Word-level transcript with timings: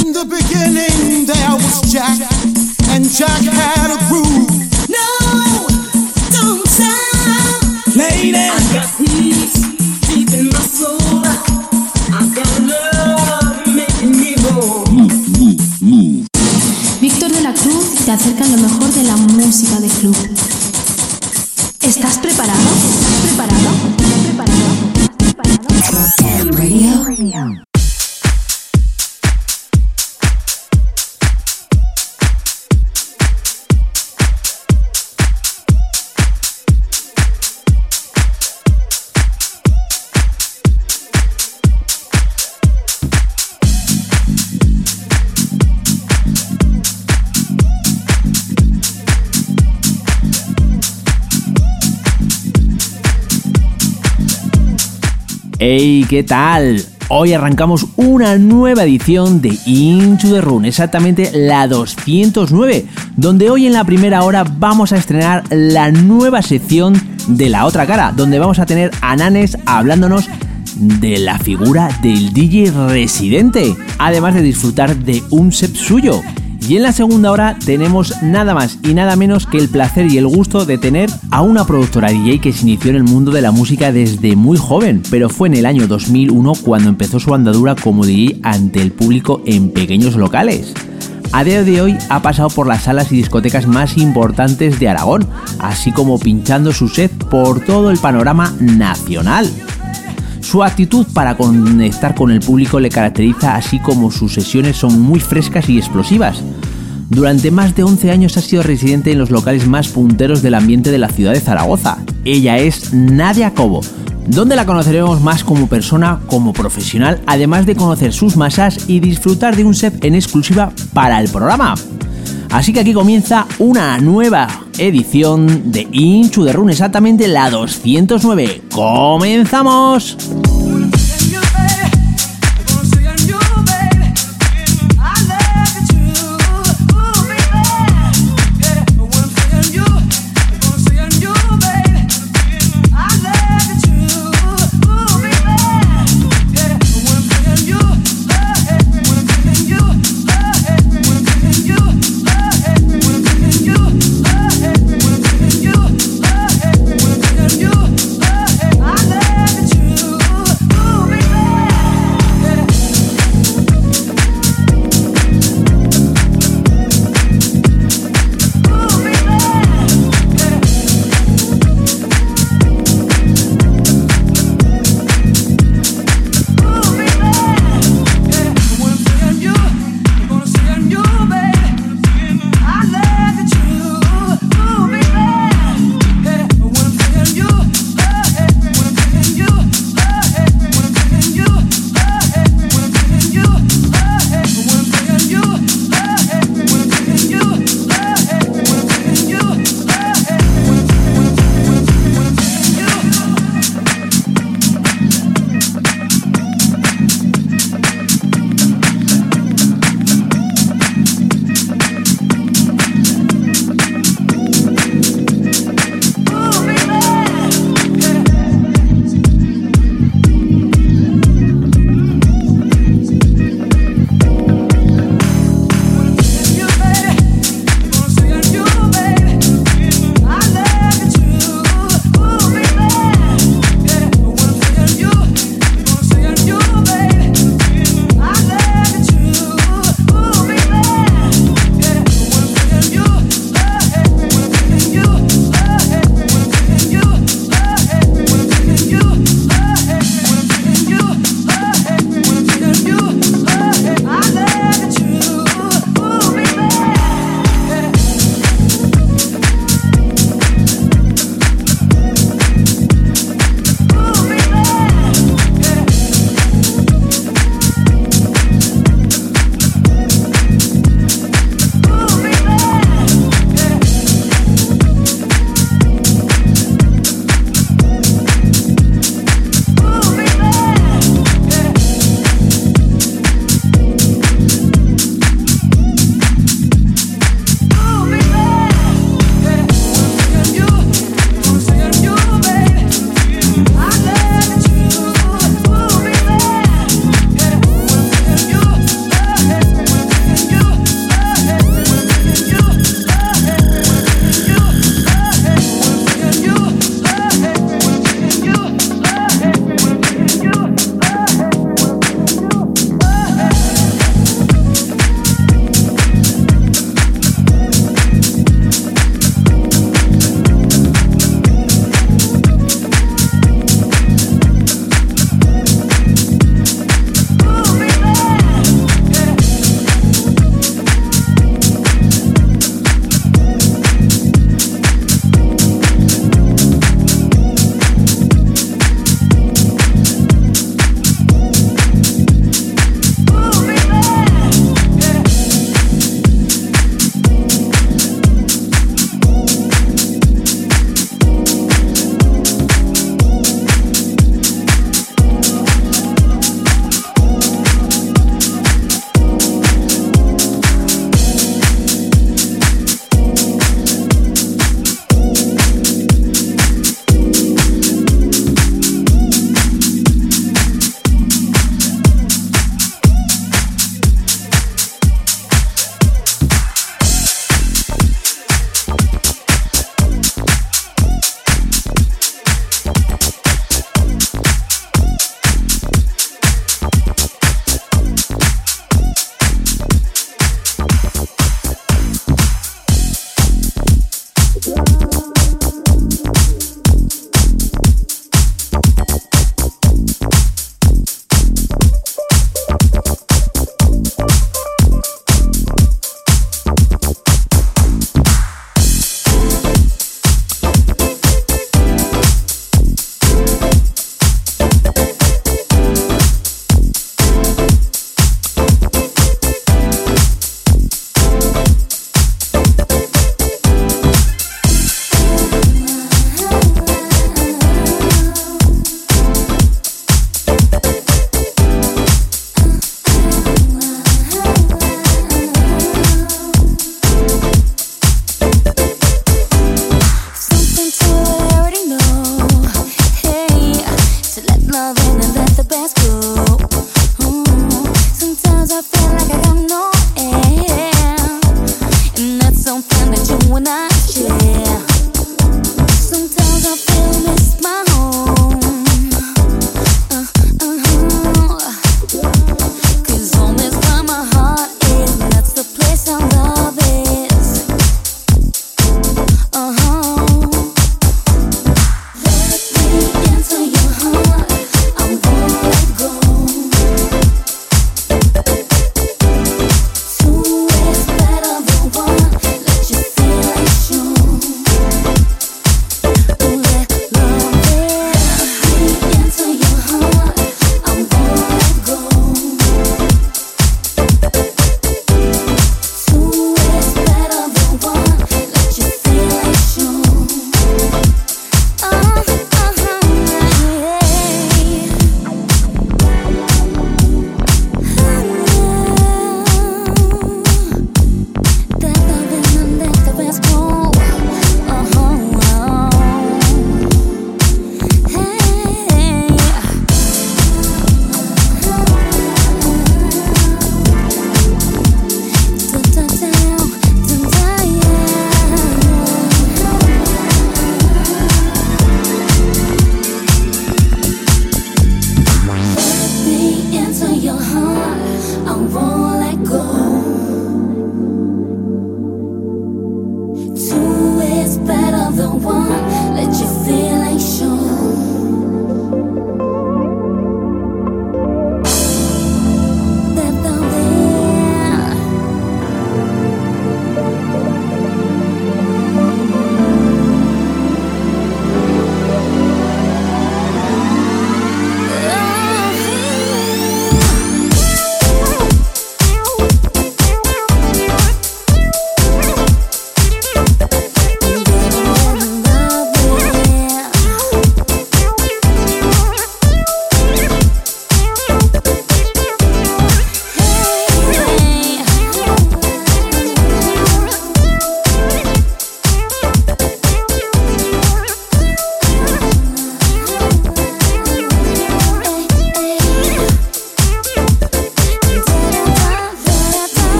In 0.00 0.12
the 0.12 0.24
beginning 0.24 1.26
there 1.26 1.54
was 1.56 1.80
Jack, 1.92 2.18
and 2.90 3.04
Jack 3.04 3.42
had 3.42 3.90
a 3.92 3.98
groove. 4.08 4.48
No, 4.88 5.06
don't 6.32 6.66
stop. 6.66 7.60
Lady, 7.94 8.34
I 8.34 8.58
got 8.72 8.88
peace 8.96 9.60
deep 10.08 10.30
in 10.32 10.48
my 10.48 10.60
soul. 10.60 11.20
I 12.12 12.24
got 12.34 12.48
love 12.64 13.66
making 13.66 14.12
me 14.16 14.34
whole. 14.40 14.84
Víctor 17.00 17.30
de 17.30 17.40
la 17.42 17.52
Cruz 17.52 18.04
te 18.04 18.12
acerca 18.12 18.46
lo 18.46 18.56
mejor 18.56 18.92
de 18.92 19.02
la 19.04 19.16
música 19.16 19.80
de 19.80 19.88
club. 19.88 20.29
¡Hey! 55.62 56.06
¿Qué 56.08 56.22
tal? 56.22 56.82
Hoy 57.10 57.34
arrancamos 57.34 57.88
una 57.96 58.38
nueva 58.38 58.84
edición 58.84 59.42
de 59.42 59.58
Into 59.66 60.32
the 60.32 60.40
Run, 60.40 60.64
exactamente 60.64 61.30
la 61.34 61.68
209, 61.68 62.86
donde 63.18 63.50
hoy 63.50 63.66
en 63.66 63.74
la 63.74 63.84
primera 63.84 64.22
hora 64.22 64.42
vamos 64.42 64.94
a 64.94 64.96
estrenar 64.96 65.44
la 65.50 65.90
nueva 65.90 66.40
sección 66.40 66.94
de 67.28 67.50
la 67.50 67.66
otra 67.66 67.86
cara, 67.86 68.10
donde 68.16 68.38
vamos 68.38 68.58
a 68.58 68.64
tener 68.64 68.90
a 69.02 69.14
Nanes 69.16 69.58
hablándonos 69.66 70.30
de 70.76 71.18
la 71.18 71.38
figura 71.38 71.90
del 72.00 72.32
DJ 72.32 72.70
residente, 72.88 73.76
además 73.98 74.32
de 74.32 74.40
disfrutar 74.40 74.96
de 74.96 75.22
un 75.28 75.52
set 75.52 75.74
suyo. 75.74 76.22
Y 76.70 76.76
en 76.76 76.84
la 76.84 76.92
segunda 76.92 77.32
hora 77.32 77.58
tenemos 77.66 78.22
nada 78.22 78.54
más 78.54 78.78
y 78.84 78.94
nada 78.94 79.16
menos 79.16 79.44
que 79.44 79.58
el 79.58 79.68
placer 79.68 80.06
y 80.06 80.18
el 80.18 80.28
gusto 80.28 80.64
de 80.64 80.78
tener 80.78 81.10
a 81.32 81.42
una 81.42 81.66
productora 81.66 82.10
DJ 82.10 82.40
que 82.40 82.52
se 82.52 82.62
inició 82.62 82.90
en 82.90 82.96
el 82.96 83.02
mundo 83.02 83.32
de 83.32 83.42
la 83.42 83.50
música 83.50 83.90
desde 83.90 84.36
muy 84.36 84.56
joven, 84.56 85.02
pero 85.10 85.28
fue 85.28 85.48
en 85.48 85.54
el 85.54 85.66
año 85.66 85.88
2001 85.88 86.52
cuando 86.62 86.88
empezó 86.88 87.18
su 87.18 87.34
andadura 87.34 87.74
como 87.74 88.06
DJ 88.06 88.38
ante 88.44 88.80
el 88.82 88.92
público 88.92 89.42
en 89.46 89.72
pequeños 89.72 90.14
locales. 90.14 90.72
A 91.32 91.42
día 91.42 91.64
de 91.64 91.82
hoy 91.82 91.98
ha 92.08 92.22
pasado 92.22 92.50
por 92.50 92.68
las 92.68 92.84
salas 92.84 93.10
y 93.10 93.16
discotecas 93.16 93.66
más 93.66 93.98
importantes 93.98 94.78
de 94.78 94.90
Aragón, 94.90 95.26
así 95.58 95.90
como 95.90 96.20
pinchando 96.20 96.72
su 96.72 96.86
set 96.86 97.10
por 97.24 97.64
todo 97.64 97.90
el 97.90 97.98
panorama 97.98 98.54
nacional. 98.60 99.50
Su 100.40 100.62
actitud 100.64 101.06
para 101.12 101.36
conectar 101.36 102.14
con 102.14 102.30
el 102.30 102.40
público 102.40 102.80
le 102.80 102.88
caracteriza 102.88 103.56
así 103.56 103.78
como 103.78 104.10
sus 104.10 104.34
sesiones 104.34 104.76
son 104.76 105.00
muy 105.00 105.20
frescas 105.20 105.68
y 105.68 105.78
explosivas. 105.78 106.42
Durante 107.08 107.50
más 107.50 107.74
de 107.74 107.82
11 107.82 108.10
años 108.10 108.36
ha 108.36 108.40
sido 108.40 108.62
residente 108.62 109.12
en 109.12 109.18
los 109.18 109.30
locales 109.30 109.66
más 109.66 109.88
punteros 109.88 110.42
del 110.42 110.54
ambiente 110.54 110.90
de 110.90 110.98
la 110.98 111.08
ciudad 111.08 111.32
de 111.32 111.40
Zaragoza. 111.40 111.98
Ella 112.24 112.58
es 112.58 112.94
Nadia 112.94 113.52
Cobo, 113.52 113.80
donde 114.28 114.56
la 114.56 114.64
conoceremos 114.64 115.20
más 115.20 115.42
como 115.42 115.66
persona, 115.66 116.20
como 116.26 116.52
profesional, 116.52 117.20
además 117.26 117.66
de 117.66 117.74
conocer 117.74 118.12
sus 118.12 118.36
masas 118.36 118.88
y 118.88 119.00
disfrutar 119.00 119.56
de 119.56 119.64
un 119.64 119.74
set 119.74 120.04
en 120.04 120.14
exclusiva 120.14 120.72
para 120.94 121.20
el 121.20 121.28
programa. 121.28 121.74
Así 122.50 122.72
que 122.72 122.80
aquí 122.80 122.92
comienza 122.92 123.46
una 123.58 123.98
nueva 123.98 124.48
edición 124.80 125.70
de 125.70 125.84
the 125.84 126.52
Run, 126.52 126.70
exactamente 126.70 127.28
la 127.28 127.50
209. 127.50 128.62
¡Comenzamos! 128.70 130.16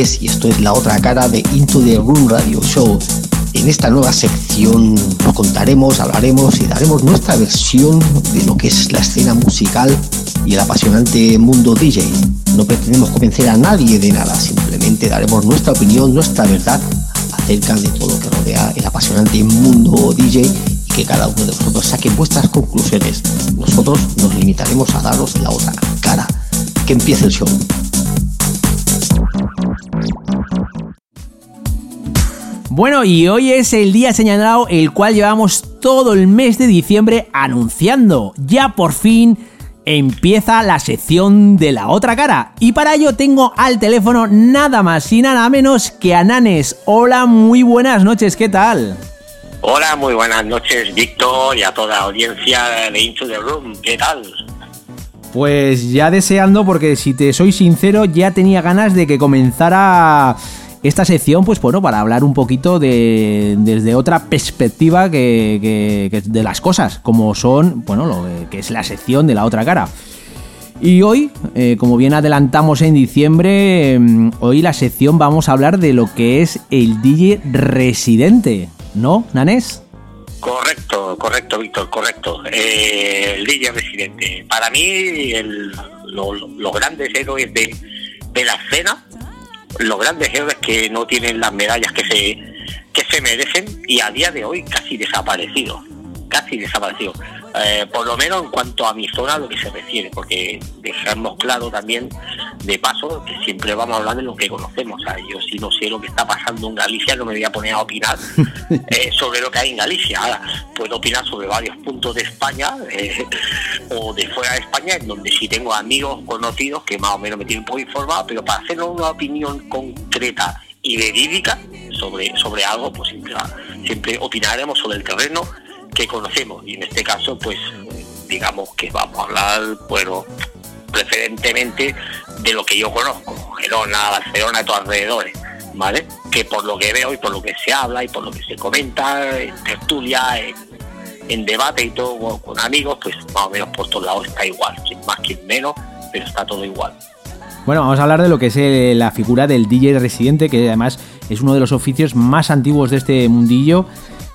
Y 0.00 0.28
esto 0.28 0.48
es 0.48 0.58
la 0.60 0.72
otra 0.72 0.98
cara 0.98 1.28
de 1.28 1.44
Into 1.52 1.80
the 1.80 1.96
Room 1.96 2.26
Radio 2.26 2.58
Show. 2.62 2.98
En 3.52 3.68
esta 3.68 3.90
nueva 3.90 4.14
sección 4.14 4.94
contaremos, 5.34 6.00
hablaremos 6.00 6.58
y 6.58 6.64
daremos 6.64 7.04
nuestra 7.04 7.36
versión 7.36 7.98
de 8.32 8.42
lo 8.46 8.56
que 8.56 8.68
es 8.68 8.92
la 8.92 9.00
escena 9.00 9.34
musical 9.34 9.94
y 10.46 10.54
el 10.54 10.60
apasionante 10.60 11.36
mundo 11.36 11.74
DJ. 11.74 12.02
No 12.56 12.64
pretendemos 12.64 13.10
convencer 13.10 13.50
a 13.50 13.58
nadie 13.58 13.98
de 13.98 14.10
nada, 14.10 14.34
simplemente 14.34 15.10
daremos 15.10 15.44
nuestra 15.44 15.74
opinión, 15.74 16.14
nuestra 16.14 16.46
verdad 16.46 16.80
acerca 17.32 17.74
de 17.74 17.88
todo 17.90 18.08
lo 18.08 18.20
que 18.20 18.30
rodea 18.30 18.72
el 18.76 18.86
apasionante 18.86 19.44
mundo 19.44 20.14
DJ 20.16 20.40
y 20.40 20.92
que 20.94 21.04
cada 21.04 21.28
uno 21.28 21.44
de 21.44 21.52
vosotros 21.52 21.84
saque 21.84 22.08
vuestras 22.08 22.48
conclusiones. 22.48 23.22
Nosotros 23.54 23.98
nos 24.16 24.34
limitaremos 24.34 24.94
a 24.94 25.02
daros 25.02 25.38
la 25.42 25.50
otra 25.50 25.74
cara. 26.00 26.26
Que 26.86 26.94
empiece 26.94 27.26
el 27.26 27.32
show. 27.32 27.46
Bueno, 32.72 33.02
y 33.02 33.26
hoy 33.26 33.50
es 33.50 33.72
el 33.72 33.92
día 33.92 34.12
señalado 34.12 34.68
el 34.68 34.92
cual 34.92 35.14
llevamos 35.14 35.80
todo 35.80 36.12
el 36.12 36.28
mes 36.28 36.56
de 36.56 36.68
diciembre 36.68 37.28
anunciando. 37.32 38.32
Ya 38.36 38.76
por 38.76 38.92
fin 38.92 39.36
empieza 39.84 40.62
la 40.62 40.78
sección 40.78 41.56
de 41.56 41.72
la 41.72 41.88
otra 41.88 42.14
cara. 42.14 42.52
Y 42.60 42.70
para 42.70 42.94
ello 42.94 43.16
tengo 43.16 43.52
al 43.56 43.80
teléfono 43.80 44.28
nada 44.28 44.84
más 44.84 45.12
y 45.12 45.20
nada 45.20 45.50
menos 45.50 45.90
que 45.90 46.14
a 46.14 46.22
Nanes. 46.22 46.78
Hola, 46.84 47.26
muy 47.26 47.64
buenas 47.64 48.04
noches, 48.04 48.36
¿qué 48.36 48.48
tal? 48.48 48.96
Hola, 49.62 49.96
muy 49.96 50.14
buenas 50.14 50.44
noches, 50.44 50.94
Víctor, 50.94 51.58
y 51.58 51.64
a 51.64 51.74
toda 51.74 51.96
la 51.96 52.02
audiencia 52.02 52.62
de 52.92 53.00
Into 53.00 53.26
the 53.26 53.38
Room. 53.38 53.74
¿Qué 53.82 53.98
tal? 53.98 54.22
Pues 55.32 55.90
ya 55.90 56.08
deseando, 56.12 56.64
porque 56.64 56.94
si 56.94 57.14
te 57.14 57.32
soy 57.32 57.50
sincero, 57.50 58.04
ya 58.04 58.30
tenía 58.30 58.62
ganas 58.62 58.94
de 58.94 59.08
que 59.08 59.18
comenzara 59.18 60.36
esta 60.82 61.04
sección, 61.04 61.44
pues 61.44 61.60
bueno, 61.60 61.82
para 61.82 62.00
hablar 62.00 62.24
un 62.24 62.32
poquito 62.34 62.78
de 62.78 63.54
desde 63.58 63.94
otra 63.94 64.24
perspectiva 64.30 65.10
que, 65.10 66.22
de 66.24 66.42
las 66.42 66.60
cosas, 66.60 66.98
como 67.00 67.34
son, 67.34 67.84
bueno, 67.84 68.06
lo 68.06 68.26
que 68.50 68.58
es 68.60 68.70
la 68.70 68.82
sección 68.82 69.26
de 69.26 69.34
la 69.34 69.44
otra 69.44 69.64
cara. 69.64 69.88
Y 70.82 71.02
hoy, 71.02 71.30
eh, 71.54 71.76
como 71.78 71.98
bien 71.98 72.14
adelantamos 72.14 72.80
en 72.80 72.94
diciembre, 72.94 73.92
em, 73.92 74.30
hoy 74.40 74.62
la 74.62 74.72
sección 74.72 75.18
vamos 75.18 75.48
a 75.48 75.52
hablar 75.52 75.78
de 75.78 75.92
lo 75.92 76.12
que 76.14 76.40
es 76.40 76.58
el 76.70 77.02
DJ 77.02 77.40
residente, 77.52 78.70
¿no, 78.94 79.26
Nanés? 79.34 79.82
Correcto, 80.40 81.18
correcto, 81.18 81.58
Víctor, 81.58 81.90
correcto. 81.90 82.42
Eh, 82.50 83.34
el 83.36 83.44
DJ 83.44 83.72
residente. 83.72 84.46
Para 84.48 84.70
mí, 84.70 85.32
lo- 86.06 86.32
los 86.32 86.72
grandes 86.72 87.10
héroes 87.14 87.52
de, 87.52 87.76
de 88.32 88.44
la 88.46 88.54
escena, 88.54 89.04
los 89.80 89.98
grandes 89.98 90.32
héroes 90.32 90.56
que 90.56 90.90
no 90.90 91.06
tienen 91.06 91.40
las 91.40 91.52
medallas 91.52 91.92
que 91.92 92.04
se, 92.04 92.38
que 92.92 93.04
se 93.04 93.20
merecen 93.20 93.82
y 93.86 94.00
a 94.00 94.10
día 94.10 94.30
de 94.30 94.44
hoy 94.44 94.64
casi 94.64 94.96
desaparecidos. 94.96 95.80
Casi 96.28 96.58
desaparecidos. 96.58 97.18
Eh, 97.54 97.86
por 97.92 98.06
lo 98.06 98.16
menos 98.16 98.44
en 98.44 98.50
cuanto 98.50 98.86
a 98.86 98.94
mi 98.94 99.08
zona, 99.08 99.34
a 99.34 99.38
lo 99.38 99.48
que 99.48 99.58
se 99.58 99.70
refiere, 99.70 100.10
porque 100.10 100.60
dejamos 100.78 101.36
claro 101.36 101.70
también, 101.70 102.08
de 102.62 102.78
paso, 102.78 103.24
que 103.24 103.36
siempre 103.44 103.74
vamos 103.74 103.96
a 103.96 103.98
hablar 103.98 104.16
de 104.16 104.22
lo 104.22 104.36
que 104.36 104.48
conocemos. 104.48 105.00
O 105.00 105.04
sea, 105.04 105.16
yo 105.18 105.40
si 105.40 105.58
no 105.58 105.70
sé 105.70 105.88
lo 105.88 106.00
que 106.00 106.06
está 106.06 106.26
pasando 106.26 106.68
en 106.68 106.74
Galicia, 106.76 107.16
no 107.16 107.24
me 107.24 107.32
voy 107.32 107.44
a 107.44 107.50
poner 107.50 107.74
a 107.74 107.80
opinar 107.80 108.16
eh, 108.70 109.10
sobre 109.12 109.40
lo 109.40 109.50
que 109.50 109.58
hay 109.58 109.70
en 109.70 109.76
Galicia. 109.78 110.20
Ahora, 110.20 110.42
puedo 110.76 110.96
opinar 110.96 111.24
sobre 111.26 111.48
varios 111.48 111.76
puntos 111.78 112.14
de 112.14 112.22
España 112.22 112.76
eh, 112.90 113.26
o 113.90 114.12
de 114.12 114.28
fuera 114.28 114.52
de 114.52 114.60
España, 114.60 114.94
en 114.94 115.08
donde 115.08 115.30
sí 115.30 115.48
tengo 115.48 115.74
amigos 115.74 116.20
conocidos 116.26 116.84
que 116.84 116.98
más 116.98 117.12
o 117.12 117.18
menos 117.18 117.38
me 117.38 117.44
tienen 117.44 117.60
un 117.60 117.66
poco 117.66 117.80
informado, 117.80 118.26
pero 118.26 118.44
para 118.44 118.62
hacer 118.62 118.80
una 118.80 119.08
opinión 119.08 119.68
concreta 119.68 120.62
y 120.82 120.96
verídica 120.96 121.58
sobre, 121.92 122.34
sobre 122.36 122.64
algo, 122.64 122.92
pues 122.92 123.10
siempre, 123.10 123.34
siempre 123.84 124.18
opinaremos 124.20 124.78
sobre 124.78 124.96
el 124.96 125.04
terreno 125.04 125.42
que 125.94 126.06
conocemos. 126.06 126.62
Y 126.66 126.74
en 126.74 126.84
este 126.84 127.02
caso, 127.02 127.38
pues 127.38 127.58
digamos 128.28 128.70
que 128.74 128.90
vamos 128.90 129.18
a 129.18 129.22
hablar, 129.22 129.78
bueno, 129.88 130.24
preferentemente 130.90 131.94
de 132.40 132.52
lo 132.52 132.64
que 132.64 132.78
yo 132.78 132.90
conozco, 132.92 133.34
Gerona, 133.54 134.10
Barcelona 134.10 134.64
todos 134.64 134.80
alrededores, 134.80 135.38
¿vale? 135.74 136.06
Que 136.30 136.44
por 136.44 136.64
lo 136.64 136.78
que 136.78 136.92
veo 136.92 137.12
y 137.12 137.16
por 137.16 137.32
lo 137.32 137.42
que 137.42 137.54
se 137.64 137.72
habla 137.72 138.04
y 138.04 138.08
por 138.08 138.22
lo 138.22 138.30
que 138.30 138.42
se 138.42 138.56
comenta 138.56 139.38
en 139.38 139.54
tertulia, 139.64 140.38
en, 140.38 140.54
en 141.28 141.46
debate 141.46 141.84
y 141.84 141.90
todo 141.90 142.38
con, 142.38 142.58
amigos, 142.60 142.98
pues 143.02 143.16
más 143.34 143.46
o 143.46 143.50
menos 143.50 143.68
por 143.70 143.88
todos 143.88 144.06
lados 144.06 144.26
está 144.26 144.46
igual, 144.46 144.76
sin 144.88 144.98
más 145.06 145.18
que 145.20 145.40
menos, 145.46 145.74
pero 146.12 146.24
está 146.24 146.44
todo 146.44 146.64
igual. 146.64 146.92
Bueno, 147.66 147.82
vamos 147.82 147.98
a 147.98 148.02
hablar 148.02 148.22
de 148.22 148.28
lo 148.28 148.38
que 148.38 148.46
es 148.46 148.56
eh, 148.56 148.94
la 148.96 149.10
figura 149.10 149.46
del 149.46 149.68
DJ 149.68 149.98
residente, 149.98 150.48
que 150.48 150.66
además 150.68 150.98
es 151.28 151.40
uno 151.40 151.54
de 151.54 151.60
los 151.60 151.72
oficios 151.72 152.14
más 152.14 152.50
antiguos 152.50 152.90
de 152.90 152.96
este 152.96 153.28
mundillo 153.28 153.86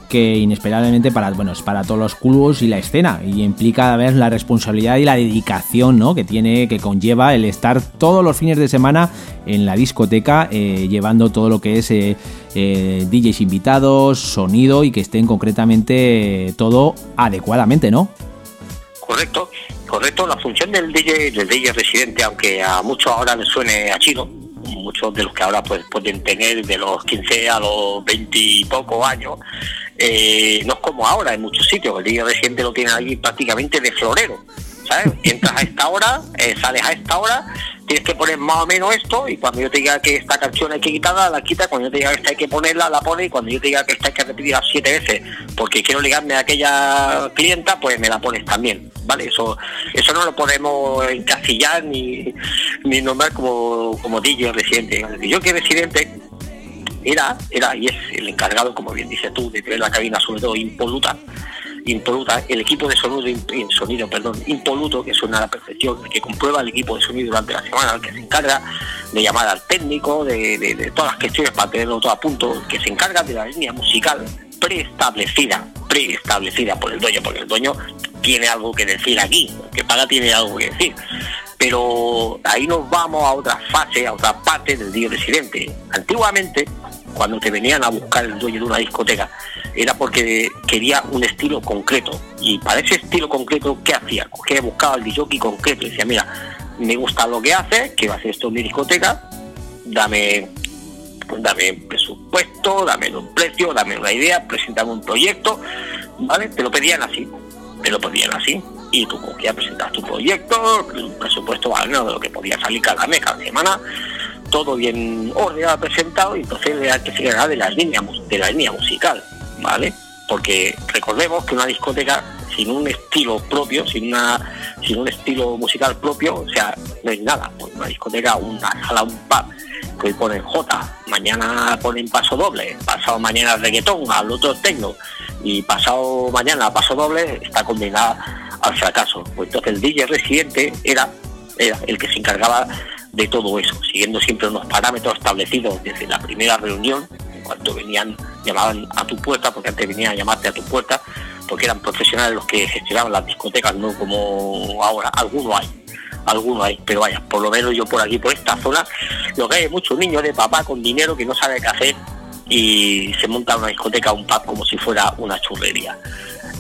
que 0.09 0.35
inesperadamente 0.35 1.12
para 1.12 1.31
bueno 1.31 1.51
es 1.51 1.62
para 1.62 1.83
todos 1.83 2.00
los 2.00 2.15
clubs 2.15 2.62
y 2.62 2.67
la 2.67 2.77
escena 2.77 3.21
y 3.25 3.43
implica 3.43 3.93
a 3.93 3.97
ver 3.97 4.13
la 4.13 4.29
responsabilidad 4.29 4.97
y 4.97 5.05
la 5.05 5.15
dedicación 5.15 6.00
¿no? 6.00 6.15
que 6.15 6.24
tiene 6.24 6.67
que 6.67 6.79
conlleva 6.79 7.33
el 7.33 7.45
estar 7.45 7.81
todos 7.81 8.24
los 8.24 8.38
fines 8.38 8.57
de 8.57 8.67
semana 8.67 9.09
en 9.45 9.65
la 9.65 9.75
discoteca 9.75 10.47
eh, 10.51 10.88
llevando 10.89 11.31
todo 11.31 11.50
lo 11.50 11.59
que 11.62 11.77
es 11.77 11.91
eh, 11.91 12.15
eh, 12.55 13.07
DJs 13.09 13.41
invitados 13.41 14.19
sonido 14.19 14.83
y 14.83 14.91
que 14.91 15.01
estén 15.01 15.27
concretamente 15.27 16.53
todo 16.57 16.95
adecuadamente 17.17 17.91
no 17.91 18.09
Correcto, 19.05 19.51
correcto. 19.88 20.25
La 20.25 20.35
función 20.38 20.71
del 20.71 20.91
DJ, 20.91 21.29
del 21.29 21.47
DJ 21.47 21.74
residente, 21.74 22.24
aunque 22.24 22.63
a 22.63 22.81
muchos 22.81 23.12
ahora 23.12 23.35
les 23.35 23.47
suene 23.47 23.91
a 23.91 24.00
chino, 24.00 24.27
muchos 24.86 25.13
de 25.13 25.24
los 25.24 25.34
que 25.34 25.44
ahora 25.44 25.63
pues, 25.63 25.84
pueden 25.89 26.24
tener 26.24 26.65
de 26.65 26.77
los 26.77 27.04
15 27.04 27.50
a 27.50 27.60
los 27.60 28.06
20 28.06 28.38
y 28.38 28.65
pocos 28.65 29.06
años, 29.06 29.39
eh, 29.98 30.62
no 30.65 30.74
es 30.74 30.80
como 30.80 31.06
ahora 31.06 31.34
en 31.34 31.42
muchos 31.42 31.68
sitios. 31.68 31.98
El 31.98 32.04
DJ 32.06 32.24
residente 32.24 32.63
lo 32.63 32.72
tienen 32.72 32.94
allí 32.94 33.15
prácticamente 33.15 33.82
de 33.82 33.92
florero. 33.92 34.46
¿Sabes? 34.88 35.13
Entras 35.24 35.58
a 35.58 35.62
esta 35.63 35.88
hora, 35.88 36.22
eh, 36.38 36.56
sales 36.62 36.84
a 36.84 36.92
esta 36.92 37.18
hora, 37.18 37.44
tienes 37.86 38.04
que 38.04 38.15
poner 38.15 38.38
más 38.38 38.63
o 38.63 38.65
menos 38.65 38.96
esto 38.96 39.27
y 39.27 39.38
cuando 39.38 39.62
yo 39.62 39.70
te 39.70 39.77
diga 39.77 40.01
que 40.01 40.15
esta 40.15 40.38
canción 40.38 40.72
hay 40.72 40.80
que 40.80 40.92
quitarla, 40.92 41.30
la 41.30 41.42
quita, 41.42 41.68
cuando 41.68 41.88
yo 41.88 41.92
te 41.92 41.98
diga 41.98 42.12
que 42.12 42.18
esta 42.18 42.30
hay 42.32 42.36
que 42.36 42.48
ponerla, 42.48 42.89
la 42.89 43.00
pone 43.01 43.25
y 43.25 43.30
cuando 43.30 43.51
yo 43.51 43.60
te 43.62 43.68
diga 43.68 43.86
que 43.86 43.94
esta 43.94 44.08
hay 44.08 44.13
que 44.13 44.24
repetirla 44.24 44.62
siete 44.72 45.00
veces 45.00 45.22
porque 45.56 45.84
quiero 45.84 46.01
ligarme 46.01 46.34
a 46.34 46.39
aquella 46.39 47.32
clienta, 47.34 47.80
pues 47.80 48.00
me 48.00 48.10
la 48.10 48.20
pones 48.20 48.44
también, 48.46 48.92
¿vale? 49.06 49.25
Eso 49.25 49.58
eso 49.94 50.13
no 50.13 50.25
lo 50.25 50.36
podemos 50.36 51.08
encasillar 51.10 51.84
ni, 51.84 52.34
ni 52.84 53.01
nombrar 53.01 53.32
como, 53.34 53.98
como 54.01 54.20
DJ 54.20 54.51
residente. 54.51 55.06
Yo 55.22 55.39
que 55.39 55.54
residente 55.54 56.12
era, 57.04 57.38
era 57.51 57.75
y 57.75 57.88
es 57.88 57.96
el 58.13 58.30
encargado, 58.30 58.74
como 58.74 58.92
bien 58.92 59.10
dices 59.10 59.34
tú, 59.34 59.51
de 59.51 59.62
tener 59.62 59.80
la 59.80 59.92
cabina 59.92 60.20
sobre 60.20 60.42
todo 60.42 60.56
impoluta, 60.56 61.15
impoluta, 61.92 62.44
el 62.48 62.62
equipo 62.62 62.88
de 62.88 62.96
sonido, 62.96 63.27
im- 63.27 63.70
sonido 63.72 64.08
perdón, 64.10 64.42
impoluto, 64.48 65.04
que 65.04 65.13
suena 65.13 65.38
a 65.38 65.42
la 65.42 65.48
perfección, 65.48 66.04
que 66.10 66.20
comprueba 66.22 66.62
el 66.62 66.70
equipo 66.70 66.96
de 66.96 67.01
sonido 67.04 67.27
durante 67.27 67.54
la 67.54 67.62
semana, 67.63 67.94
el 67.96 68.01
que 68.01 68.12
se 68.12 68.20
encarga 68.20 68.62
de 69.12 69.22
llamar 69.22 69.48
al 69.48 69.62
técnico, 69.68 70.25
de, 70.25 70.58
de- 70.58 70.92
todas 70.92 71.12
las 71.13 71.20
cuestiones 71.20 71.51
para 71.51 71.70
tenerlo 71.72 72.00
todo 72.00 72.12
a 72.12 72.20
punto, 72.20 72.62
que 72.68 72.80
se 72.80 72.89
encarga 72.89 73.22
de 73.24 73.34
la 73.34 73.46
línea 73.46 73.72
musical 73.74 74.25
preestablecida, 74.60 75.65
preestablecida 75.88 76.80
por 76.80 76.92
el 76.92 77.00
dueño, 77.00 77.22
porque 77.24 77.39
el 77.39 77.48
dueño 77.48 77.74
tiene 78.22 78.48
algo 78.48 78.72
que 78.74 78.86
decir 78.86 79.20
aquí, 79.20 79.51
que 79.74 79.84
paga 79.84 80.08
tiene 80.08 80.34
algo 80.34 80.58
que 80.58 80.70
decir. 80.72 80.96
Pero 81.58 82.39
ahí 82.44 82.68
nos 82.68 82.89
vamos 82.89 83.24
a 83.24 83.34
otra 83.34 83.60
fase, 83.72 84.06
a 84.06 84.13
otra 84.13 84.34
parte 84.42 84.75
del 84.75 84.92
día 84.92 85.08
residente. 85.10 85.72
Antiguamente, 85.92 86.65
cuando 87.15 87.39
te 87.39 87.50
venían 87.50 87.84
a 87.84 87.89
buscar 87.89 88.25
el 88.25 88.38
dueño 88.38 88.60
de 88.60 88.65
una 88.65 88.77
discoteca, 88.77 89.29
era 89.74 89.93
porque 89.95 90.50
quería 90.67 91.03
un 91.12 91.24
estilo 91.24 91.62
concreto. 91.62 92.19
Y 92.39 92.60
para 92.60 92.79
ese 92.79 92.95
estilo 92.95 93.27
concreto, 93.27 93.77
¿qué 93.84 93.93
hacía? 93.93 94.27
Cogía, 94.29 94.62
buscaba 94.62 94.95
el 94.95 95.03
DJ 95.03 95.39
concreto 95.39 95.86
y 95.86 95.89
decía, 95.89 96.05
mira, 96.05 96.25
me 96.77 96.95
gusta 96.95 97.25
lo 97.25 97.41
que 97.41 97.53
hace, 97.53 97.93
que 97.95 98.07
va 98.07 98.15
a 98.15 98.17
hacer 98.17 98.31
esto 98.31 98.50
en 98.50 98.53
mi 98.53 98.63
discoteca, 98.63 99.29
dame 99.86 100.50
dame 101.39 101.72
un 101.72 101.88
presupuesto, 101.88 102.86
dame 102.86 103.15
un 103.15 103.34
precio, 103.34 103.74
dame 103.74 103.98
una 103.98 104.12
idea, 104.12 104.48
preséntame 104.48 104.91
un 104.91 105.01
proyecto, 105.01 105.60
¿vale? 106.19 106.50
Te 106.50 106.63
lo 106.63 106.72
pedían 106.72 107.01
así, 107.03 107.27
te 107.81 107.91
lo 107.91 108.00
pedían 108.00 108.34
así. 108.34 108.62
Y 108.91 109.05
tú 109.07 109.19
cogías, 109.19 109.53
presentas 109.53 109.91
tu 109.91 110.01
proyecto, 110.01 110.88
un 110.93 111.17
presupuesto 111.19 111.69
¿vale? 111.69 111.91
de 111.91 112.12
lo 112.12 112.19
que 112.19 112.29
podía 112.29 112.57
salir 112.60 112.81
cada 112.81 113.05
mes, 113.07 113.19
cada 113.19 113.43
semana, 113.43 113.79
todo 114.55 114.77
bien 114.77 115.33
ordenado, 115.35 115.77
presentado, 115.81 116.38
y 116.38 116.39
entonces 116.39 116.77
era 116.81 117.03
que 117.03 117.12
se 117.12 117.24
encargaba 117.24 117.50
de 117.50 117.57
la 117.57 117.69
línea, 117.71 118.01
mus- 118.01 118.25
de 118.29 118.38
la 118.38 118.50
línea 118.51 118.71
musical, 118.71 119.21
¿vale? 119.62 119.93
Porque 120.29 120.74
recordemos 120.93 121.43
que 121.43 121.55
una 121.55 121.65
discoteca 121.65 122.24
sin 122.55 122.71
un 122.71 122.88
estilo 122.88 123.38
propio, 123.50 123.85
sin 123.85 124.07
una 124.13 124.39
sin 124.81 125.00
un 125.00 125.09
estilo 125.09 125.57
musical 125.57 125.97
propio, 125.97 126.35
o 126.35 126.47
sea, 126.50 126.74
no 127.03 127.12
es 127.12 127.19
nada. 127.21 127.51
Pues 127.59 127.74
una 127.75 127.88
discoteca, 127.88 128.38
una 128.38 128.71
sala, 128.88 129.03
un 129.03 129.17
pub, 129.27 129.45
que 130.00 130.07
hoy 130.07 130.13
ponen 130.13 130.41
J, 130.41 130.95
mañana 131.07 131.77
ponen 131.81 132.07
paso 132.07 132.38
doble, 132.38 132.77
pasado 132.85 133.19
mañana 133.19 133.57
reggaetón, 133.57 134.09
al 134.09 134.31
otro 134.31 134.55
tecno, 134.55 134.95
y 135.43 135.63
pasado 135.63 136.29
mañana 136.31 136.71
paso 136.74 136.95
doble, 136.95 137.41
está 137.43 137.62
condenada 137.65 138.57
al 138.62 138.74
fracaso. 138.77 139.21
Pues 139.35 139.50
entonces 139.50 139.74
el 139.74 139.81
DJ 139.81 140.05
residente 140.05 140.71
era, 140.85 141.09
era 141.57 141.77
el 141.88 141.97
que 141.97 142.07
se 142.07 142.19
encargaba 142.19 142.65
de 143.15 143.28
todo 143.28 143.58
eso, 143.58 143.73
siguiendo 143.84 144.19
siempre 144.19 144.47
unos 144.47 144.65
parámetros 144.67 145.15
establecidos 145.15 145.82
desde 145.84 146.06
la 146.06 146.19
primera 146.19 146.58
reunión, 146.58 147.08
en 147.34 147.43
cuanto 147.43 147.73
venían, 147.73 148.17
llamaban 148.45 148.88
a 148.95 149.08
tu 149.08 149.15
puerta, 149.15 149.54
porque 149.54 149.69
antes 149.69 149.88
venían 149.88 150.12
a 150.12 150.15
llamarte 150.15 150.49
a 150.49 150.51
tu 150.51 150.62
puerta, 150.63 151.01
porque 151.47 151.65
eran 151.65 151.80
profesionales 151.80 152.36
los 152.36 152.45
que 152.45 152.67
gestionaban 152.67 153.12
las 153.12 153.25
discotecas, 153.25 153.73
no 153.75 153.97
como 153.97 154.84
ahora, 154.84 155.10
algunos 155.10 155.60
hay, 155.60 155.67
algunos 156.25 156.65
hay, 156.65 156.80
pero 156.86 157.01
vaya, 157.01 157.21
por 157.21 157.41
lo 157.41 157.49
menos 157.49 157.73
yo 157.73 157.86
por 157.86 158.01
aquí, 158.01 158.17
por 158.17 158.34
esta 158.34 158.58
zona, 158.58 158.86
lo 159.38 159.47
que 159.47 159.56
hay 159.56 159.63
es 159.65 159.71
muchos 159.71 159.97
niños 159.97 160.21
de 160.21 160.34
papá 160.34 160.63
con 160.63 160.84
dinero 160.84 161.15
que 161.15 161.25
no 161.25 161.34
sabe 161.34 161.62
qué 161.62 161.67
hacer 161.67 161.95
y 162.49 163.13
se 163.19 163.28
monta 163.28 163.56
una 163.56 163.67
discoteca, 163.67 164.12
un 164.12 164.28
pub 164.28 164.45
como 164.45 164.65
si 164.65 164.78
fuera 164.78 165.13
una 165.17 165.39
churrería. 165.39 165.97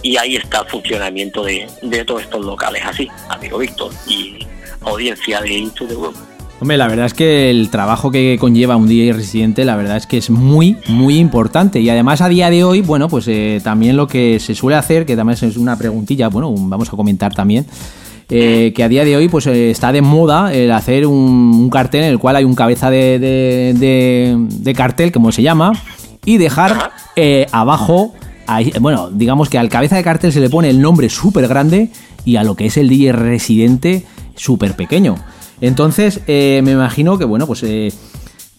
Y 0.01 0.17
ahí 0.17 0.35
está 0.35 0.61
el 0.61 0.67
funcionamiento 0.67 1.43
de, 1.43 1.67
de 1.81 2.05
todos 2.05 2.21
estos 2.21 2.45
locales, 2.45 2.83
así, 2.85 3.09
amigo 3.27 3.57
Víctor, 3.57 3.91
y 4.07 4.45
audiencia 4.81 5.41
de 5.41 5.49
Into 5.49 5.85
the 5.87 5.95
World. 5.95 6.34
Hombre, 6.61 6.77
la 6.77 6.87
verdad 6.87 7.07
es 7.07 7.13
que 7.13 7.49
el 7.49 7.69
trabajo 7.69 8.11
que 8.11 8.37
conlleva 8.39 8.77
un 8.77 8.87
DJ 8.87 9.11
residente, 9.11 9.65
la 9.65 9.75
verdad 9.75 9.97
es 9.97 10.07
que 10.07 10.17
es 10.17 10.29
muy, 10.29 10.77
muy 10.87 11.17
importante. 11.17 11.81
Y 11.81 11.89
además 11.89 12.21
a 12.21 12.29
día 12.29 12.49
de 12.49 12.63
hoy, 12.63 12.81
bueno, 12.81 13.09
pues 13.09 13.27
eh, 13.27 13.59
también 13.61 13.97
lo 13.97 14.07
que 14.07 14.39
se 14.39 14.55
suele 14.55 14.77
hacer, 14.77 15.05
que 15.05 15.17
también 15.17 15.37
es 15.41 15.57
una 15.57 15.77
preguntilla, 15.77 16.29
bueno, 16.29 16.53
vamos 16.57 16.87
a 16.87 16.91
comentar 16.91 17.35
también, 17.35 17.65
eh, 18.29 18.71
que 18.73 18.83
a 18.83 18.87
día 18.87 19.03
de 19.03 19.17
hoy 19.17 19.27
pues 19.27 19.47
eh, 19.47 19.69
está 19.69 19.91
de 19.91 20.01
moda 20.01 20.53
el 20.53 20.71
hacer 20.71 21.05
un, 21.07 21.69
cartel 21.69 22.03
en 22.03 22.09
el 22.11 22.19
cual 22.19 22.37
hay 22.37 22.45
un 22.45 22.55
cabeza 22.55 22.89
de, 22.89 24.73
cartel, 24.75 25.11
como 25.11 25.33
se 25.33 25.41
llama, 25.41 25.73
y 26.23 26.37
dejar 26.37 26.91
abajo, 27.51 28.13
bueno, 28.79 29.09
digamos 29.11 29.49
que 29.49 29.57
al 29.57 29.67
cabeza 29.67 29.97
de 29.97 30.03
cartel 30.03 30.31
se 30.31 30.39
le 30.39 30.49
pone 30.49 30.69
el 30.69 30.81
nombre 30.81 31.09
súper 31.09 31.49
grande 31.49 31.89
y 32.23 32.37
a 32.37 32.43
lo 32.43 32.55
que 32.55 32.67
es 32.67 32.77
el 32.77 32.87
DJ 32.87 33.11
residente 33.11 34.05
súper 34.35 34.77
pequeño. 34.77 35.17
Entonces, 35.61 36.21
eh, 36.27 36.61
me 36.63 36.71
imagino 36.73 37.17
que, 37.17 37.25
bueno, 37.25 37.47
pues 37.47 37.63
eh, 37.63 37.91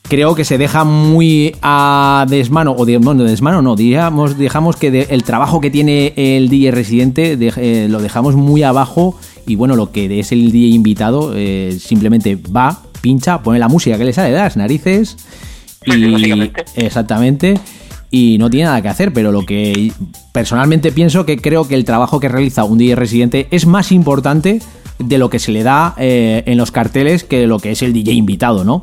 creo 0.03 0.35
que 0.35 0.45
se 0.45 0.57
deja 0.59 0.85
muy 0.85 1.55
a 1.63 2.27
desmano, 2.29 2.73
o 2.77 2.85
de, 2.87 2.99
bueno, 2.99 3.25
desmano 3.25 3.61
no, 3.63 3.77
digamos, 3.77 4.39
dejamos 4.39 4.77
que 4.77 4.91
de- 4.91 5.07
el 5.11 5.23
trabajo 5.25 5.61
que 5.61 5.71
tiene 5.71 6.13
el 6.17 6.49
DJ 6.49 6.71
residente 6.71 7.37
de- 7.37 7.53
eh, 7.57 7.87
lo 7.91 8.01
dejamos 8.01 8.35
muy 8.37 8.63
abajo 8.63 9.19
y 9.47 9.57
bueno, 9.57 9.77
lo 9.77 9.93
que 9.93 10.19
es 10.21 10.33
el 10.33 10.51
DJ 10.53 10.75
invitado 10.75 11.33
simplemente 11.79 12.37
va, 12.37 12.83
pincha, 13.01 13.43
pone 13.43 13.59
la 13.59 13.69
música 13.69 13.99
que 13.99 14.05
le 14.05 14.13
sale 14.13 14.31
de 14.31 14.39
las 14.39 14.57
narices 14.57 15.17
y 15.85 15.91
exactamente 16.77 17.59
y 18.11 18.39
no 18.39 18.49
tiene 18.51 18.67
nada 18.67 18.81
que 18.83 18.89
hacer, 18.89 19.13
pero 19.13 19.33
lo 19.33 19.45
que 19.45 19.93
personalmente 20.33 20.93
pienso 20.93 21.27
que 21.27 21.37
creo 21.37 21.67
que 21.69 21.75
el 21.75 21.85
trabajo 21.85 22.19
que 22.21 22.29
realiza 22.29 22.65
un 22.65 22.79
DJ 22.79 22.95
residente 22.97 23.49
es 23.51 23.67
más 23.67 23.93
importante 23.93 24.61
de 24.99 25.19
lo 25.19 25.31
que 25.31 25.39
se 25.39 25.53
le 25.53 25.63
da 25.63 25.95
eh, 25.99 26.43
en 26.47 26.59
los 26.59 26.71
carteles 26.71 27.25
que 27.25 27.47
lo 27.47 27.59
que 27.59 27.73
es 27.73 27.83
el 27.83 27.93
DJ 27.93 28.13
invitado, 28.13 28.65
¿no? 28.65 28.81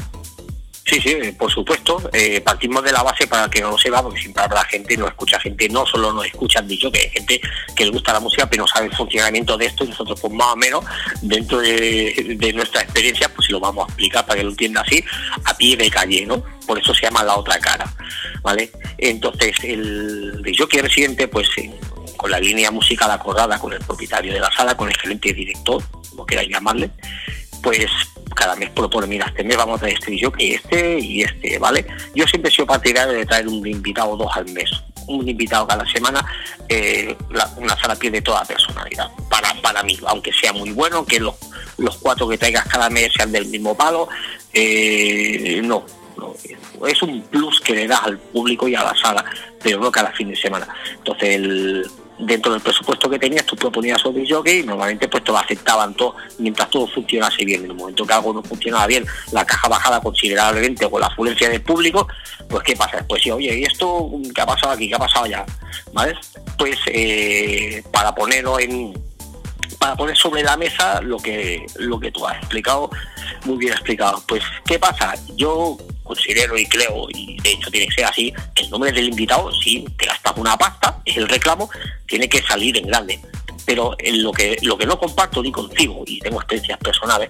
Sí, 0.86 1.00
sí, 1.00 1.16
por 1.38 1.50
supuesto. 1.50 2.10
Eh, 2.12 2.42
partimos 2.42 2.84
de 2.84 2.92
la 2.92 3.02
base 3.04 3.26
para 3.26 3.50
que 3.50 3.62
no 3.62 3.72
lo 3.72 3.78
sepa, 3.78 4.04
porque 4.04 4.20
siempre 4.20 4.44
habrá 4.44 4.66
gente, 4.66 4.98
no 4.98 5.08
escucha 5.08 5.40
gente, 5.40 5.70
no 5.70 5.86
solo 5.86 6.12
nos 6.12 6.26
escuchan 6.26 6.68
dicho 6.68 6.92
que 6.92 7.00
hay 7.00 7.10
gente 7.10 7.40
que 7.74 7.86
le 7.86 7.92
gusta 7.92 8.12
la 8.12 8.20
música, 8.20 8.50
pero 8.50 8.64
no 8.64 8.68
sabe 8.68 8.88
el 8.88 8.96
funcionamiento 8.96 9.58
de 9.58 9.68
esto, 9.68 9.86
y 9.86 9.88
nosotros, 9.88 10.20
pues 10.20 10.34
más 10.34 10.50
o 10.50 10.56
menos, 10.58 10.84
dentro 11.22 11.60
de, 11.60 12.52
nuestra 12.54 12.82
experiencia, 12.82 13.30
pues 13.34 13.50
lo 13.50 13.62
vamos 13.62 13.86
a 13.86 13.88
explicar 13.88 14.26
para 14.26 14.40
que 14.40 14.44
lo 14.44 14.50
entienda 14.52 14.82
así, 14.82 15.02
a 15.46 15.56
pie 15.56 15.78
de 15.78 15.90
calle, 15.90 16.26
¿no? 16.26 16.44
Por 16.68 16.78
eso 16.78 16.94
se 16.94 17.04
llama 17.04 17.24
la 17.24 17.38
otra 17.38 17.58
cara, 17.60 17.86
¿vale? 18.42 18.70
Entonces, 18.98 19.56
el 19.64 20.44
jockey 20.58 20.82
residente, 20.82 21.30
pues 21.30 21.48
en- 21.58 21.76
con 22.18 22.30
la 22.30 22.40
línea 22.40 22.72
musical 22.72 23.10
acordada 23.12 23.58
con 23.60 23.74
el 23.74 23.80
propietario 23.80 24.34
de 24.34 24.40
la 24.40 24.52
sala, 24.52 24.78
con 24.78 24.88
el 24.90 24.96
gerente 24.96 25.34
director, 25.34 25.82
como 26.14 26.26
queráis 26.26 26.50
llamarle, 26.50 26.90
pues 27.62 27.88
cada 28.36 28.56
mes 28.56 28.70
propone, 28.72 29.08
mira, 29.08 29.28
este 29.28 29.44
mes 29.44 29.58
vamos 29.58 29.78
a 29.78 29.80
traer 29.82 29.98
este 29.98 30.32
que 30.38 30.56
este 30.56 31.00
y 31.00 31.22
este, 31.22 31.58
¿vale? 31.60 31.86
Yo 32.16 32.26
siempre 32.28 32.50
he 32.50 32.54
sido 32.54 32.66
partidario 32.66 33.14
de 33.14 33.26
traer 33.26 33.48
un 33.48 33.66
invitado 33.66 34.10
o 34.12 34.18
dos 34.18 34.32
al 34.36 34.50
mes. 34.52 34.70
Un 35.06 35.28
invitado 35.28 35.68
cada 35.68 35.86
semana, 35.86 36.26
eh, 36.70 37.16
una 37.58 37.78
sala 37.78 37.96
pierde 37.96 38.22
toda 38.22 38.46
personalidad, 38.46 39.12
para, 39.30 39.54
para 39.62 39.84
mí, 39.84 39.98
aunque 40.08 40.32
sea 40.32 40.54
muy 40.54 40.72
bueno, 40.72 41.06
que 41.06 41.20
los, 41.20 41.36
los 41.78 41.98
cuatro 41.98 42.28
que 42.28 42.38
traigas 42.38 42.66
cada 42.68 42.90
mes 42.90 43.12
sean 43.14 43.32
del 43.32 43.48
mismo 43.48 43.76
palo, 43.76 44.08
eh, 44.54 45.60
no, 45.64 45.86
no, 46.18 46.34
es 46.88 47.02
un 47.02 47.22
plus 47.24 47.60
que 47.60 47.74
le 47.76 47.88
das 47.88 48.02
al 48.04 48.18
público 48.18 48.68
y 48.68 48.76
a 48.76 48.84
la 48.84 48.96
sala, 48.96 49.26
pero 49.62 49.80
no 49.80 49.92
cada 49.92 50.12
fin 50.12 50.30
de 50.30 50.36
semana. 50.38 50.68
Entonces, 50.98 51.36
el- 51.36 51.86
dentro 52.26 52.52
del 52.52 52.62
presupuesto 52.62 53.10
que 53.10 53.20
tenías, 53.20 53.46
tú 53.46 53.56
proponías 53.56 54.02
sobre 54.02 54.28
jockey 54.28 54.60
y 54.60 54.64
normalmente 54.64 55.08
pues 55.08 55.24
te 55.24 55.32
lo 55.32 55.38
aceptaban 55.38 55.94
todo 55.94 56.16
mientras 56.40 56.70
todo 56.70 56.88
funcionase 56.88 57.46
bien. 57.46 57.64
En 57.64 57.72
el 57.72 57.78
momento 57.78 58.06
que 58.06 58.14
algo 58.14 58.34
no 58.34 58.44
funcionaba 58.44 58.88
bien, 58.88 59.06
la 59.32 59.46
caja 59.46 59.68
bajada 59.68 60.02
considerablemente 60.02 60.90
con 60.90 61.02
la 61.02 61.08
afluencia 61.08 61.50
del 61.50 61.62
público, 61.62 62.08
pues 62.50 62.64
¿qué 62.64 62.76
pasa? 62.76 63.06
Pues 63.08 63.24
sí, 63.24 63.32
oye, 63.32 63.58
¿y 63.58 63.64
esto 63.64 64.10
qué 64.34 64.42
ha 64.42 64.46
pasado 64.46 64.74
aquí? 64.74 64.88
¿Qué 64.88 64.96
ha 64.96 65.00
pasado 65.00 65.26
allá? 65.26 65.46
¿Vale? 65.94 66.16
Pues 66.58 66.78
eh, 66.88 67.84
para 67.92 68.14
ponerlo 68.14 68.60
en, 68.60 68.94
para 69.80 69.96
poner 69.96 70.16
sobre 70.16 70.44
la 70.44 70.58
mesa 70.58 71.02
lo 71.02 71.18
que 71.18 71.66
lo 71.78 72.00
que 72.00 72.12
tú 72.12 72.26
has 72.26 72.38
explicado, 72.38 72.90
muy 73.46 73.58
bien 73.58 73.74
explicado. 73.74 74.24
Pues, 74.28 74.44
¿qué 74.66 74.80
pasa? 74.80 75.14
Yo 75.36 75.78
considero 76.04 76.58
y 76.58 76.66
creo, 76.66 77.08
y 77.10 77.38
de 77.42 77.52
hecho 77.52 77.72
tiene 77.72 77.88
que 77.88 77.96
ser 77.96 78.06
así, 78.06 78.34
el 78.56 78.70
nombre 78.70 78.92
del 78.92 79.10
invitado, 79.10 79.52
si 79.52 79.86
te 79.98 80.06
gastas 80.06 80.34
una 80.38 80.58
pasta, 80.58 81.00
es 81.06 81.18
el 81.18 81.28
reclamo, 81.28 81.70
tiene 82.06 82.30
que 82.30 82.42
salir 82.42 82.78
en 82.78 82.88
grande. 82.88 83.20
Pero 83.66 83.96
en 83.98 84.22
lo 84.22 84.32
que 84.32 84.58
lo 84.62 84.78
que 84.78 84.86
no 84.86 85.00
comparto 85.00 85.42
ni 85.42 85.52
contigo, 85.52 86.04
y 86.06 86.20
tengo 86.20 86.38
experiencias 86.40 86.78
personales, 86.80 87.30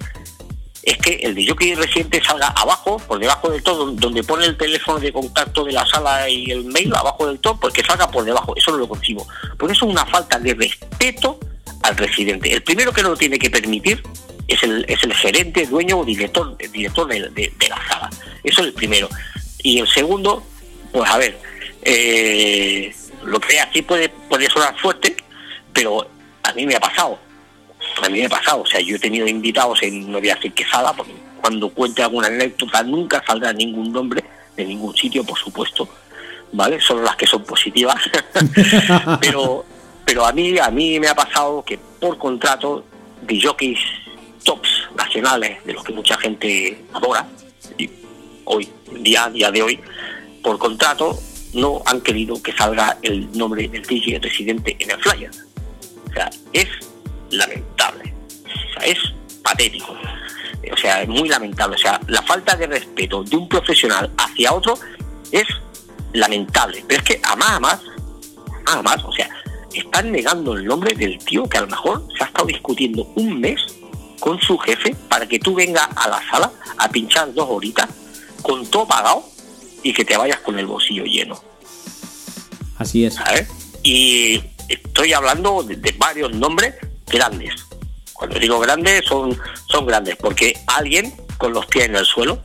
es 0.84 0.98
que 0.98 1.16
el 1.16 1.34
de 1.34 1.48
jockey 1.48 1.76
reciente 1.76 2.22
salga 2.24 2.48
abajo, 2.48 2.98
por 3.08 3.20
debajo 3.20 3.50
del 3.50 3.64
todo, 3.64 3.92
donde 3.92 4.24
pone 4.24 4.46
el 4.46 4.58
teléfono 4.58 5.00
de 5.00 5.14
contacto 5.14 5.64
de 5.64 5.72
la 5.72 5.86
sala 5.86 6.28
y 6.30 6.52
el 6.52 6.66
mail, 6.66 6.94
abajo 6.96 7.28
del 7.28 7.40
todo, 7.40 7.60
porque 7.60 7.84
salga 7.84 8.10
por 8.10 8.26
debajo. 8.26 8.54
Eso 8.56 8.72
no 8.72 8.78
lo 8.78 8.88
consigo. 8.88 9.26
Porque 9.58 9.74
eso 9.74 9.86
es 9.86 9.92
una 9.92 10.06
falta 10.06 10.40
de 10.40 10.54
respeto 10.54 11.40
al 11.84 11.96
residente. 11.98 12.52
El 12.54 12.63
primero 12.63 12.91
que 12.91 13.02
no 13.04 13.10
lo 13.10 13.17
tiene 13.17 13.38
que 13.39 13.50
permitir 13.50 14.02
es 14.48 14.62
el, 14.63 14.86
es 14.88 15.04
el 15.04 15.13
gerente, 15.13 15.65
dueño 15.67 16.00
o 16.00 16.06
director, 16.06 16.58
director 16.58 17.08
de, 17.08 17.30
de- 17.30 17.54
de 17.58 17.69
la 17.69 17.88
sala. 17.88 18.10
Eso 18.43 18.62
es 18.62 18.67
el 18.67 18.74
primero. 18.74 19.08
Y 19.62 19.80
el 19.80 19.88
segundo, 19.88 20.43
pues 20.91 21.10
a 21.10 21.17
ver, 21.17 21.38
eh, 21.84 22.93
lo 23.26 23.39
que 23.39 23.60
aquí 23.60 23.82
puede, 23.82 24.10
puede 24.10 24.50
sonar 24.50 24.78
fuerte, 24.80 25.15
pero 25.72 26.08
a 26.43 26.54
mí 26.54 26.65
me 26.65 26.76
ha 26.76 26.80
pasado 26.80 27.19
a 28.02 28.08
mí 28.10 28.19
me 28.19 28.26
ha 28.26 28.30
pasado, 28.30 28.62
o 28.62 28.65
sea, 28.65 28.80
yo 28.80 28.96
he 28.96 29.00
tenido 29.00 29.28
invitados 29.28 29.84
en, 29.84 30.10
no 30.10 30.19
voy 30.19 30.30
a 30.30 30.36
decir 30.36 30.54
qué 30.54 30.65
sala, 30.65 30.93
porque 30.93 31.12
cuando 31.41 31.69
cuente 31.69 32.02
alguna 32.02 32.28
anécdota 32.28 32.82
nunca 32.82 33.22
saldrá 33.28 33.52
ningún 33.54 33.91
nombre 33.91 34.24
de 34.56 34.65
ningún 34.65 34.96
sitio, 34.96 35.24
por 35.26 35.38
supuesto, 35.38 35.88
¿vale? 36.54 36.80
Solo 36.80 37.04
las 37.04 37.17
que 37.17 37.28
son 37.28 37.43
positivas. 37.43 38.02
pero 39.22 39.65
pero 40.06 40.26
a 40.26 40.32
mí 40.32 40.58
a 40.58 40.70
mí 40.70 41.00
me 41.00 41.08
ha 41.08 41.16
pasado 41.16 41.63
que 41.63 41.78
por 41.78 42.18
contrato 42.18 42.84
de 43.22 43.42
jockeys 43.42 43.80
tops 44.44 44.70
nacionales, 44.96 45.63
de 45.63 45.74
los 45.74 45.84
que 45.84 45.94
mucha 45.94 46.18
gente 46.18 46.84
adora, 46.94 47.28
y 47.78 47.89
hoy, 48.46 48.70
día, 49.00 49.30
día 49.30 49.52
de 49.52 49.62
hoy, 49.62 49.80
por 50.42 50.58
contrato 50.58 51.18
no 51.54 51.82
han 51.86 52.02
querido 52.02 52.42
que 52.42 52.52
salga 52.52 52.98
el 53.02 53.32
nombre 53.38 53.68
del 53.68 53.84
DJ 53.84 54.20
residente 54.20 54.76
en 54.80 54.92
el 54.92 55.00
flyer. 55.00 55.32
O 56.10 56.13
sea, 56.13 56.30
es 56.52 56.68
lamentable. 57.30 58.13
O 58.46 58.80
sea, 58.80 58.88
es 58.88 59.00
patético. 59.42 59.96
O 60.72 60.78
sea, 60.78 61.04
es 61.04 61.08
muy 61.08 61.30
lamentable. 61.30 61.76
O 61.76 61.80
sea, 61.80 62.00
la 62.08 62.22
falta 62.24 62.56
de 62.56 62.68
respeto 62.68 63.24
de 63.24 63.36
un 63.36 63.48
profesional 63.48 64.12
hacia 64.18 64.54
otro 64.54 64.78
es 65.32 65.46
lamentable. 66.13 66.84
Pero 66.88 67.02
es 67.02 67.08
que 67.08 67.22
a 67.24 67.36
más, 67.36 67.52
a 67.52 67.60
más, 67.60 67.82
a 68.66 68.82
más, 68.82 69.04
o 69.04 69.12
sea, 69.12 69.30
están 69.74 70.12
negando 70.12 70.54
el 70.54 70.66
nombre 70.66 70.96
del 70.96 71.18
tío 71.20 71.48
que 71.48 71.58
a 71.58 71.62
lo 71.62 71.68
mejor 71.68 72.08
se 72.18 72.24
ha 72.24 72.28
estado 72.28 72.48
discutiendo 72.48 73.12
un 73.16 73.40
mes 73.40 73.62
con 74.20 74.40
su 74.42 74.58
jefe 74.58 74.96
para 75.10 75.28
que 75.28 75.40
tú 75.40 75.54
vengas 75.54 75.88
a 75.96 76.08
la 76.08 76.22
sala 76.30 76.52
a 76.78 76.90
pinchar 76.90 77.34
dos 77.34 77.48
horitas 77.50 77.88
con 78.42 78.66
todo 78.68 78.88
pagado 78.88 79.24
y 79.84 79.94
que 79.94 80.06
te 80.06 80.16
vayas 80.18 80.40
con 80.40 80.58
el 80.58 80.66
bolsillo 80.66 81.04
lleno. 81.04 81.40
Así 82.78 83.06
es. 83.06 83.16
¿sabes? 83.16 83.48
Y 83.84 84.42
estoy 84.70 85.14
hablando 85.14 85.64
de, 85.64 85.76
de 85.76 85.92
varios 85.98 86.34
nombres 86.34 86.76
grandes. 87.08 87.54
Cuando 88.14 88.40
digo 88.40 88.60
grandes, 88.60 89.04
son, 89.06 89.38
son 89.68 89.86
grandes, 89.86 90.16
porque 90.16 90.58
alguien 90.68 91.14
con 91.38 91.54
los 91.54 91.66
pies 91.66 91.86
en 91.86 91.96
el 91.96 92.06
suelo, 92.06 92.42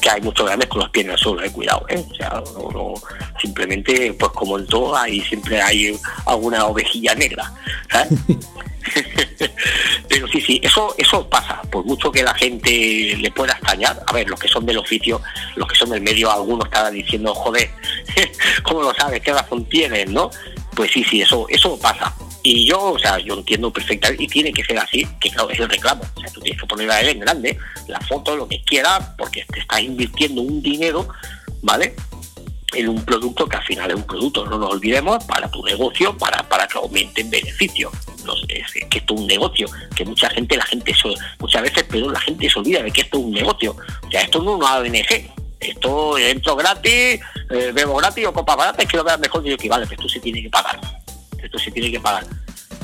que 0.00 0.10
hay 0.10 0.20
muchos 0.20 0.46
grandes 0.46 0.68
con 0.68 0.80
los 0.80 0.90
pies 0.90 1.06
en 1.06 1.12
el 1.12 1.18
suelo, 1.18 1.42
eh, 1.42 1.50
cuidado, 1.52 1.84
¿eh? 1.88 2.04
O 2.10 2.14
sea, 2.14 2.42
no- 2.54 2.70
no- 2.70 2.94
simplemente, 3.40 4.12
pues 4.14 4.32
como 4.32 4.58
en 4.58 4.66
todo, 4.66 4.96
ahí 4.96 5.20
siempre 5.22 5.60
hay 5.60 5.98
alguna 6.26 6.66
ovejilla 6.66 7.14
negra, 7.14 7.52
¿sabes? 7.90 8.08
Pero 10.08 10.26
sí, 10.28 10.40
sí, 10.40 10.60
eso, 10.62 10.94
eso 10.96 11.28
pasa, 11.28 11.60
por 11.70 11.84
mucho 11.84 12.10
que 12.10 12.22
la 12.22 12.34
gente 12.34 13.16
le 13.18 13.30
pueda 13.30 13.52
extrañar, 13.52 14.02
a 14.06 14.12
ver, 14.12 14.28
los 14.28 14.40
que 14.40 14.48
son 14.48 14.64
del 14.66 14.78
oficio, 14.78 15.20
los 15.56 15.68
que 15.68 15.74
son 15.76 15.90
del 15.90 16.00
medio, 16.00 16.30
algunos 16.30 16.64
estarán 16.66 16.94
diciendo, 16.94 17.34
joder, 17.34 17.70
¿cómo 18.62 18.82
lo 18.82 18.94
sabes? 18.94 19.20
¿Qué 19.20 19.32
razón 19.32 19.64
tienes, 19.66 20.08
no? 20.10 20.30
Pues 20.74 20.90
sí, 20.92 21.04
sí, 21.04 21.20
eso, 21.22 21.46
eso 21.48 21.78
pasa. 21.78 22.14
Y 22.42 22.68
yo, 22.68 22.92
o 22.92 22.98
sea, 22.98 23.18
yo 23.18 23.34
entiendo 23.34 23.72
perfectamente, 23.72 24.24
y 24.24 24.28
tiene 24.28 24.52
que 24.52 24.64
ser 24.64 24.78
así, 24.78 25.06
que 25.20 25.30
claro, 25.30 25.50
es 25.50 25.58
el 25.58 25.68
reclamo. 25.68 26.02
O 26.14 26.20
sea, 26.20 26.30
tú 26.30 26.40
tienes 26.40 26.60
que 26.60 26.66
poner 26.66 26.90
a 26.90 27.00
él 27.00 27.08
en 27.08 27.20
grande, 27.20 27.58
la 27.88 28.00
foto, 28.00 28.36
lo 28.36 28.48
que 28.48 28.62
quieras, 28.62 29.10
porque 29.18 29.44
te 29.52 29.60
estás 29.60 29.80
invirtiendo 29.80 30.42
un 30.42 30.62
dinero, 30.62 31.08
¿vale? 31.62 31.94
En 32.74 32.88
un 32.88 33.04
producto 33.04 33.48
que 33.48 33.56
al 33.56 33.64
final 33.64 33.90
es 33.90 33.96
un 33.96 34.04
producto, 34.04 34.46
no 34.46 34.58
nos 34.58 34.72
olvidemos, 34.72 35.24
para 35.24 35.50
tu 35.50 35.64
negocio, 35.64 36.16
para, 36.16 36.48
para 36.48 36.68
que 36.68 36.78
aumenten 36.78 37.28
beneficios. 37.28 37.92
No 38.24 38.36
sé, 38.36 38.60
es 38.60 38.86
que 38.88 38.98
esto 38.98 39.14
es 39.14 39.20
un 39.20 39.26
negocio, 39.26 39.66
que 39.96 40.04
mucha 40.04 40.30
gente, 40.30 40.56
la 40.56 40.64
gente, 40.66 40.94
muchas 41.40 41.62
veces, 41.62 41.84
pero 41.90 42.10
la 42.10 42.20
gente 42.20 42.48
se 42.48 42.58
olvida 42.58 42.82
de 42.82 42.90
que 42.92 43.00
esto 43.00 43.18
es 43.18 43.24
un 43.24 43.32
negocio. 43.32 43.74
O 44.06 44.10
sea, 44.10 44.22
esto 44.22 44.42
no 44.42 44.52
es 44.52 44.58
una 44.58 44.78
ONG. 44.78 45.38
Esto 45.60 46.16
entro 46.16 46.54
gratis, 46.54 47.20
eh, 47.50 47.72
bebo 47.74 47.96
gratis 47.96 48.24
o 48.26 48.32
copa 48.32 48.54
barata, 48.54 48.80
es 48.80 48.88
que 48.88 48.96
lo 48.96 49.02
veas 49.02 49.18
mejor 49.18 49.42
yo 49.42 49.56
que 49.56 49.68
vale, 49.68 49.86
pero 49.88 50.00
esto 50.00 50.08
se 50.08 50.20
tiene 50.20 50.40
que 50.40 50.50
pagar 50.50 50.78
esto 51.42 51.58
se 51.58 51.70
tiene 51.70 51.90
que 51.90 52.00
pagar. 52.00 52.26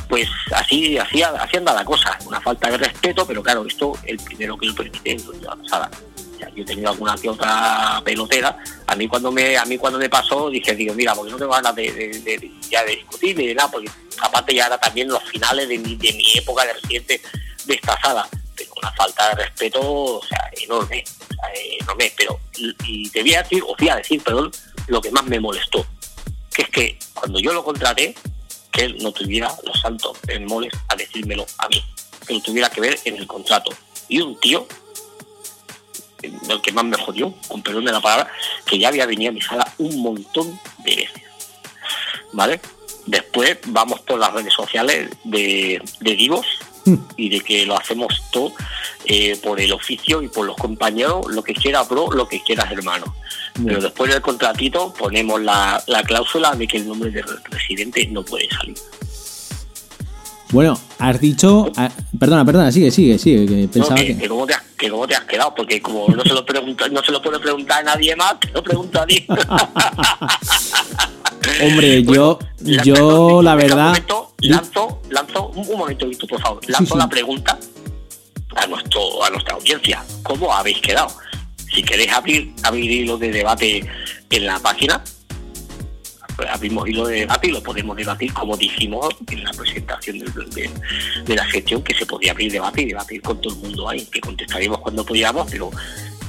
Pues 0.09 0.29
así, 0.55 0.99
así, 0.99 1.23
así 1.23 1.57
anda 1.57 1.73
la 1.73 1.85
cosa, 1.85 2.19
una 2.27 2.41
falta 2.41 2.71
de 2.71 2.77
respeto, 2.79 3.27
pero 3.27 3.43
claro, 3.43 3.65
esto 3.67 3.93
el 4.05 4.19
primero 4.19 4.57
que 4.59 4.67
lo 4.67 4.75
permite 4.75 5.13
es 5.15 5.25
la 5.43 5.91
yo 6.55 6.63
he 6.63 6.67
tenido 6.67 6.91
alguna 6.91 7.17
que 7.17 7.29
otra 7.29 8.01
pelotera, 8.05 8.57
a 8.87 8.95
mí 8.95 9.09
cuando 9.09 9.33
me, 9.33 9.57
a 9.57 9.65
mí 9.65 9.77
cuando 9.77 9.99
me 9.99 10.09
pasó 10.09 10.51
dije, 10.51 10.75
digo, 10.77 10.95
mira, 10.95 11.15
porque 11.15 11.33
no 11.33 11.39
tengo 11.39 11.51
ganas 11.53 11.75
de, 11.75 11.91
de- 11.91 12.19
de- 12.21 12.51
ya 12.71 12.85
de 12.85 12.97
discutir 12.97 13.35
de 13.35 13.55
nada, 13.55 13.71
porque 13.71 13.91
aparte 14.21 14.55
ya 14.55 14.67
era 14.67 14.79
también 14.79 15.09
los 15.09 15.23
finales 15.25 15.69
de 15.69 15.79
mi, 15.79 15.97
de 15.97 16.13
mi 16.13 16.25
época 16.37 16.65
de 16.65 16.75
residente 16.75 17.21
de 17.65 17.75
esta 17.75 18.01
sala, 18.01 18.29
pero 18.55 18.71
una 18.77 18.93
falta 18.93 19.31
de 19.31 19.35
respeto, 19.47 19.81
o 19.83 20.23
sea, 20.25 20.49
enorme, 20.63 21.03
o 21.07 21.35
sea, 21.35 21.51
enorme, 21.81 22.13
pero 22.17 22.39
y, 22.57 22.75
y 22.85 23.11
te 23.11 23.23
voy 23.23 23.35
a 23.35 23.43
decir, 23.43 23.63
os 23.67 23.77
voy 23.77 23.89
a 23.89 23.97
decir, 23.97 24.23
perdón, 24.23 24.53
lo 24.87 25.01
que 25.01 25.11
más 25.11 25.25
me 25.25 25.41
molestó, 25.41 25.85
que 26.55 26.63
es 26.63 26.69
que 26.69 26.99
cuando 27.15 27.41
yo 27.41 27.53
lo 27.53 27.65
contraté, 27.65 28.15
que 28.75 28.85
él 28.85 28.97
no 29.01 29.13
tuviera 29.13 29.55
los 29.65 29.81
santos 29.81 30.19
bemoles 30.27 30.73
a 30.89 30.97
decírmelo 30.97 31.47
a 31.59 31.69
mí, 31.69 31.83
que 32.27 32.35
lo 32.35 32.41
tuviera 32.41 32.69
que 32.69 32.81
ver 32.81 32.99
en 33.05 33.17
el 33.17 33.27
contrato. 33.27 33.71
Y 34.09 34.21
un 34.21 34.39
tío, 34.41 34.67
el 36.23 36.61
que 36.61 36.73
más 36.73 36.85
me 36.85 36.97
jodió, 36.97 37.33
con 37.47 37.63
perdón 37.63 37.85
de 37.85 37.93
la 37.93 38.01
palabra, 38.01 38.31
que 38.67 38.79
ya 38.79 38.89
había 38.89 39.07
venido 39.07 39.31
a 39.31 39.33
mi 39.33 39.41
sala 39.41 39.73
un 39.79 40.03
montón 40.03 40.59
de 40.85 40.97
veces. 40.97 41.23
¿Vale? 42.33 42.61
Después 43.07 43.59
vamos 43.67 44.01
por 44.01 44.19
las 44.19 44.33
redes 44.33 44.53
sociales 44.53 45.11
de, 45.25 45.81
de 46.01 46.17
divos 46.17 46.47
y 47.17 47.29
de 47.29 47.41
que 47.41 47.65
lo 47.67 47.79
hacemos 47.79 48.23
todo 48.31 48.53
eh, 49.05 49.39
por 49.43 49.61
el 49.61 49.73
oficio 49.73 50.23
y 50.23 50.29
por 50.29 50.47
los 50.47 50.57
compañeros, 50.57 51.27
lo 51.29 51.43
que 51.43 51.55
quieras, 51.55 51.89
bro, 51.89 52.11
lo 52.11 52.29
que 52.29 52.43
quieras, 52.43 52.71
hermano. 52.73 53.15
Pero 53.65 53.81
después 53.81 54.11
del 54.13 54.21
contratito 54.21 54.93
ponemos 54.99 55.41
la, 55.41 55.83
la 55.87 56.03
cláusula 56.03 56.55
de 56.55 56.67
que 56.67 56.79
el 56.79 56.89
nombre 56.89 57.11
del 57.11 57.25
residente 57.51 58.07
no 58.09 58.25
puede 58.25 58.49
salir. 58.51 58.75
Bueno, 60.51 60.79
has 60.99 61.21
dicho. 61.21 61.71
ah, 61.77 61.91
perdona, 62.19 62.45
perdona, 62.45 62.71
sigue, 62.73 62.91
sigue, 62.91 63.19
sigue. 63.19 63.47
Que 63.47 63.63
No, 63.67 63.71
pensaba 63.71 63.95
que, 63.97 64.07
que. 64.09 64.19
que 64.19 64.29
cómo 64.29 64.47
te 64.47 64.55
has, 64.55 64.63
que 64.77 64.89
cómo 64.91 65.07
te 65.07 65.15
has 65.17 65.25
quedado, 65.25 65.55
porque 65.55 65.81
como 65.83 66.07
no 66.09 66.23
se 66.23 66.29
lo 66.31 66.45
pregunta, 66.47 66.89
no 66.89 67.03
se 67.03 67.11
lo 67.13 67.21
puede 67.23 67.39
preguntar 67.41 67.81
a 67.81 67.83
nadie 67.95 68.15
más, 68.17 68.39
te 68.41 68.49
lo 68.53 68.63
pregunto 68.63 69.01
a 69.01 69.07
ti. 69.07 69.27
Hombre, 71.63 72.03
yo, 72.03 72.39
La- 72.61 72.83
yo 72.83 73.43
la 73.43 73.57
deja 73.57 73.65
un 73.65 73.71
verdad. 73.71 73.87
momento, 73.89 74.33
lanzo, 74.41 75.01
lanzo, 75.11 75.49
un, 75.49 75.79
momento, 75.79 76.07
Víctor, 76.07 76.29
por 76.29 76.41
favor. 76.41 76.61
Lanzo 76.69 76.95
sí. 76.95 76.99
la 76.99 77.09
pregunta 77.09 77.59
a 78.57 78.67
nuestro, 78.67 79.25
a 79.25 79.31
nuestra 79.31 79.55
audiencia. 79.55 80.05
¿Cómo 80.23 80.53
habéis 80.53 80.81
quedado? 80.81 81.09
Si 81.75 81.83
queréis 81.83 82.13
abrir, 82.13 82.53
abrir 82.63 82.89
hilo 82.89 83.19
de 83.19 83.33
debate 83.33 83.85
en 84.31 84.47
la 84.47 84.61
página, 84.61 85.03
abrimos 86.53 86.89
hilo 86.89 87.07
de 87.07 87.21
debate 87.21 87.49
y 87.49 87.51
lo 87.51 87.63
podemos 87.63 87.97
debatir 87.97 88.33
como 88.33 88.57
dijimos 88.57 89.09
en 89.29 89.43
la 89.43 89.51
presentación 89.51 90.21
de, 90.21 91.35
la 91.35 91.45
gestión, 91.47 91.83
que 91.83 91.95
se 91.95 92.07
podía 92.07 92.31
abrir 92.31 92.53
debate 92.53 92.83
y 92.83 92.87
debatir 92.87 93.21
con 93.23 93.41
todo 93.41 93.55
el 93.55 93.61
mundo 93.61 93.89
ahí, 93.89 94.07
que 94.07 94.21
contestaríamos 94.21 94.79
cuando 94.79 95.05
pudiéramos, 95.05 95.51
pero 95.51 95.71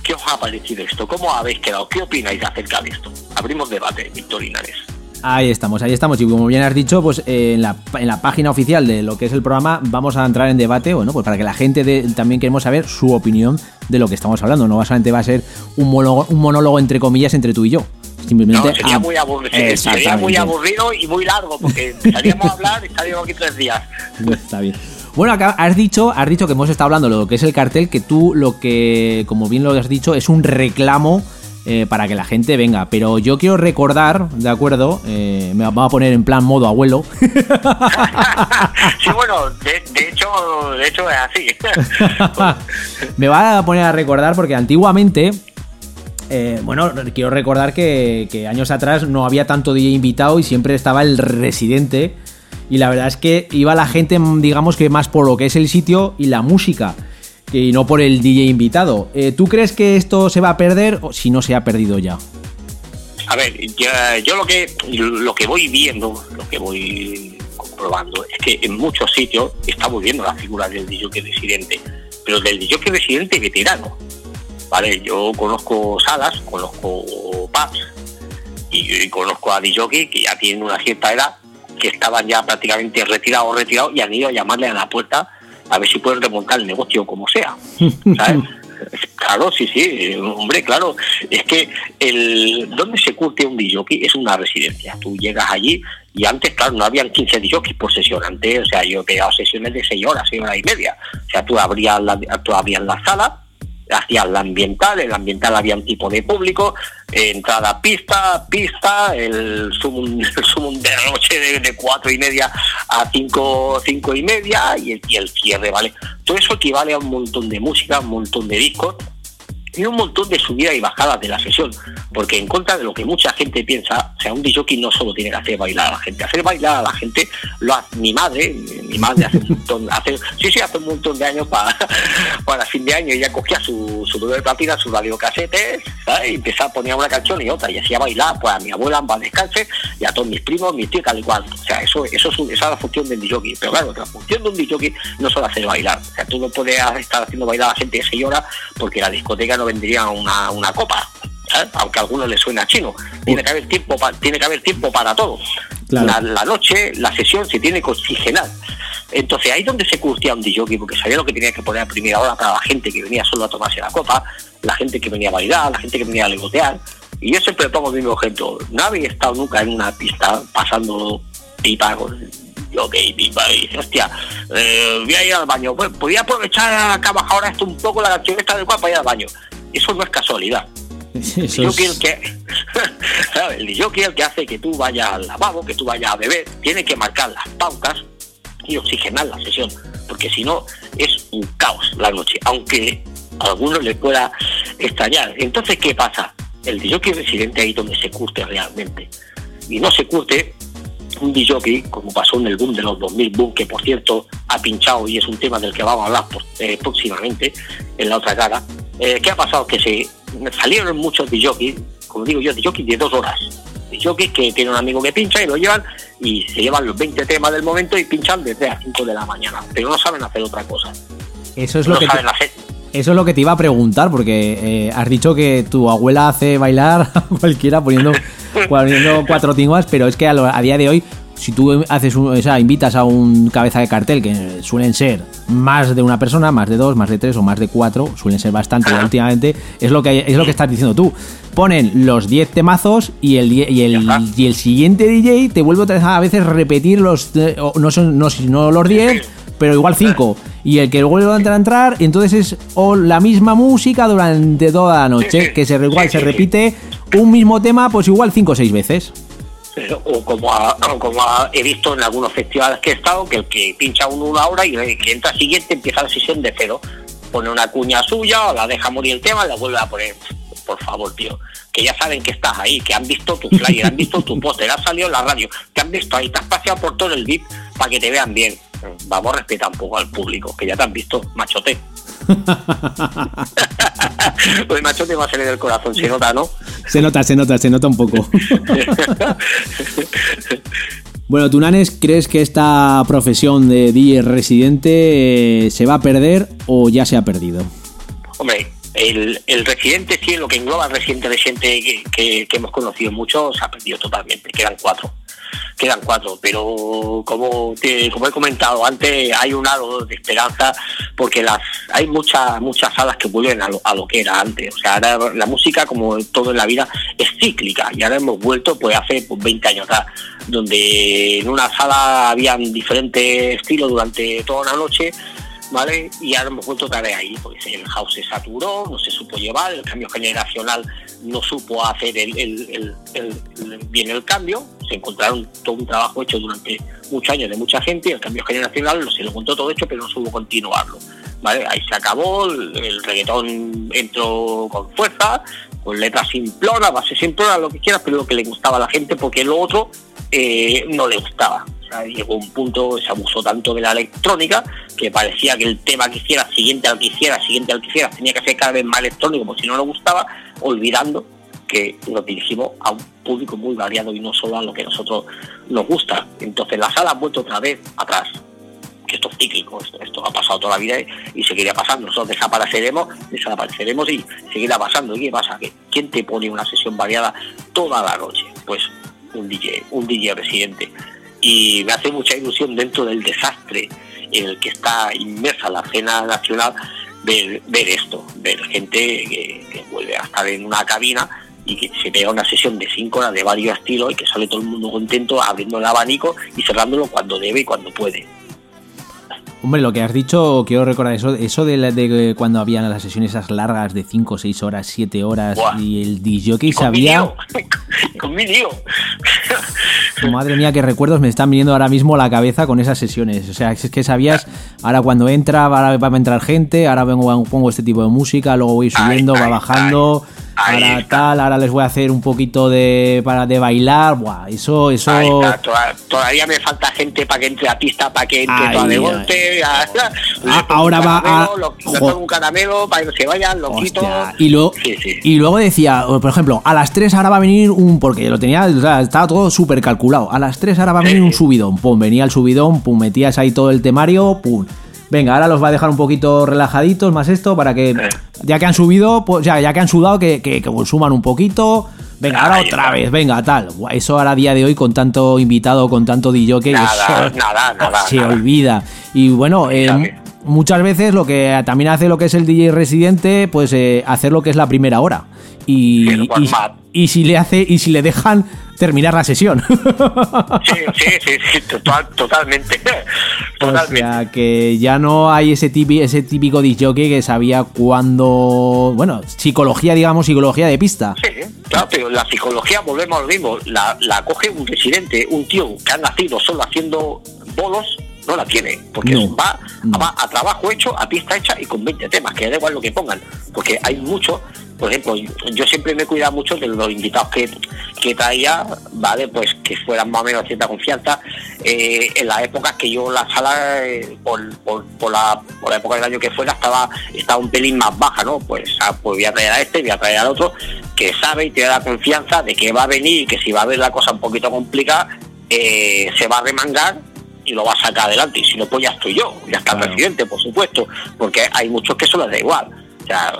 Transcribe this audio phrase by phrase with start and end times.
[0.03, 1.07] ¿qué os ha parecido esto?
[1.07, 1.87] ¿Cómo habéis quedado?
[1.89, 3.11] ¿Qué opináis acerca de esto?
[3.35, 4.94] Abrimos debate, Víctor Linares.
[5.21, 6.19] Ahí estamos, ahí estamos.
[6.21, 9.17] Y como bien has dicho, pues eh, en, la, en la página oficial de lo
[9.17, 11.83] que es el programa vamos a entrar en debate, bueno, pues para que la gente
[11.83, 14.67] de- también queremos saber su opinión de lo que estamos hablando.
[14.67, 15.43] No solamente va a ser
[15.77, 17.83] un monólogo, un monólogo entre comillas entre tú y yo.
[18.27, 18.67] Simplemente.
[18.69, 20.37] No, sería ah, muy, aburrido, sería muy Exactamente.
[20.39, 23.81] aburrido y muy largo, porque empezaríamos a hablar y estaríamos aquí tres días.
[24.31, 24.75] Está bien.
[25.15, 27.53] Bueno, acá has dicho, has dicho que hemos estado hablando de lo que es el
[27.53, 31.23] cartel, que tú lo que, como bien lo has dicho, es un reclamo
[31.67, 32.89] eh, para que la gente venga.
[32.91, 35.01] Pero yo quiero recordar, ¿de acuerdo?
[35.07, 37.03] Eh, me va a poner en plan modo abuelo.
[37.19, 40.29] sí, bueno, de, de hecho,
[40.77, 41.47] de hecho es así.
[43.17, 45.31] me va a poner a recordar porque antiguamente,
[46.29, 50.75] eh, bueno, quiero recordar que, que años atrás no había tanto DJ invitado y siempre
[50.75, 52.15] estaba el residente.
[52.69, 55.55] Y la verdad es que iba la gente, digamos que más por lo que es
[55.55, 56.93] el sitio y la música,
[57.51, 59.09] y no por el DJ invitado.
[59.13, 61.99] Eh, ¿Tú crees que esto se va a perder o si no se ha perdido
[61.99, 62.17] ya?
[63.27, 68.37] A ver, ya- yo lo que lo que voy viendo, lo que voy comprobando, es
[68.37, 71.79] que en muchos sitios está volviendo la figura del DJ residente,
[72.25, 73.97] pero del DJ residente veterano.
[74.69, 77.03] Vale, yo conozco salas, conozco
[77.51, 77.79] pubs
[78.71, 81.35] y, y conozco a DJ que ya tienen una cierta edad,
[81.79, 85.29] que estaban ya prácticamente retirados retirados y han ido a llamarle a la puerta
[85.69, 87.55] a ver si pueden remontar el negocio como sea.
[88.17, 88.43] ¿sabes?
[89.15, 90.95] Claro, sí, sí, hombre, claro.
[91.29, 94.97] Es que el donde se curte un DJ es una residencia.
[94.99, 95.81] Tú llegas allí
[96.13, 98.23] y antes, claro, no habían 15 DJs por sesión.
[98.23, 100.97] Antes, o sea, yo he pegado sesiones de 6 horas, 6 horas y media.
[101.13, 103.44] O sea, tú abrías la, tú abrías la sala,
[103.89, 106.75] hacías la ambiental, en la ambiental había un tipo de público,
[107.11, 110.17] entrada pista, pista, el sumum
[110.81, 112.51] de la noche de, de cuatro y media
[112.89, 115.93] a cinco, cinco y media y el, y el cierre, ¿vale?
[116.23, 118.95] Todo eso equivale a un montón de música, un montón de discos
[119.77, 121.71] y un montón de subidas y bajadas de la sesión,
[122.13, 125.13] porque en contra de lo que mucha gente piensa, o sea, un DJ no solo
[125.13, 127.27] tiene que hacer bailar a la gente, hacer bailar a la gente
[127.59, 130.17] lo hace mi madre, mi madre hace un montón, hace,
[130.77, 131.75] un montón de años para,
[132.45, 136.31] para fin de año, ella cogía su, su de platina, sus radiocasetes, ¿sabes?
[136.31, 139.03] y empezaba a poner una canción y otra, y hacía bailar pues a mi abuela
[139.15, 139.67] en descanse
[139.99, 142.39] y a todos mis primos, mis tíos, tal y cual, o sea, eso, eso es,
[142.39, 145.29] un- esa es la función del DJ, pero claro, la función de un DJ no
[145.29, 148.03] solo hacer bailar, o sea, tú no puedes estar haciendo bailar a la gente de
[148.03, 148.43] 6 horas
[148.77, 151.09] porque la discoteca no vendría una, una copa.
[151.73, 154.91] Aunque a algunos les suena chino, tiene que haber tiempo, pa- tiene que haber tiempo
[154.91, 155.39] para todo.
[155.87, 156.07] Claro.
[156.07, 158.49] La, la noche, la sesión se tiene que oxigenar.
[159.11, 161.85] Entonces ahí donde se curtía un DJ, porque sabía lo que tenía que poner a
[161.85, 164.23] primera hora para la gente que venía solo a tomarse la copa,
[164.63, 166.79] la gente que venía a bailar, la gente que venía a legotear.
[167.21, 168.57] Y yo siempre pongo el mismo ejemplo.
[168.71, 171.21] No habéis estado nunca en una pista pasando
[171.61, 172.29] pipa con
[172.75, 174.09] jockey, pipa, y dice, hostia,
[174.55, 175.75] eh, voy a ir al baño.
[175.75, 178.79] Pues voy a aprovechar ha bajado ahora esto un poco la canción esta del cual
[178.79, 179.27] para ir al baño.
[179.73, 180.67] Eso no es casualidad.
[181.15, 182.21] Eso Yo es- quiero que
[183.33, 183.59] ¿sabes?
[183.59, 186.45] el yo el que hace que tú vayas al lavabo, que tú vayas a beber,
[186.61, 188.03] tiene que marcar las pautas
[188.67, 189.71] y oxigenar la sesión,
[190.07, 190.65] porque si no
[190.97, 193.03] es un caos la noche, aunque
[193.39, 194.31] a algunos les pueda
[194.79, 195.33] extrañar.
[195.37, 196.33] Entonces, ¿qué pasa?
[196.65, 199.07] El DJ residente ahí donde se curte realmente.
[199.69, 200.53] Y no se curte
[201.21, 204.59] un DJ, como pasó en el boom de los 2000 boom, que por cierto ha
[204.61, 207.53] pinchado y es un tema del que vamos a hablar por- eh, próximamente
[207.97, 208.61] en la otra cara.
[208.99, 209.65] Eh, ¿Qué ha pasado?
[209.67, 210.07] Que se
[210.61, 211.75] salieron muchos DJs,
[212.07, 213.39] como digo yo, DJs de dos horas.
[213.91, 215.83] DJs que tiene un amigo que pincha y lo llevan
[216.19, 219.25] y se llevan los 20 temas del momento y pinchan desde las 5 de la
[219.25, 220.91] mañana, pero no saben hacer otra cosa.
[221.55, 222.51] Eso es lo que te- hacer.
[222.93, 226.29] Eso es lo que te iba a preguntar, porque eh, has dicho que tu abuela
[226.29, 228.13] hace bailar a cualquiera poniendo,
[228.69, 231.03] poniendo cuatro tinguas, pero es que a, lo- a día de hoy,
[231.35, 235.21] si tú haces un- o sea, invitas a un cabeza de cartel, que suelen ser
[235.49, 238.39] más de una persona, más de dos, más de tres o más de cuatro, suelen
[238.39, 241.11] ser bastante últimamente, es lo que es lo que estás diciendo tú.
[241.53, 246.19] Ponen los 10 temazos y el, y el, y el siguiente DJ te vuelve a
[246.19, 249.21] veces repetir los, eh, no son no, no los 10,
[249.57, 250.35] pero igual 5.
[250.65, 254.69] Y el que vuelve a entrar a entrar, entonces es o la misma música durante
[254.71, 256.75] toda la noche, que se igual se repite
[257.19, 259.13] un mismo tema, pues igual 5 o 6 veces.
[260.05, 263.37] O como, ha- o como ha- he visto en algunos festivales que he estado, que
[263.37, 266.53] el que pincha uno una hora y el que entra siguiente empieza la sesión de
[266.57, 266.79] cero.
[267.31, 270.15] Pone una cuña suya, la deja morir el tema la vuelve a poner.
[270.65, 271.37] Por favor, tío.
[271.73, 274.71] Que ya saben que estás ahí, que han visto tu flyer, han visto tu póster,
[274.71, 277.25] has salido en la radio, te han visto ahí, te has paseado por todo el
[277.25, 277.43] VIP
[277.77, 278.57] para que te vean bien.
[279.07, 281.77] Vamos a respetar un poco al público, que ya te han visto, machote.
[284.67, 286.49] pues machote va a salir del corazón, se nota, ¿no?
[286.87, 288.27] Se nota, se nota, se nota un poco.
[291.27, 296.47] Bueno, tú, Nanes, ¿crees que esta profesión de DJ residente eh, se va a perder
[296.67, 297.63] o ya se ha perdido?
[298.37, 302.69] Hombre, el, el residente sí, lo que engloba el residente residente que, que- que hemos
[302.69, 304.51] conocido mucho, se ha perdido totalmente.
[304.51, 305.11] Quedan cuatro.
[305.77, 310.73] Quedan cuatro, pero como te- como he comentado antes, hay un halo de esperanza
[311.15, 311.59] porque las
[311.93, 314.73] hay muchas muchas salas que vuelven a lo, a lo que era antes.
[314.73, 318.39] O sea, ahora la música, como todo en la vida, es cíclica y ahora hemos
[318.39, 320.05] vuelto pues hace pues, 20 años atrás,
[320.47, 325.11] donde en una sala habían diferentes estilos durante toda la noche
[325.71, 326.09] ¿vale?
[326.21, 329.35] Y ahora hemos vuelto otra vez ahí, porque el house se saturó, no se supo
[329.35, 330.85] llevar, el cambio generacional
[331.25, 332.95] no supo hacer el, el-
[333.89, 336.79] bien el cambio, se encontraron todo un trabajo hecho durante
[337.11, 340.01] muchos años de mucha gente y el cambio generacional se lo encontró todo hecho, pero
[340.03, 340.97] no supo continuarlo,
[341.41, 341.65] ¿vale?
[341.67, 345.43] Ahí se acabó, el, el reggaetón entró con fuerza,
[345.83, 348.87] con letras simplonas, bases simplonas, lo que quieras, pero lo que le gustaba a la
[348.89, 349.89] gente, porque lo otro
[350.31, 351.65] eh, no le gustaba.
[351.83, 354.63] O sea, llegó un punto, se abusó tanto de la electrónica
[354.95, 358.09] que parecía que el tema que hiciera, siguiente al que hiciera, siguiente al que hiciera,
[358.09, 360.25] tenía que ser cada vez más electrónico, porque si no le gustaba,
[360.61, 361.25] olvidando
[361.67, 364.85] que nos dirigimos a un público muy variado y no solo a lo que a
[364.85, 365.25] nosotros
[365.69, 366.27] nos gusta.
[366.39, 368.29] Entonces la sala ha vuelto otra vez atrás.
[369.07, 370.95] Que esto es cíclico, esto, esto ha pasado toda la vida
[371.33, 372.07] y, seguirá pasando.
[372.07, 375.15] Nosotros desapareceremos, desapareceremos y seguirá pasando.
[375.15, 375.57] ¿Y qué pasa?
[375.59, 377.33] ¿Que ¿Quién te pone una sesión variada
[377.73, 378.45] toda la noche?
[378.65, 378.83] Pues
[379.33, 380.91] un DJ, un DJ residente.
[381.41, 383.89] Y me hace mucha ilusión dentro del desastre
[384.37, 386.73] en el que está inmersa la escena nacional
[387.23, 391.29] ver, ver esto, ver gente que, que vuelve a estar en una cabina
[391.65, 394.47] y que se pega una sesión de cinco horas de varios estilos y que sale
[394.47, 398.27] todo el mundo contento abriendo el abanico y cerrándolo cuando debe y cuando puede.
[399.65, 403.01] Hombre, lo que has dicho, quiero recordar eso, eso de, la- de cuando habían las
[403.01, 405.79] sesiones esas largas de 5, 6 horas, 7 horas Buah.
[405.79, 407.33] y el DJ sabía...
[408.19, 408.69] con mi lío.
[410.31, 413.49] Madre mía, qué recuerdos me están viniendo ahora mismo a la cabeza con esas sesiones.
[413.49, 414.45] O sea, es que sabías,
[414.83, 418.55] ahora cuando entra, ahora va a entrar gente, ahora vengo, pongo este tipo de música,
[418.55, 420.23] luego voy subiendo, va bajando,
[420.55, 421.07] ahí está.
[421.17, 424.15] tal, ahora les voy a hacer un poquito de para de bailar.
[424.17, 425.11] Buah, eso, eso.
[425.63, 428.97] Toda- todavía me falta gente para que entre a pista, para que entre toda de
[428.97, 429.61] golpe.
[429.63, 434.01] Ah, ahora va a- caramelo, lo- un caramelo para que se vayan, lo quito.
[434.37, 435.19] Y, luego, Sí, sí.
[435.23, 437.99] y luego decía, por ejemplo, a las 3 ahora va a venir un.
[437.99, 440.31] Porque lo tenía, o sea, estaba todo súper calculado.
[440.31, 441.77] A las 3 ahora va a venir un subidón.
[441.77, 444.65] Pum, venía el subidón, pum, metías ahí todo el temario, pum.
[445.15, 447.95] Venga, ahora los va a dejar un poquito relajaditos, más esto, para que,
[448.43, 451.21] ya que han subido, pues ya, ya que han sudado, que, que, que consuman un
[451.21, 451.87] poquito.
[452.19, 453.69] Venga, ahora otra vez, venga, tal.
[453.91, 457.37] Eso ahora a día de hoy, con tanto invitado, con tanto DJ, que Nada, eso
[457.37, 458.33] nada, nada, se nada.
[458.33, 458.83] olvida.
[459.13, 463.47] Y bueno, eh, muchas veces lo que también hace lo que es el DJ residente,
[463.49, 465.23] pues eh, hacer lo que es la primera hora.
[465.65, 466.27] Y.
[466.95, 468.45] y si le hace y si le dejan
[468.79, 469.61] terminar la sesión.
[470.65, 472.79] Sí, sí, sí, sí, total- totalmente.
[473.61, 473.97] o Totalmente.
[473.99, 479.93] sea que ya no hay ese típico, ese típico disjockey que sabía cuándo, bueno, psicología,
[479.93, 481.15] digamos, psicología de pista.
[481.23, 481.29] Sí,
[481.69, 485.75] claro, pero la psicología, volvemos a lo mismo, la, la coge un residente, un tío
[485.85, 487.21] que ha nacido solo haciendo
[487.55, 489.99] bolos, no la tiene, porque No, va, no.
[489.99, 492.81] va a trabajo hecho, a pista hecha y con 20 temas, que da igual lo
[492.81, 493.21] que pongan,
[493.53, 494.41] porque hay muchos,
[494.79, 497.49] por ejemplo, yo siempre me he cuidado mucho de los invitados que,
[498.01, 499.27] que traía, ¿vale?
[499.27, 501.19] Pues que fueran más o menos cierta confianza,
[501.63, 505.77] eh, en las épocas que yo la sala, eh, por, por, por la, por la
[505.77, 508.39] época del año que fuera, estaba, estaba un pelín más baja, ¿no?
[508.39, 510.53] Pues, ah, pues voy a traer a este, voy a traer al otro,
[510.95, 513.61] que sabe y tiene la confianza de que va a venir y que si va
[513.61, 515.17] a ver la cosa un poquito complicada,
[515.49, 516.97] eh, se va a remangar
[517.45, 518.39] y lo va a sacar adelante.
[518.39, 521.69] Y si no, pues ya estoy yo, ya está el presidente, por supuesto, porque hay
[521.69, 522.69] muchos que eso les da igual.
[523.03, 523.37] O sea,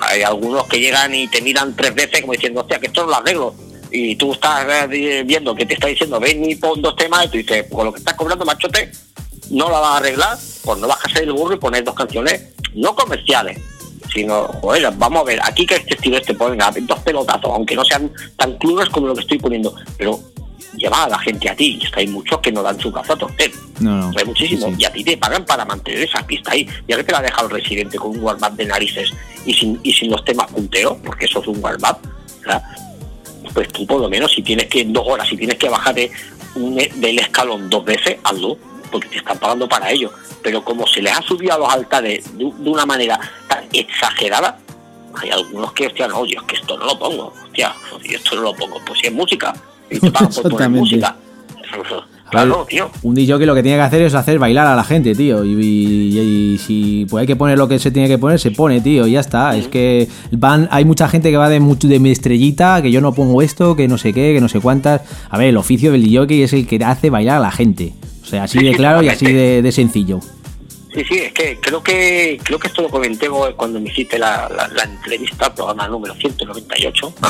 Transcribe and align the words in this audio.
hay 0.00 0.22
algunos 0.22 0.66
que 0.66 0.78
llegan 0.78 1.14
y 1.14 1.26
te 1.26 1.42
miran 1.42 1.74
tres 1.74 1.94
veces 1.94 2.20
como 2.20 2.32
diciendo, 2.32 2.60
hostia, 2.60 2.78
que 2.78 2.86
esto 2.86 3.02
no 3.02 3.10
lo 3.10 3.16
arreglo. 3.16 3.54
Y 3.90 4.16
tú 4.16 4.32
estás 4.32 4.64
eh, 4.90 5.22
viendo 5.26 5.54
que 5.54 5.66
te 5.66 5.74
está 5.74 5.88
diciendo, 5.88 6.18
ven 6.18 6.48
y 6.48 6.54
pon 6.54 6.80
dos 6.80 6.96
temas, 6.96 7.26
y 7.26 7.28
tú 7.28 7.38
dices, 7.38 7.66
con 7.70 7.84
lo 7.84 7.92
que 7.92 7.98
estás 7.98 8.14
cobrando, 8.14 8.44
machote, 8.44 8.90
no 9.50 9.68
la 9.68 9.80
vas 9.80 9.94
a 9.94 9.96
arreglar, 9.98 10.38
pues 10.64 10.78
no 10.78 10.88
vas 10.88 11.04
a 11.04 11.08
ser 11.10 11.24
el 11.24 11.32
burro 11.32 11.54
y 11.54 11.58
poner 11.58 11.84
dos 11.84 11.94
canciones, 11.94 12.54
no 12.74 12.94
comerciales, 12.94 13.58
sino, 14.12 14.44
joder, 14.44 14.90
vamos 14.96 15.22
a 15.22 15.24
ver, 15.24 15.40
aquí 15.42 15.66
que 15.66 15.74
este 15.74 15.94
estilo 15.94 16.16
este, 16.16 16.34
pues 16.34 16.50
venga, 16.50 16.72
dos 16.82 17.00
pelotazos, 17.00 17.50
aunque 17.50 17.74
no 17.74 17.84
sean 17.84 18.10
tan 18.36 18.56
clubes 18.58 18.88
como 18.88 19.08
lo 19.08 19.14
que 19.14 19.22
estoy 19.22 19.38
poniendo, 19.38 19.74
pero 19.98 20.18
lleva 20.76 21.04
a 21.04 21.08
la 21.08 21.18
gente 21.18 21.48
a 21.50 21.54
ti, 21.54 21.78
y 21.80 21.84
es 21.84 21.90
que 21.90 22.00
hay 22.00 22.06
muchos 22.08 22.38
que 22.40 22.50
no 22.52 22.62
dan 22.62 22.78
su 22.80 22.92
caza 22.92 23.12
a 23.12 23.16
torcer. 23.16 23.50
No, 23.80 24.10
no. 24.10 24.18
Hay 24.18 24.24
muchísimo. 24.24 24.66
Sí, 24.68 24.74
sí. 24.74 24.82
Y 24.82 24.84
a 24.84 24.92
ti 24.92 25.04
te 25.04 25.16
pagan 25.16 25.44
para 25.44 25.64
mantener 25.64 26.02
esa 26.02 26.26
pista 26.26 26.52
ahí. 26.52 26.66
Ya 26.88 26.96
que 26.96 27.04
te 27.04 27.12
la 27.12 27.18
ha 27.18 27.22
dejado 27.22 27.48
el 27.48 27.54
residente 27.54 27.98
con 27.98 28.10
un 28.12 28.20
warm-up 28.20 28.52
de 28.56 28.66
narices 28.66 29.12
y 29.44 29.54
sin, 29.54 29.78
y 29.82 29.92
sin 29.92 30.10
los 30.10 30.24
temas 30.24 30.50
punteo, 30.50 30.98
porque 31.04 31.26
eso 31.26 31.40
es 31.40 31.48
un 31.48 31.62
warm-up, 31.62 31.98
¿verdad? 32.40 32.62
pues 33.52 33.68
tú 33.68 33.86
por 33.86 34.00
lo 34.00 34.08
menos 34.08 34.32
si 34.32 34.40
tienes 34.42 34.66
que 34.66 34.80
en 34.80 34.92
dos 34.92 35.04
horas, 35.06 35.28
si 35.28 35.36
tienes 35.36 35.58
que 35.58 35.68
bajarte 35.68 36.10
un, 36.54 36.80
e- 36.80 36.90
del 36.94 37.18
escalón 37.18 37.68
dos 37.68 37.84
veces, 37.84 38.16
hazlo, 38.24 38.56
porque 38.90 39.08
te 39.08 39.18
están 39.18 39.38
pagando 39.38 39.68
para 39.68 39.90
ello. 39.90 40.10
Pero 40.42 40.64
como 40.64 40.86
se 40.86 41.02
les 41.02 41.12
ha 41.12 41.22
subido 41.22 41.52
a 41.54 41.58
los 41.58 41.68
altares 41.72 42.36
de, 42.38 42.44
de 42.44 42.70
una 42.70 42.86
manera 42.86 43.18
tan 43.48 43.64
exagerada, 43.72 44.58
hay 45.20 45.30
algunos 45.30 45.72
que, 45.72 45.86
hostia, 45.88 46.08
no, 46.08 46.24
yo 46.24 46.40
es 46.40 46.46
que 46.46 46.56
esto 46.56 46.78
no 46.78 46.86
lo 46.86 46.98
pongo, 46.98 47.34
hostia, 47.44 47.74
esto 48.04 48.36
no 48.36 48.42
lo 48.42 48.54
pongo, 48.54 48.80
pues 48.86 49.00
si 49.00 49.08
es 49.08 49.12
música, 49.12 49.52
y 49.92 50.00
te 50.00 50.10
pagan 50.10 50.28
por 50.32 50.42
poner 50.42 50.52
Exactamente. 50.52 50.80
música. 50.80 51.16
Claro, 52.30 52.64
tío. 52.66 52.90
Un 53.02 53.14
DJ 53.14 53.44
lo 53.44 53.54
que 53.54 53.62
tiene 53.62 53.76
que 53.76 53.82
hacer 53.82 54.00
es 54.02 54.14
hacer 54.14 54.38
bailar 54.38 54.66
a 54.66 54.74
la 54.74 54.84
gente, 54.84 55.14
tío. 55.14 55.44
Y, 55.44 55.50
y- 55.52 56.18
y 56.54 56.58
si 56.58 57.06
pues 57.10 57.20
hay 57.20 57.26
que 57.26 57.36
poner 57.36 57.58
lo 57.58 57.68
que 57.68 57.78
se 57.78 57.90
tiene 57.90 58.08
que 58.08 58.16
poner, 58.16 58.40
se 58.40 58.52
pone, 58.52 58.80
tío. 58.80 59.06
Y 59.06 59.12
ya 59.12 59.20
está. 59.20 59.54
Es 59.54 59.68
que 59.68 60.08
van, 60.30 60.66
hay 60.70 60.86
mucha 60.86 61.08
gente 61.08 61.30
que 61.30 61.36
va 61.36 61.50
de 61.50 61.60
mucho 61.60 61.88
de 61.88 61.98
mi 61.98 62.10
estrellita, 62.10 62.80
que 62.80 62.90
yo 62.90 63.02
no 63.02 63.12
pongo 63.12 63.42
esto, 63.42 63.76
que 63.76 63.86
no 63.86 63.98
sé 63.98 64.14
qué, 64.14 64.32
que 64.32 64.40
no 64.40 64.48
sé 64.48 64.60
cuántas. 64.60 65.02
A 65.28 65.36
ver, 65.36 65.48
el 65.48 65.58
oficio 65.58 65.92
del 65.92 66.02
DJ 66.04 66.44
es 66.44 66.54
el 66.54 66.66
que 66.66 66.82
hace 66.82 67.10
bailar 67.10 67.36
a 67.36 67.40
la 67.40 67.50
gente. 67.50 67.92
O 68.22 68.26
sea, 68.26 68.44
así 68.44 68.60
Sí, 68.60 68.64
de 68.64 68.70
sí, 68.70 68.76
claro 68.78 69.02
y 69.02 69.10
así 69.10 69.26
de, 69.30 69.60
de 69.60 69.72
sencillo. 69.72 70.20
Sí, 70.94 71.02
sí, 71.08 71.14
es 71.18 71.32
que 71.32 71.58
creo 71.60 71.82
que 71.82 72.38
creo 72.42 72.58
que 72.58 72.68
esto 72.68 72.80
lo 72.82 72.88
comenté 72.88 73.26
cuando 73.56 73.78
me 73.80 73.88
hiciste 73.90 74.18
la, 74.18 74.48
la, 74.54 74.68
la 74.68 74.82
entrevista 74.84 75.46
al 75.46 75.54
programa 75.54 75.86
número 75.88 76.14
198. 76.14 77.12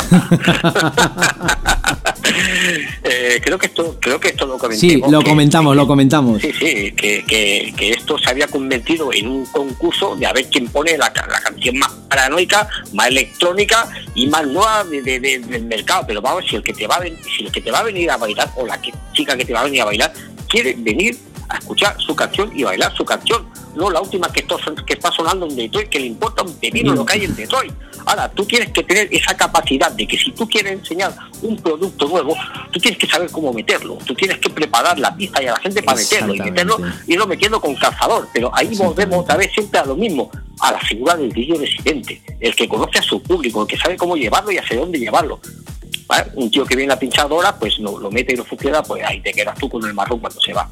Eh, 3.04 3.40
creo 3.42 3.58
que 3.58 3.66
esto 3.66 3.96
creo 4.00 4.20
que 4.20 4.28
esto 4.28 4.46
lo 4.46 4.56
comenté. 4.58 4.80
Sí, 4.80 5.02
lo 5.10 5.22
comentamos, 5.22 5.74
lo 5.76 5.86
comentamos. 5.86 6.40
Sí, 6.40 6.52
sí, 6.52 6.92
que, 6.92 7.24
que, 7.26 7.74
que 7.76 7.90
esto 7.90 8.16
se 8.18 8.30
había 8.30 8.46
convertido 8.46 9.12
en 9.12 9.26
un 9.28 9.44
concurso 9.46 10.14
de 10.16 10.26
a 10.26 10.32
ver 10.32 10.46
quién 10.50 10.68
pone 10.68 10.96
la, 10.96 11.12
la 11.14 11.40
canción 11.40 11.78
más 11.78 11.90
paranoica, 12.08 12.68
más 12.92 13.08
electrónica 13.08 13.88
y 14.14 14.28
más 14.28 14.46
nueva 14.46 14.84
de- 14.84 15.02
de- 15.02 15.18
de- 15.20 15.38
del 15.40 15.64
mercado. 15.66 16.04
Pero 16.06 16.20
vamos, 16.22 16.44
si 16.48 16.56
el 16.56 16.62
que 16.62 16.72
te 16.72 16.86
va 16.86 16.96
a 16.96 17.02
si 17.02 17.44
el 17.44 17.52
que 17.52 17.60
te 17.60 17.70
va 17.70 17.80
a 17.80 17.82
venir 17.82 18.10
a 18.10 18.16
bailar 18.16 18.50
o 18.56 18.66
la 18.66 18.80
que- 18.80 18.92
chica 19.12 19.36
que 19.36 19.44
te 19.44 19.52
va 19.52 19.60
a 19.60 19.64
venir 19.64 19.82
a 19.82 19.86
bailar 19.86 20.12
quiere 20.48 20.74
venir 20.78 21.16
a 21.48 21.58
escuchar 21.58 21.96
su 22.00 22.14
canción 22.14 22.52
y 22.56 22.62
bailar 22.62 22.94
su 22.96 23.04
canción, 23.04 23.46
no 23.74 23.90
la 23.90 24.00
última 24.00 24.30
que, 24.30 24.44
que 24.86 24.92
está 24.92 25.10
sonando 25.10 25.46
en 25.46 25.56
Detroit, 25.56 25.88
que 25.88 26.00
le 26.00 26.06
importa 26.06 26.42
un 26.42 26.54
pepino 26.54 26.94
lo 26.94 27.04
que 27.04 27.14
hay 27.14 27.24
en 27.24 27.34
Detroit. 27.34 27.72
Ahora, 28.04 28.28
tú 28.28 28.44
tienes 28.44 28.70
que 28.70 28.82
tener 28.82 29.08
esa 29.10 29.36
capacidad 29.36 29.90
de 29.92 30.06
que 30.06 30.18
si 30.18 30.32
tú 30.32 30.48
quieres 30.48 30.72
enseñar 30.72 31.14
un 31.42 31.56
producto 31.56 32.06
nuevo, 32.08 32.36
tú 32.70 32.80
tienes 32.80 32.98
que 32.98 33.06
saber 33.06 33.30
cómo 33.30 33.52
meterlo, 33.52 33.98
tú 34.04 34.14
tienes 34.14 34.38
que 34.38 34.50
preparar 34.50 34.98
la 34.98 35.14
pista 35.14 35.42
y 35.42 35.46
a 35.46 35.52
la 35.52 35.60
gente 35.60 35.82
para 35.82 35.98
meterlo 35.98 36.34
y 36.34 36.40
meterlo 36.40 36.78
y 37.06 37.12
irlo 37.12 37.26
metiendo 37.26 37.60
con 37.60 37.74
cazador. 37.74 38.28
Pero 38.32 38.50
ahí 38.54 38.74
volvemos 38.76 39.20
otra 39.20 39.36
vez 39.36 39.52
siempre 39.52 39.80
a 39.80 39.84
lo 39.84 39.96
mismo, 39.96 40.30
a 40.60 40.72
la 40.72 40.80
figura 40.80 41.16
del 41.16 41.32
DJ 41.32 41.58
residente, 41.58 42.22
el 42.40 42.54
que 42.54 42.68
conoce 42.68 42.98
a 42.98 43.02
su 43.02 43.22
público, 43.22 43.62
el 43.62 43.68
que 43.68 43.78
sabe 43.78 43.96
cómo 43.96 44.16
llevarlo 44.16 44.50
y 44.50 44.58
hacia 44.58 44.76
dónde 44.76 44.98
llevarlo. 44.98 45.40
¿Vale? 46.06 46.30
Un 46.34 46.50
tío 46.50 46.66
que 46.66 46.76
viene 46.76 46.92
a 46.92 46.98
pinchadora, 46.98 47.56
pues 47.56 47.78
no, 47.78 47.98
lo 47.98 48.10
mete 48.10 48.34
y 48.34 48.36
no 48.36 48.44
funciona, 48.44 48.82
pues 48.82 49.04
ahí 49.04 49.20
te 49.20 49.32
quedas 49.32 49.56
tú 49.58 49.68
con 49.68 49.84
el 49.84 49.94
marrón 49.94 50.18
cuando 50.18 50.40
se 50.40 50.52
va. 50.52 50.68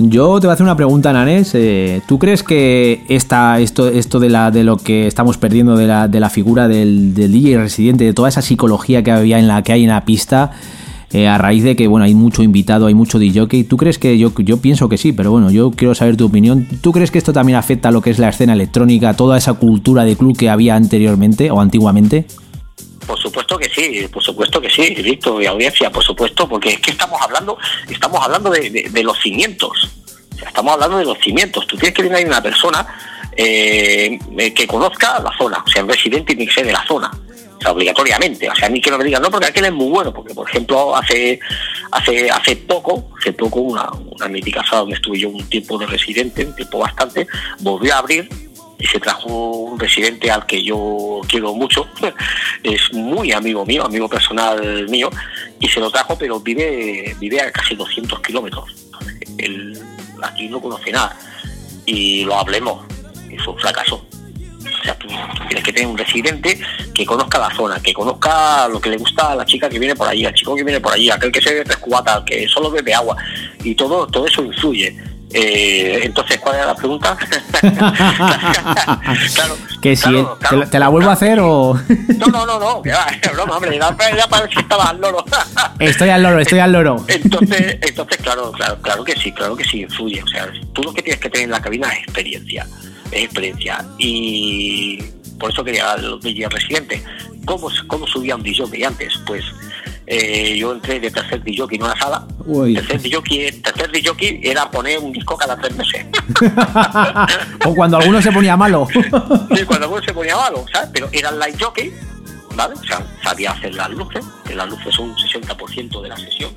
Yo 0.00 0.38
te 0.38 0.46
voy 0.46 0.52
a 0.52 0.54
hacer 0.54 0.64
una 0.64 0.76
pregunta, 0.76 1.12
Nanés. 1.12 1.56
Eh, 1.56 2.02
¿Tú 2.06 2.20
crees 2.20 2.44
que 2.44 3.02
esta, 3.08 3.58
esto, 3.58 3.88
esto 3.88 4.20
de, 4.20 4.28
la, 4.28 4.52
de 4.52 4.62
lo 4.62 4.76
que 4.76 5.08
estamos 5.08 5.38
perdiendo 5.38 5.76
de 5.76 5.86
la, 5.88 6.30
figura 6.30 6.68
del, 6.68 7.14
del 7.14 7.32
DJ 7.32 7.58
residente, 7.58 8.04
de 8.04 8.12
toda 8.12 8.28
esa 8.28 8.40
psicología 8.40 9.02
que 9.02 9.10
había 9.10 9.40
en 9.40 9.48
la 9.48 9.62
que 9.62 9.72
hay 9.72 9.82
en 9.82 9.88
la 9.88 10.04
pista, 10.04 10.52
eh, 11.10 11.26
a 11.26 11.36
raíz 11.36 11.64
de 11.64 11.74
que 11.74 11.88
bueno 11.88 12.04
hay 12.04 12.14
mucho 12.14 12.44
invitado, 12.44 12.86
hay 12.86 12.94
mucho 12.94 13.18
DJ, 13.18 13.64
¿tú 13.64 13.76
crees 13.76 13.98
que 13.98 14.16
yo, 14.18 14.32
yo 14.36 14.58
pienso 14.58 14.88
que 14.88 14.98
sí, 14.98 15.12
pero 15.12 15.32
bueno, 15.32 15.50
yo 15.50 15.72
quiero 15.72 15.96
saber 15.96 16.16
tu 16.16 16.26
opinión. 16.26 16.68
¿Tú 16.80 16.92
crees 16.92 17.10
que 17.10 17.18
esto 17.18 17.32
también 17.32 17.58
afecta 17.58 17.88
a 17.88 17.92
lo 17.92 18.00
que 18.00 18.10
es 18.10 18.20
la 18.20 18.28
escena 18.28 18.52
electrónica, 18.52 19.14
toda 19.14 19.36
esa 19.36 19.54
cultura 19.54 20.04
de 20.04 20.14
club 20.14 20.36
que 20.36 20.48
había 20.48 20.76
anteriormente 20.76 21.50
o 21.50 21.60
antiguamente? 21.60 22.26
Por 23.08 23.18
supuesto 23.18 23.58
que 23.58 23.70
sí, 23.70 24.06
por 24.12 24.22
supuesto 24.22 24.60
que 24.60 24.68
sí, 24.68 24.94
Víctor 24.94 25.42
y 25.42 25.46
audiencia, 25.46 25.90
por 25.90 26.04
supuesto, 26.04 26.46
porque 26.46 26.68
es 26.74 26.80
que 26.80 26.90
estamos 26.90 27.18
hablando, 27.22 27.56
estamos 27.88 28.22
hablando 28.22 28.50
de, 28.50 29.02
los 29.02 29.18
cimientos. 29.18 29.90
Estamos 30.46 30.74
hablando 30.74 30.98
de 30.98 31.06
los 31.06 31.18
cimientos. 31.18 31.66
Tú 31.66 31.78
tienes 31.78 31.94
que 31.94 32.02
tener 32.02 32.26
una 32.26 32.42
persona 32.42 32.86
eh, 33.34 34.18
eh, 34.36 34.52
que 34.52 34.66
conozca 34.66 35.20
la 35.20 35.32
zona, 35.38 35.64
o 35.66 35.70
sea, 35.70 35.82
un 35.82 35.88
residente 35.88 36.34
tiene 36.36 36.48
que 36.48 36.52
ser 36.52 36.66
de 36.66 36.72
la 36.74 36.84
zona. 36.86 37.10
O 37.10 37.60
sea, 37.62 37.72
obligatoriamente. 37.72 38.46
O 38.50 38.54
sea, 38.54 38.68
ni 38.68 38.78
que 38.78 38.90
no 38.90 38.98
me 38.98 39.04
digan, 39.04 39.22
no, 39.22 39.30
porque 39.30 39.46
aquel 39.46 39.64
es 39.64 39.72
muy 39.72 39.88
bueno, 39.88 40.12
porque 40.12 40.34
por 40.34 40.46
ejemplo, 40.46 40.94
hace 40.94 41.40
hace 41.90 42.30
hace 42.30 42.56
poco, 42.56 43.08
hace 43.18 43.32
poco, 43.32 43.60
una, 43.60 43.88
una 43.90 44.28
mítica 44.28 44.62
sala 44.64 44.80
donde 44.80 44.96
estuve 44.96 45.18
yo 45.18 45.30
un 45.30 45.48
tiempo 45.48 45.78
de 45.78 45.86
residente, 45.86 46.44
un 46.44 46.54
tiempo 46.54 46.78
bastante, 46.78 47.26
volvió 47.60 47.94
a 47.94 47.98
abrir 48.00 48.28
y 48.78 48.86
se 48.86 49.00
trajo 49.00 49.28
un 49.28 49.78
residente 49.78 50.30
al 50.30 50.46
que 50.46 50.62
yo 50.62 51.20
quiero 51.28 51.52
mucho, 51.54 51.88
es 52.62 52.92
muy 52.92 53.32
amigo 53.32 53.66
mío, 53.66 53.84
amigo 53.84 54.08
personal 54.08 54.88
mío, 54.88 55.10
y 55.58 55.68
se 55.68 55.80
lo 55.80 55.90
trajo, 55.90 56.16
pero 56.16 56.38
vive, 56.38 57.16
vive 57.18 57.40
a 57.40 57.50
casi 57.50 57.74
200 57.74 58.20
kilómetros. 58.20 58.64
Él 59.36 59.78
aquí 60.22 60.48
no 60.48 60.60
conoce 60.60 60.92
nada. 60.92 61.16
Y 61.86 62.24
lo 62.24 62.36
hablemos, 62.36 62.84
y 63.30 63.36
fue 63.38 63.54
un 63.54 63.60
fracaso. 63.60 64.06
O 64.80 64.84
sea, 64.84 64.94
tú, 64.96 65.08
tienes 65.48 65.64
que 65.64 65.72
tener 65.72 65.88
un 65.88 65.98
residente 65.98 66.60
que 66.94 67.06
conozca 67.06 67.38
la 67.38 67.54
zona, 67.54 67.80
que 67.80 67.92
conozca 67.92 68.68
lo 68.68 68.80
que 68.80 68.90
le 68.90 68.98
gusta 68.98 69.32
a 69.32 69.36
la 69.36 69.44
chica 69.44 69.68
que 69.68 69.78
viene 69.78 69.96
por 69.96 70.06
allí, 70.06 70.24
al 70.24 70.34
chico 70.34 70.54
que 70.54 70.62
viene 70.62 70.80
por 70.80 70.92
allí, 70.92 71.10
aquel 71.10 71.32
que 71.32 71.40
se 71.40 71.50
bebe 71.50 71.64
tres 71.64 71.78
cubatas, 71.78 72.22
que 72.24 72.46
solo 72.46 72.70
bebe 72.70 72.94
agua. 72.94 73.16
Y 73.64 73.74
todo, 73.74 74.06
todo 74.06 74.26
eso 74.26 74.44
influye. 74.44 74.96
Eh, 75.32 76.00
entonces, 76.04 76.38
¿cuál 76.38 76.56
era 76.56 76.66
la 76.66 76.74
pregunta? 76.74 77.16
claro, 79.34 79.56
Que 79.82 79.94
si 79.96 80.02
claro, 80.02 80.36
¿te, 80.40 80.46
claro, 80.46 80.56
la- 80.58 80.70
te 80.70 80.78
la 80.78 80.88
vuelvo 80.88 81.10
a 81.10 81.12
hacer 81.12 81.38
o...? 81.40 81.78
No, 82.16 82.26
no, 82.28 82.46
no, 82.46 82.58
no, 82.58 82.82
que 82.82 82.90
va, 82.92 83.06
es 83.22 83.32
broma, 83.32 83.56
hombre, 83.56 83.76
era, 83.76 83.94
era 84.10 84.26
para 84.26 84.42
ver 84.44 84.52
si 84.54 84.60
estaba 84.60 84.84
al 84.84 85.00
loro. 85.00 85.24
estoy 85.78 86.08
al 86.10 86.22
loro, 86.22 86.38
estoy 86.40 86.58
al 86.60 86.72
loro. 86.72 87.04
Entonces, 87.08 87.78
entonces 87.82 88.16
claro, 88.18 88.52
claro, 88.52 88.78
claro 88.80 89.04
que 89.04 89.14
sí, 89.16 89.32
claro 89.32 89.56
que 89.56 89.64
sí 89.64 89.82
influye. 89.82 90.22
O 90.22 90.26
sea, 90.28 90.48
tú 90.72 90.82
lo 90.82 90.92
que 90.92 91.02
tienes 91.02 91.20
que 91.20 91.28
tener 91.30 91.44
en 91.44 91.50
la 91.52 91.60
cabina 91.60 91.88
es 91.90 91.98
experiencia, 92.04 92.66
es 93.10 93.24
experiencia. 93.24 93.84
Y 93.98 95.02
por 95.38 95.50
eso 95.50 95.62
quería 95.62 95.96
los 95.98 96.20
DJ 96.22 96.48
residentes. 96.48 97.02
¿Cómo, 97.44 97.68
cómo 97.86 98.06
subía 98.06 98.34
un 98.36 98.42
DJ 98.42 98.86
antes? 98.86 99.14
Pues 99.26 99.44
eh, 100.10 100.56
yo 100.56 100.72
entré 100.72 100.98
de 100.98 101.10
tercer 101.10 101.42
DJ 101.44 101.66
en 101.72 101.82
una 101.82 101.94
sala. 101.94 102.26
Uy. 102.46 102.74
Tercer 102.74 103.02
DJ, 103.02 103.52
tercer 103.60 103.92
DJ 103.92 104.40
era 104.42 104.70
poner 104.70 104.98
un 105.00 105.12
disco 105.12 105.36
cada 105.36 105.54
tres 105.58 105.76
meses. 105.76 106.06
o 107.66 107.74
cuando 107.74 107.98
alguno 107.98 108.22
se 108.22 108.32
ponía 108.32 108.56
malo. 108.56 108.88
Sí, 109.54 109.64
cuando 109.64 109.88
uno 109.90 110.02
se 110.02 110.14
ponía 110.14 110.36
malo, 110.36 110.64
¿sabes? 110.72 110.90
Pero 110.92 111.08
era 111.12 111.30
el 111.30 111.38
light 111.38 111.60
jockey, 111.60 111.92
¿vale? 112.54 112.74
O 112.74 112.84
sea, 112.84 113.04
sabía 113.22 113.50
hacer 113.52 113.74
las 113.74 113.90
luces, 113.90 114.24
que 114.46 114.54
las 114.54 114.68
luces 114.68 114.94
son 114.94 115.10
un 115.10 115.16
60% 115.16 116.02
de 116.02 116.08
la 116.08 116.16
sesión. 116.16 116.50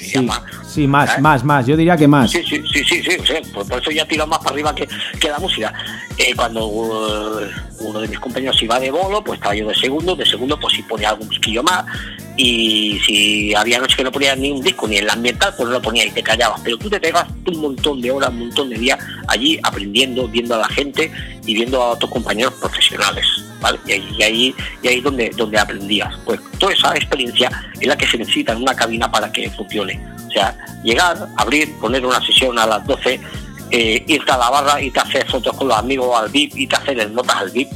Sí, 0.00 0.20
más, 0.20 0.42
sí, 0.66 0.86
más, 0.86 1.08
¿sabes? 1.08 1.22
más, 1.22 1.44
más. 1.44 1.66
Yo 1.66 1.76
diría 1.76 1.96
que 1.96 2.08
más. 2.08 2.30
Sí, 2.30 2.42
sí, 2.48 2.62
sí, 2.72 2.84
sí, 2.84 3.02
sí, 3.02 3.16
o 3.20 3.26
sea, 3.26 3.40
por, 3.54 3.66
por 3.68 3.80
eso 3.80 3.90
ya 3.90 4.06
tiro 4.06 4.26
más 4.26 4.38
para 4.38 4.50
arriba 4.50 4.74
que, 4.74 4.88
que 5.20 5.28
la 5.28 5.38
música. 5.38 5.72
Eh, 6.16 6.34
cuando 6.34 6.66
uh, 6.66 7.46
uno 7.80 8.00
de 8.00 8.08
mis 8.08 8.18
compañeros 8.18 8.60
iba 8.62 8.78
de 8.80 8.90
bolo, 8.90 9.22
pues 9.22 9.38
estaba 9.38 9.54
yo 9.54 9.68
de 9.68 9.74
segundo, 9.74 10.16
de 10.16 10.26
segundo 10.26 10.58
pues 10.58 10.74
si 10.74 10.82
ponía 10.82 11.10
algún 11.10 11.28
disquillo 11.28 11.62
más, 11.62 11.84
y 12.38 13.00
si 13.04 13.52
había 13.52 13.80
noches 13.80 13.96
que 13.96 14.04
no 14.04 14.12
ponía 14.12 14.36
ni 14.36 14.52
un 14.52 14.62
disco 14.62 14.86
ni 14.86 14.98
en 14.98 15.06
la 15.06 15.14
ambiental, 15.14 15.52
pues 15.56 15.68
no 15.68 15.74
lo 15.74 15.82
ponía 15.82 16.06
y 16.06 16.10
te 16.12 16.22
callabas. 16.22 16.60
Pero 16.62 16.78
tú 16.78 16.88
te 16.88 17.00
pegas 17.00 17.26
un 17.44 17.60
montón 17.60 18.00
de 18.00 18.12
horas, 18.12 18.30
un 18.30 18.38
montón 18.38 18.70
de 18.70 18.76
días 18.76 18.96
allí 19.26 19.58
aprendiendo, 19.60 20.28
viendo 20.28 20.54
a 20.54 20.58
la 20.58 20.68
gente 20.68 21.10
y 21.44 21.54
viendo 21.54 21.82
a 21.82 21.90
otros 21.90 22.12
compañeros 22.12 22.54
profesionales, 22.54 23.26
¿vale? 23.60 23.80
Y 23.86 23.92
ahí, 23.92 24.08
y 24.16 24.22
ahí, 24.22 24.54
y 24.84 24.88
ahí 24.88 25.00
donde, 25.00 25.30
donde 25.36 25.58
aprendías. 25.58 26.14
Pues 26.24 26.38
toda 26.60 26.72
esa 26.72 26.94
experiencia 26.94 27.50
es 27.80 27.88
la 27.88 27.98
que 27.98 28.06
se 28.06 28.16
necesita 28.16 28.52
en 28.52 28.62
una 28.62 28.76
cabina 28.76 29.10
para 29.10 29.32
que 29.32 29.50
funcione. 29.50 30.00
O 30.28 30.30
sea, 30.30 30.56
llegar, 30.84 31.28
abrir, 31.36 31.74
poner 31.80 32.06
una 32.06 32.24
sesión 32.24 32.56
a 32.56 32.66
las 32.66 32.86
12, 32.86 33.20
eh, 33.72 34.04
irte 34.06 34.30
a 34.30 34.38
la 34.38 34.48
barra, 34.48 34.80
irte 34.80 35.00
a 35.00 35.02
hacer 35.02 35.28
fotos 35.28 35.56
con 35.56 35.66
los 35.66 35.76
amigos 35.76 36.16
al 36.16 36.28
VIP, 36.28 36.56
irte 36.56 36.76
a 36.76 36.78
hacer 36.78 37.00
el 37.00 37.12
notas 37.12 37.36
al 37.36 37.50
VIP, 37.50 37.68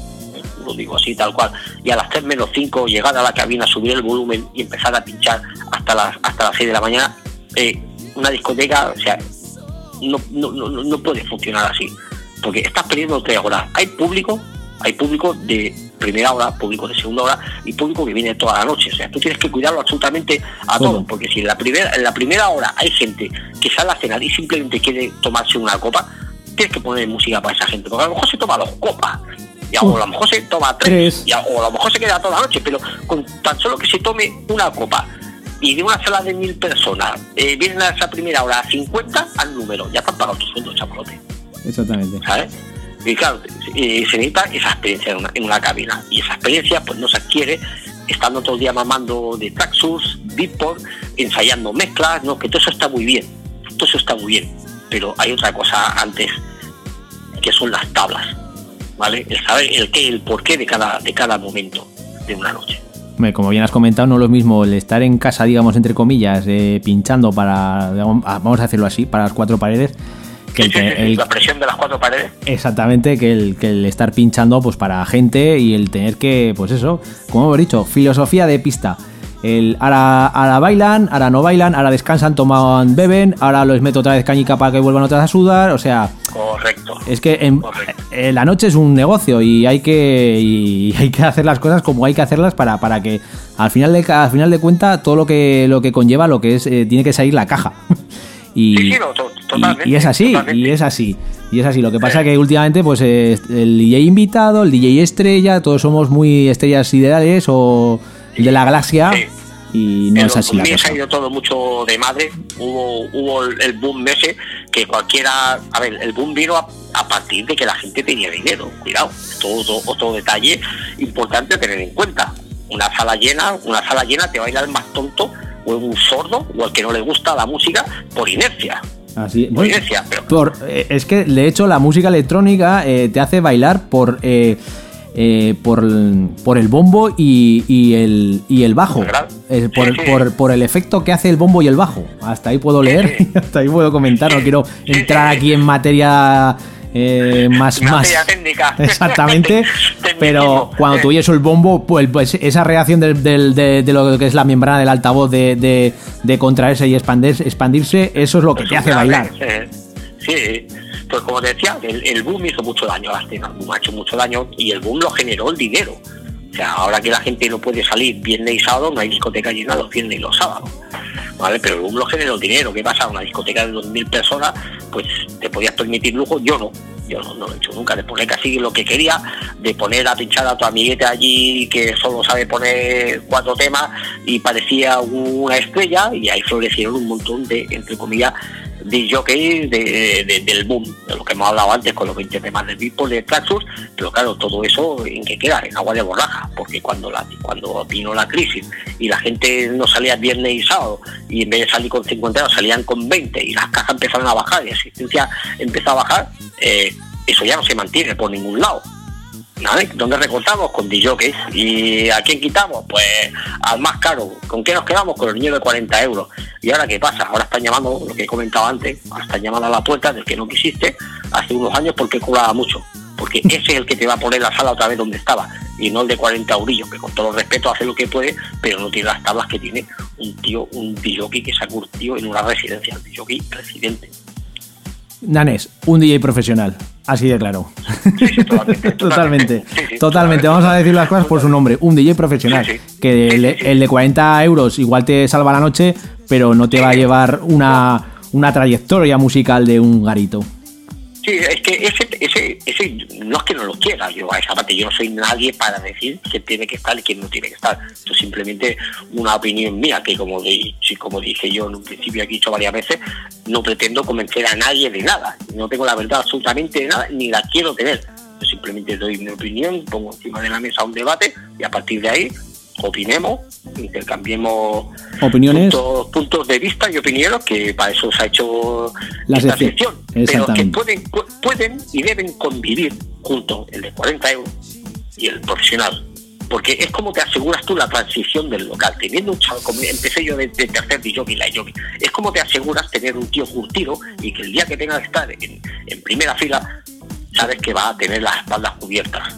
lo 0.64 0.74
digo 0.74 0.96
así 0.96 1.14
tal 1.14 1.32
cual, 1.32 1.50
y 1.84 1.90
a 1.90 1.96
las 1.96 2.08
3 2.10 2.24
menos 2.24 2.50
5 2.54 2.86
llegar 2.86 3.16
a 3.16 3.22
la 3.22 3.32
cabina, 3.32 3.66
subir 3.66 3.92
el 3.92 4.02
volumen 4.02 4.48
y 4.54 4.62
empezar 4.62 4.94
a 4.94 5.04
pinchar 5.04 5.42
hasta 5.70 5.94
las, 5.94 6.16
hasta 6.22 6.44
las 6.44 6.56
6 6.56 6.66
de 6.68 6.72
la 6.72 6.80
mañana, 6.80 7.16
eh, 7.56 7.80
una 8.14 8.30
discoteca, 8.30 8.92
o 8.96 9.00
sea, 9.00 9.18
no, 10.02 10.18
no, 10.30 10.50
no, 10.52 10.68
no- 10.84 10.98
puede 10.98 11.24
funcionar 11.24 11.70
así, 11.70 11.86
porque 12.42 12.60
estás 12.60 12.84
perdiendo 12.84 13.22
tres 13.22 13.38
horas. 13.38 13.64
Hay 13.74 13.86
público, 13.86 14.40
hay 14.80 14.92
público 14.94 15.32
de 15.34 15.72
primera 15.98 16.32
hora, 16.32 16.50
público 16.58 16.88
de 16.88 16.94
segunda 16.96 17.22
hora 17.22 17.38
y 17.64 17.72
público 17.72 18.04
que 18.04 18.12
viene 18.12 18.34
toda 18.34 18.58
la 18.58 18.64
noche. 18.64 18.90
O 18.92 18.96
sea, 18.96 19.08
tú 19.10 19.20
tienes 19.20 19.38
que 19.38 19.48
cuidarlo 19.50 19.80
absolutamente 19.80 20.42
a 20.66 20.78
Todo. 20.78 20.90
todo, 20.92 21.06
porque 21.06 21.28
si 21.28 21.40
en 21.40 21.46
la 21.46 21.56
primera, 21.56 21.94
en 21.94 22.02
la 22.02 22.12
primera 22.12 22.48
hora 22.48 22.74
hay 22.76 22.90
gente 22.90 23.30
que 23.60 23.70
sale 23.70 23.92
a 23.92 23.96
cenar 23.96 24.20
y 24.22 24.28
simplemente 24.28 24.80
quiere 24.80 25.12
tomarse 25.22 25.56
una 25.58 25.78
copa, 25.78 26.08
tienes 26.56 26.72
que 26.74 26.80
poner 26.80 27.06
música 27.06 27.40
para 27.40 27.54
esa 27.54 27.66
gente, 27.68 27.88
porque 27.88 28.04
a 28.04 28.08
lo 28.08 28.14
mejor 28.14 28.28
se 28.28 28.36
toma 28.36 28.58
dos 28.58 28.70
copas. 28.80 29.20
Y 29.72 29.76
a, 29.76 29.80
o 29.80 29.96
a 29.96 30.00
lo 30.00 30.06
mejor 30.06 30.28
se 30.28 30.42
toma 30.42 30.76
tres, 30.78 31.14
Tres. 31.16 31.22
y 31.26 31.32
a- 31.32 31.40
o 31.40 31.58
a 31.60 31.62
lo 31.64 31.70
mejor 31.72 31.90
se 31.92 31.98
queda 31.98 32.20
toda 32.20 32.36
la 32.36 32.42
noche, 32.46 32.60
pero 32.62 32.78
con 33.06 33.24
tan 33.42 33.58
solo 33.58 33.76
que 33.78 33.86
se 33.86 33.98
tome 33.98 34.32
una 34.48 34.70
copa 34.70 35.06
y 35.60 35.74
de 35.74 35.82
una 35.82 36.02
sala 36.02 36.20
de 36.22 36.34
mil 36.34 36.54
personas 36.56 37.20
eh, 37.36 37.56
vienen 37.56 37.80
a 37.80 37.88
esa 37.88 38.10
primera 38.10 38.42
hora 38.42 38.60
a 38.60 38.68
50 38.68 39.28
al 39.38 39.54
número, 39.54 39.90
ya 39.92 40.02
te 40.02 40.10
han 40.10 40.18
pagado 40.18 40.36
tu 40.38 40.46
sueldo, 40.46 40.74
chapalote, 40.74 41.18
Exactamente. 41.64 42.18
¿sabes? 42.26 42.52
Y 43.04 43.16
claro, 43.16 43.40
eh, 43.74 44.04
se 44.10 44.16
necesita 44.18 44.42
esa 44.52 44.68
experiencia 44.70 45.12
en 45.12 45.18
una, 45.18 45.30
en 45.34 45.44
una 45.44 45.60
cabina, 45.60 46.04
y 46.10 46.20
esa 46.20 46.34
experiencia 46.34 46.80
pues 46.84 46.98
no 46.98 47.08
se 47.08 47.16
adquiere 47.16 47.58
estando 48.08 48.42
todo 48.42 48.54
el 48.56 48.60
día 48.60 48.72
mamando 48.72 49.36
de 49.38 49.50
Traxxus, 49.52 50.18
Beatport, 50.36 50.82
ensayando 51.16 51.72
mezclas, 51.72 52.22
no, 52.24 52.38
que 52.38 52.48
todo 52.48 52.60
eso 52.60 52.70
está 52.70 52.88
muy 52.88 53.04
bien, 53.04 53.24
todo 53.78 53.88
eso 53.88 53.96
está 53.98 54.14
muy 54.16 54.26
bien, 54.26 54.54
pero 54.90 55.14
hay 55.18 55.32
otra 55.32 55.52
cosa 55.52 55.92
antes, 56.00 56.30
que 57.40 57.50
son 57.52 57.70
las 57.70 57.86
tablas, 57.92 58.36
¿vale? 58.98 59.26
El 59.28 59.38
saber 59.44 59.66
el 59.72 59.90
qué, 59.90 60.08
el 60.08 60.20
porqué 60.20 60.56
de 60.56 60.66
cada, 60.66 60.98
de 61.00 61.12
cada 61.12 61.38
momento 61.38 61.86
de 62.26 62.34
una 62.34 62.52
noche. 62.52 62.80
Como 63.34 63.50
bien 63.50 63.62
has 63.62 63.70
comentado, 63.70 64.06
no 64.08 64.14
es 64.16 64.20
lo 64.20 64.28
mismo 64.28 64.64
el 64.64 64.72
estar 64.74 65.00
en 65.02 65.16
casa, 65.18 65.44
digamos, 65.44 65.76
entre 65.76 65.94
comillas, 65.94 66.44
eh, 66.48 66.80
pinchando 66.84 67.30
para, 67.30 67.92
digamos, 67.92 68.24
ah, 68.26 68.40
vamos 68.42 68.58
a 68.58 68.62
decirlo 68.64 68.84
así, 68.86 69.06
para 69.06 69.24
las 69.24 69.32
cuatro 69.32 69.58
paredes, 69.58 69.92
que 70.54 70.62
el, 70.64 70.76
el- 70.76 71.14
la 71.16 71.26
presión 71.26 71.60
de 71.60 71.66
las 71.66 71.76
cuatro 71.76 72.00
paredes. 72.00 72.32
exactamente, 72.46 73.16
que 73.18 73.32
el, 73.32 73.56
que 73.56 73.70
el 73.70 73.84
estar 73.84 74.12
pinchando 74.12 74.60
pues 74.60 74.76
para 74.76 75.04
gente 75.06 75.58
y 75.58 75.72
el 75.74 75.88
tener 75.90 76.16
que, 76.16 76.52
pues 76.56 76.72
eso, 76.72 77.00
como 77.30 77.44
hemos 77.44 77.58
dicho, 77.58 77.84
filosofía 77.84 78.46
de 78.46 78.58
pista. 78.58 78.98
El, 79.42 79.76
ahora, 79.80 80.26
ahora 80.28 80.58
bailan, 80.60 81.08
ahora 81.10 81.28
no 81.28 81.42
bailan, 81.42 81.74
ahora 81.74 81.90
descansan, 81.90 82.34
toman, 82.36 82.94
beben, 82.94 83.34
ahora 83.40 83.64
los 83.64 83.80
meto 83.80 83.98
otra 84.00 84.12
vez 84.14 84.24
cañica 84.24 84.56
para 84.56 84.70
que 84.72 84.78
vuelvan 84.80 85.02
otras 85.02 85.24
a 85.24 85.26
sudar, 85.26 85.72
o 85.72 85.78
sea, 85.78 86.10
Correcto. 86.32 86.94
es 87.08 87.20
que 87.20 87.38
en, 87.42 87.60
Correcto. 87.60 88.02
la 88.32 88.44
noche 88.44 88.68
es 88.68 88.76
un 88.76 88.94
negocio 88.94 89.40
y 89.42 89.66
hay 89.66 89.80
que 89.80 90.38
y 90.40 90.94
hay 90.96 91.10
que 91.10 91.24
hacer 91.24 91.44
las 91.44 91.58
cosas 91.58 91.82
como 91.82 92.04
hay 92.04 92.14
que 92.14 92.22
hacerlas 92.22 92.54
para, 92.54 92.78
para 92.78 93.02
que 93.02 93.20
al 93.58 93.70
final 93.72 93.92
de 93.92 94.04
al 94.12 94.30
final 94.30 94.48
de 94.50 94.58
cuenta 94.60 95.02
todo 95.02 95.16
lo 95.16 95.26
que 95.26 95.66
lo 95.68 95.80
que 95.82 95.90
conlleva 95.90 96.28
lo 96.28 96.40
que 96.40 96.54
es 96.54 96.66
eh, 96.68 96.86
tiene 96.86 97.02
que 97.02 97.12
salir 97.12 97.34
la 97.34 97.46
caja. 97.46 97.72
y, 98.54 98.76
Sí, 98.76 98.92
sí, 98.92 98.98
no, 99.00 99.06
y- 99.84 99.94
es 99.96 100.06
así, 100.06 100.32
totalmente. 100.32 100.58
y 100.68 100.70
es 100.70 100.82
así. 100.82 101.16
Y 101.50 101.60
es 101.60 101.66
así. 101.66 101.82
Lo 101.82 101.90
que 101.90 101.98
pasa 101.98 102.20
Sí. 102.20 102.26
que 102.26 102.38
últimamente, 102.38 102.82
pues 102.84 103.00
eh, 103.02 103.36
el 103.50 103.76
DJ 103.76 104.00
invitado, 104.00 104.62
el 104.62 104.70
DJ 104.70 105.02
estrella, 105.02 105.60
todos 105.60 105.82
somos 105.82 106.08
muy 106.10 106.48
estrellas 106.48 106.86
siderales 106.88 107.44
o 107.48 107.98
el 108.36 108.44
de 108.44 108.52
la 108.52 108.64
galaxia. 108.64 109.10
Sí. 109.12 109.24
Y 109.74 110.10
no 110.12 110.20
En 110.20 110.26
es 110.26 110.36
así 110.36 110.54
la 110.54 110.62
2000 110.64 110.66
se 110.66 110.72
cosa. 110.82 110.88
ha 110.92 110.96
ido 110.96 111.08
todo 111.08 111.30
mucho 111.30 111.84
de 111.86 111.96
madre. 111.98 112.30
Hubo, 112.58 113.06
hubo 113.12 113.42
el, 113.44 113.72
boom 113.74 114.06
ese 114.06 114.36
que 114.70 114.86
cualquiera. 114.86 115.58
A 115.72 115.80
ver, 115.80 115.94
el 116.02 116.12
boom 116.12 116.34
vino 116.34 116.56
a, 116.56 116.66
a 116.92 117.08
partir 117.08 117.46
de 117.46 117.56
que 117.56 117.64
la 117.64 117.74
gente 117.76 118.02
tenía 118.02 118.30
dinero. 118.30 118.70
Cuidado, 118.80 119.10
todo, 119.40 119.64
todo- 119.64 119.82
otro 119.86 120.12
detalle 120.12 120.60
importante 120.98 121.54
a 121.54 121.58
tener 121.60 121.78
en 121.80 121.90
cuenta. 121.94 122.34
Una 122.68 122.94
sala 122.94 123.16
llena, 123.16 123.54
una 123.64 123.82
sala 123.86 124.04
llena 124.04 124.30
te 124.30 124.38
baila 124.38 124.60
el 124.60 124.68
más 124.68 124.84
tonto 124.92 125.30
o 125.64 125.74
un 125.76 125.96
sordo 125.96 126.46
o 126.56 126.64
el 126.66 126.72
que 126.72 126.82
no 126.82 126.92
le 126.92 127.00
gusta 127.00 127.34
la 127.34 127.46
música 127.46 127.84
por 128.14 128.28
inercia. 128.28 128.80
Así, 129.16 129.44
Por 129.44 129.54
bueno, 129.56 129.70
inercia, 129.76 130.04
pero 130.08 130.24
por- 130.26 130.52
eh, 130.66 130.86
es 130.90 131.04
que 131.06 131.24
de 131.24 131.46
hecho 131.46 131.66
la 131.66 131.78
música 131.78 132.08
electrónica 132.08 132.86
eh, 132.86 133.08
te 133.10 133.20
hace 133.20 133.40
bailar 133.40 133.88
por 133.90 134.18
eh, 134.22 134.56
eh, 135.14 135.54
por, 135.62 135.80
el- 135.84 136.28
por 136.44 136.56
el 136.58 136.68
bombo 136.68 137.10
y, 137.16 137.64
y 137.68 137.94
el, 137.94 138.40
y 138.48 138.62
el 138.64 138.74
bajo. 138.74 139.04
Eh, 139.50 139.68
por, 139.74 139.86
Sí, 139.88 139.92
sí. 140.04 140.10
por- 140.10 140.32
por 140.34 140.52
el 140.52 140.62
efecto 140.62 141.04
que 141.04 141.12
hace 141.12 141.28
el 141.28 141.36
bombo 141.36 141.60
y 141.62 141.68
el 141.68 141.76
bajo. 141.76 142.04
Hasta 142.22 142.50
ahí 142.50 142.58
puedo 142.58 142.82
leer 142.82 143.14
sí. 143.18 143.30
y 143.34 143.38
hasta 143.38 143.58
ahí 143.60 143.68
puedo 143.68 143.92
comentar. 143.92 144.32
No 144.34 144.40
quiero 144.40 144.62
entrar 144.86 145.28
aquí 145.36 145.52
en 145.52 145.60
materia 145.60 146.56
eh, 146.94 147.48
más, 147.58 147.78
Una 147.80 147.90
más 147.92 148.12
técnica. 148.26 148.74
exactamente. 148.78 149.64
Pero 150.18 150.70
cuando 150.78 150.98
tú 151.00 151.08
oyes 151.08 151.28
el 151.28 151.38
bombo, 151.40 151.84
pues, 151.86 152.08
pues 152.10 152.34
esa 152.34 152.64
reacción 152.64 153.00
del- 153.00 153.22
del- 153.22 153.54
de, 153.54 153.82
de 153.82 153.92
lo 153.92 154.18
que 154.18 154.26
es 154.26 154.34
la 154.34 154.44
membrana 154.44 154.78
del 154.78 154.88
altavoz 154.88 155.30
de, 155.30 155.56
de, 155.56 155.92
de 156.22 156.38
contraerse 156.38 156.86
y 156.88 156.94
expandirse, 156.94 157.42
expandirse, 157.44 158.12
eso 158.14 158.38
es 158.38 158.44
lo 158.44 158.54
que 158.54 158.64
te 158.64 158.76
hace 158.76 158.90
bailar. 158.92 159.30
Eh, 159.40 159.68
Sí, 160.24 160.68
pues 161.12 161.24
como 161.24 161.42
te 161.42 161.52
decía, 161.52 161.78
el, 161.82 162.22
boom 162.22 162.46
hizo 162.46 162.62
mucho 162.62 162.86
daño 162.86 163.10
a 163.10 163.18
la 163.18 163.22
escena, 163.22 163.48
el 163.48 163.52
boom 163.52 163.72
ha 163.72 163.76
hecho 163.76 163.92
mucho 163.92 164.16
daño 164.16 164.48
y 164.56 164.70
el 164.70 164.80
boom 164.80 164.98
lo 164.98 165.10
generó 165.10 165.50
el 165.50 165.58
dinero. 165.58 165.94
O 166.50 166.54
sea, 166.54 166.72
ahora 166.72 167.02
que 167.02 167.10
la 167.10 167.20
gente 167.20 167.50
no 167.50 167.58
puede 167.58 167.84
salir 167.84 168.16
viernes 168.22 168.54
y 168.54 168.58
sábado, 168.58 168.90
no 168.90 168.98
hay 168.98 169.10
discoteca 169.10 169.52
llena 169.52 169.74
los 169.74 169.90
viernes 169.90 170.18
y 170.18 170.22
los 170.22 170.34
sábados. 170.34 170.70
¿Vale? 171.36 171.60
Pero 171.60 171.74
el 171.74 171.80
boom 171.82 171.96
lo 171.96 172.06
generó 172.06 172.34
el 172.34 172.40
dinero. 172.40 172.72
¿Qué 172.72 172.82
pasa? 172.82 173.08
Una 173.08 173.20
discoteca 173.20 173.66
de 173.66 173.74
2.000 173.74 174.08
personas, 174.08 174.54
pues 174.90 175.06
te 175.38 175.50
podías 175.50 175.74
permitir 175.74 176.14
lujo, 176.14 176.40
yo 176.40 176.56
no. 176.56 176.72
Yo 177.06 177.20
no, 177.20 177.34
no 177.34 177.46
lo 177.46 177.52
he 177.52 177.56
hecho 177.56 177.72
nunca, 177.72 177.94
de 177.94 178.04
poner 178.04 178.26
casi 178.26 178.58
lo 178.58 178.72
que 178.72 178.86
quería, 178.86 179.20
de 179.58 179.74
poner 179.74 180.08
a 180.08 180.16
pinchar 180.16 180.46
a 180.46 180.56
tu 180.56 180.64
amiguete 180.64 181.04
allí 181.04 181.66
que 181.66 181.94
solo 181.96 182.24
sabe 182.24 182.46
poner 182.46 183.20
cuatro 183.28 183.54
temas 183.54 183.90
y 184.24 184.38
parecía 184.38 184.98
una 185.00 185.58
estrella 185.58 186.10
y 186.14 186.30
ahí 186.30 186.40
florecieron 186.40 186.94
un 186.94 187.08
montón 187.08 187.46
de, 187.46 187.66
entre 187.70 187.98
comillas, 187.98 188.32
jockeys 189.10 189.70
de, 189.70 190.24
de- 190.26 190.40
del 190.44 190.64
boom, 190.64 190.84
de 191.06 191.16
lo 191.16 191.24
que 191.24 191.32
hemos 191.32 191.48
hablado 191.48 191.72
antes 191.72 191.92
con 191.92 192.06
los 192.06 192.16
20 192.16 192.40
temas 192.40 192.66
de 192.66 192.74
Beatport, 192.74 193.10
de 193.10 193.22
Traxxus, 193.22 193.64
pero 193.96 194.10
claro, 194.10 194.34
todo 194.36 194.62
eso 194.64 195.04
en 195.06 195.24
qué 195.24 195.38
queda, 195.38 195.60
en 195.64 195.76
agua 195.76 195.94
de 195.94 196.02
borraja, 196.02 196.48
porque 196.56 196.80
cuando 196.80 197.10
cuando 197.42 197.84
vino 197.84 198.14
la 198.14 198.26
crisis 198.28 198.68
y 198.98 199.08
la 199.08 199.18
gente 199.18 199.68
no 199.68 199.86
salía 199.86 200.16
viernes 200.16 200.52
y 200.52 200.62
sábado 200.62 201.00
y 201.28 201.42
en 201.42 201.50
vez 201.50 201.60
de 201.66 201.68
salir 201.70 201.88
con 201.90 202.04
50 202.04 202.40
euros 202.40 202.54
salían 202.54 202.82
con 202.84 203.08
20 203.08 203.42
y 203.44 203.52
las 203.54 203.66
cajas 203.68 203.90
empezaron 203.90 204.26
a 204.26 204.34
bajar 204.34 204.64
y 204.66 204.70
la 204.70 204.76
asistencia 204.76 205.28
empezó 205.58 205.90
a 205.90 205.94
bajar, 205.94 206.30
eh, 206.60 206.94
eso 207.26 207.44
ya 207.44 207.56
no 207.56 207.62
se 207.62 207.74
mantiene 207.74 208.14
por 208.16 208.30
ningún 208.30 208.60
lado. 208.60 208.82
¿Dónde 209.94 210.16
recortamos? 210.16 210.70
Con 210.70 210.88
DJs. 210.88 211.54
¿Y 211.54 212.10
a 212.10 212.20
quién 212.22 212.40
quitamos? 212.40 212.84
Pues 212.88 213.04
al 213.62 213.80
más 213.80 213.98
caro. 213.98 214.30
¿Con 214.46 214.62
qué 214.64 214.74
nos 214.74 214.84
quedamos? 214.84 215.16
Con 215.16 215.28
el 215.28 215.34
niño 215.36 215.54
de 215.54 215.60
40 215.60 216.02
euros. 216.02 216.28
¿Y 216.60 216.70
ahora 216.70 216.86
qué 216.86 216.98
pasa? 216.98 217.24
Ahora 217.24 217.44
están 217.44 217.62
llamando, 217.62 218.02
lo 218.06 218.14
que 218.14 218.24
he 218.24 218.26
comentado 218.26 218.66
antes, 218.66 218.98
están 219.20 219.42
llamando 219.42 219.66
a 219.66 219.70
la 219.70 219.84
puerta 219.84 220.12
del 220.12 220.24
que 220.24 220.36
no 220.36 220.46
quisiste 220.46 220.96
hace 221.30 221.54
unos 221.54 221.74
años 221.74 221.94
porque 221.96 222.20
cobraba 222.20 222.52
mucho. 222.52 222.82
Porque 223.16 223.40
ese 223.44 223.56
es 223.56 223.68
el 223.78 223.86
que 223.86 223.96
te 223.96 224.06
va 224.06 224.14
a 224.14 224.16
poner 224.16 224.40
la 224.40 224.54
sala 224.56 224.72
otra 224.72 224.88
vez 224.88 224.98
donde 224.98 225.16
estaba. 225.16 225.48
Y 225.78 225.90
no 225.90 226.02
el 226.02 226.08
de 226.08 226.16
40 226.16 226.52
eurillos, 226.54 226.90
que 226.90 226.98
con 226.98 227.12
todo 227.12 227.30
el 227.30 227.36
respeto 227.36 227.70
hace 227.70 227.84
lo 227.84 227.94
que 227.94 228.06
puede, 228.06 228.36
pero 228.60 228.80
no 228.80 228.90
tiene 228.90 229.06
las 229.08 229.22
tablas 229.22 229.46
que 229.46 229.58
tiene 229.58 229.86
un 230.18 230.34
tío, 230.36 230.68
un 230.72 230.94
DJ 230.94 231.42
que 231.42 231.52
se 231.52 231.64
ha 231.64 231.68
curtido 231.68 232.16
en 232.16 232.26
una 232.26 232.42
residencia. 232.42 232.94
El 232.94 233.02
DJ 233.02 233.42
residente. 233.50 234.10
Nanes, 235.22 235.68
un 235.86 236.00
DJ 236.00 236.20
profesional. 236.20 236.76
Así 237.06 237.28
de 237.28 237.38
claro. 237.38 237.68
Sí, 238.18 238.28
sí, 238.28 238.44
totalmente. 238.44 238.90
totalmente. 238.98 239.64
Sí, 239.74 239.80
sí, 239.90 239.98
totalmente. 239.98 240.48
Vamos 240.48 240.64
a 240.64 240.74
decir 240.74 240.94
las 240.94 241.08
cosas 241.08 241.26
por 241.26 241.40
su 241.40 241.48
nombre. 241.48 241.76
Un 241.80 241.94
DJ 241.94 242.14
profesional. 242.14 242.66
Que 243.00 243.28
el, 243.28 243.44
el 243.44 243.80
de 243.80 243.88
40 243.88 244.44
euros 244.44 244.78
igual 244.78 245.04
te 245.04 245.26
salva 245.28 245.52
la 245.52 245.60
noche, 245.60 245.94
pero 246.28 246.54
no 246.54 246.68
te 246.68 246.80
va 246.80 246.90
a 246.90 246.94
llevar 246.94 247.40
una, 247.42 248.04
una 248.32 248.52
trayectoria 248.52 249.18
musical 249.18 249.66
de 249.66 249.80
un 249.80 250.04
garito. 250.04 250.44
Sí, 251.24 251.30
es 251.30 251.60
que 251.60 251.86
ese, 251.86 252.08
ese, 252.18 252.58
ese 252.66 252.90
no 253.24 253.36
es 253.36 253.42
que 253.44 253.54
no 253.54 253.62
lo 253.62 253.74
quiera, 253.74 254.10
yo 254.10 254.32
a 254.32 254.38
esa 254.40 254.56
parte 254.56 254.74
yo 254.74 254.86
no 254.86 254.92
soy 254.92 255.08
nadie 255.08 255.52
para 255.52 255.78
decir 255.78 256.18
quién 256.28 256.42
tiene 256.42 256.66
que 256.66 256.74
estar 256.74 256.98
y 256.98 257.02
quién 257.02 257.20
no 257.20 257.28
tiene 257.28 257.48
que 257.48 257.54
estar. 257.54 257.78
Esto 257.92 258.12
es 258.12 258.18
simplemente 258.18 258.76
una 259.12 259.36
opinión 259.36 259.78
mía 259.78 260.02
que 260.02 260.16
como, 260.16 260.42
de, 260.42 260.74
como 260.98 261.20
dije 261.20 261.48
yo 261.48 261.68
en 261.68 261.76
un 261.76 261.84
principio 261.84 262.24
aquí 262.24 262.34
he 262.34 262.38
dicho 262.38 262.50
varias 262.50 262.72
veces, 262.72 262.98
no 263.46 263.62
pretendo 263.62 264.02
convencer 264.02 264.44
a 264.46 264.56
nadie 264.56 264.90
de 264.90 265.02
nada. 265.02 265.36
No 265.54 265.68
tengo 265.68 265.86
la 265.86 265.94
verdad 265.94 266.20
absolutamente 266.20 266.80
de 266.80 266.86
nada, 266.88 267.08
ni 267.08 267.28
la 267.28 267.40
quiero 267.42 267.72
tener. 267.72 268.04
Yo 268.40 268.48
simplemente 268.48 268.96
doy 268.96 269.16
mi 269.18 269.28
opinión, 269.28 269.84
pongo 269.84 270.12
encima 270.12 270.40
de 270.40 270.48
la 270.48 270.58
mesa 270.58 270.82
un 270.82 270.92
debate 270.92 271.32
y 271.56 271.62
a 271.62 271.70
partir 271.70 272.00
de 272.00 272.08
ahí 272.08 272.32
opinemos, 272.82 273.40
intercambiemos 273.76 274.86
Opiniones. 275.20 275.72
puntos, 275.74 276.06
puntos 276.08 276.48
de 276.48 276.58
vista 276.58 276.90
y 276.90 276.96
opiniones, 276.98 277.44
que 277.44 277.74
para 277.74 277.92
eso 277.92 278.10
se 278.12 278.22
ha 278.22 278.26
hecho 278.26 278.92
La 279.26 279.38
esta 279.38 279.56
sección. 279.56 279.94
pero 280.12 280.46
que 280.54 280.64
pueden, 280.66 281.04
pu- 281.04 281.26
pueden 281.40 281.78
y 281.92 282.02
deben 282.02 282.32
convivir 282.34 282.92
juntos 283.22 283.66
el 283.72 283.82
de 283.82 283.92
40 283.92 284.32
euros 284.32 284.50
y 285.16 285.26
el 285.26 285.40
profesional. 285.40 286.06
Porque 286.48 286.72
es 286.78 286.90
como 286.90 287.12
te 287.12 287.20
aseguras 287.22 287.64
tú 287.64 287.74
la 287.74 287.88
transición 287.88 288.50
del 288.50 288.66
local. 288.68 288.94
Teniendo 289.00 289.32
un 289.32 289.38
chaval, 289.38 289.62
como 289.62 289.80
empecé 289.80 290.22
yo 290.22 290.36
de, 290.36 290.48
de 290.48 290.66
tercer 290.66 291.00
de 291.00 291.14
jockey, 291.14 291.36
la 291.36 291.46
jockey, 291.54 291.72
es 291.98 292.10
como 292.10 292.30
te 292.30 292.40
aseguras 292.40 292.90
tener 292.90 293.16
un 293.16 293.26
tío 293.28 293.46
curtido 293.46 293.98
y 294.20 294.34
que 294.34 294.42
el 294.42 294.52
día 294.52 294.66
que 294.66 294.76
tenga 294.76 294.98
que 294.98 295.06
estar 295.06 295.30
en, 295.32 295.62
en 295.86 296.02
primera 296.02 296.34
fila, 296.34 296.82
sabes 297.34 297.56
que 297.58 297.72
va 297.72 297.88
a 297.90 297.96
tener 297.96 298.20
las 298.22 298.36
espaldas 298.38 298.72
cubiertas. 298.78 299.34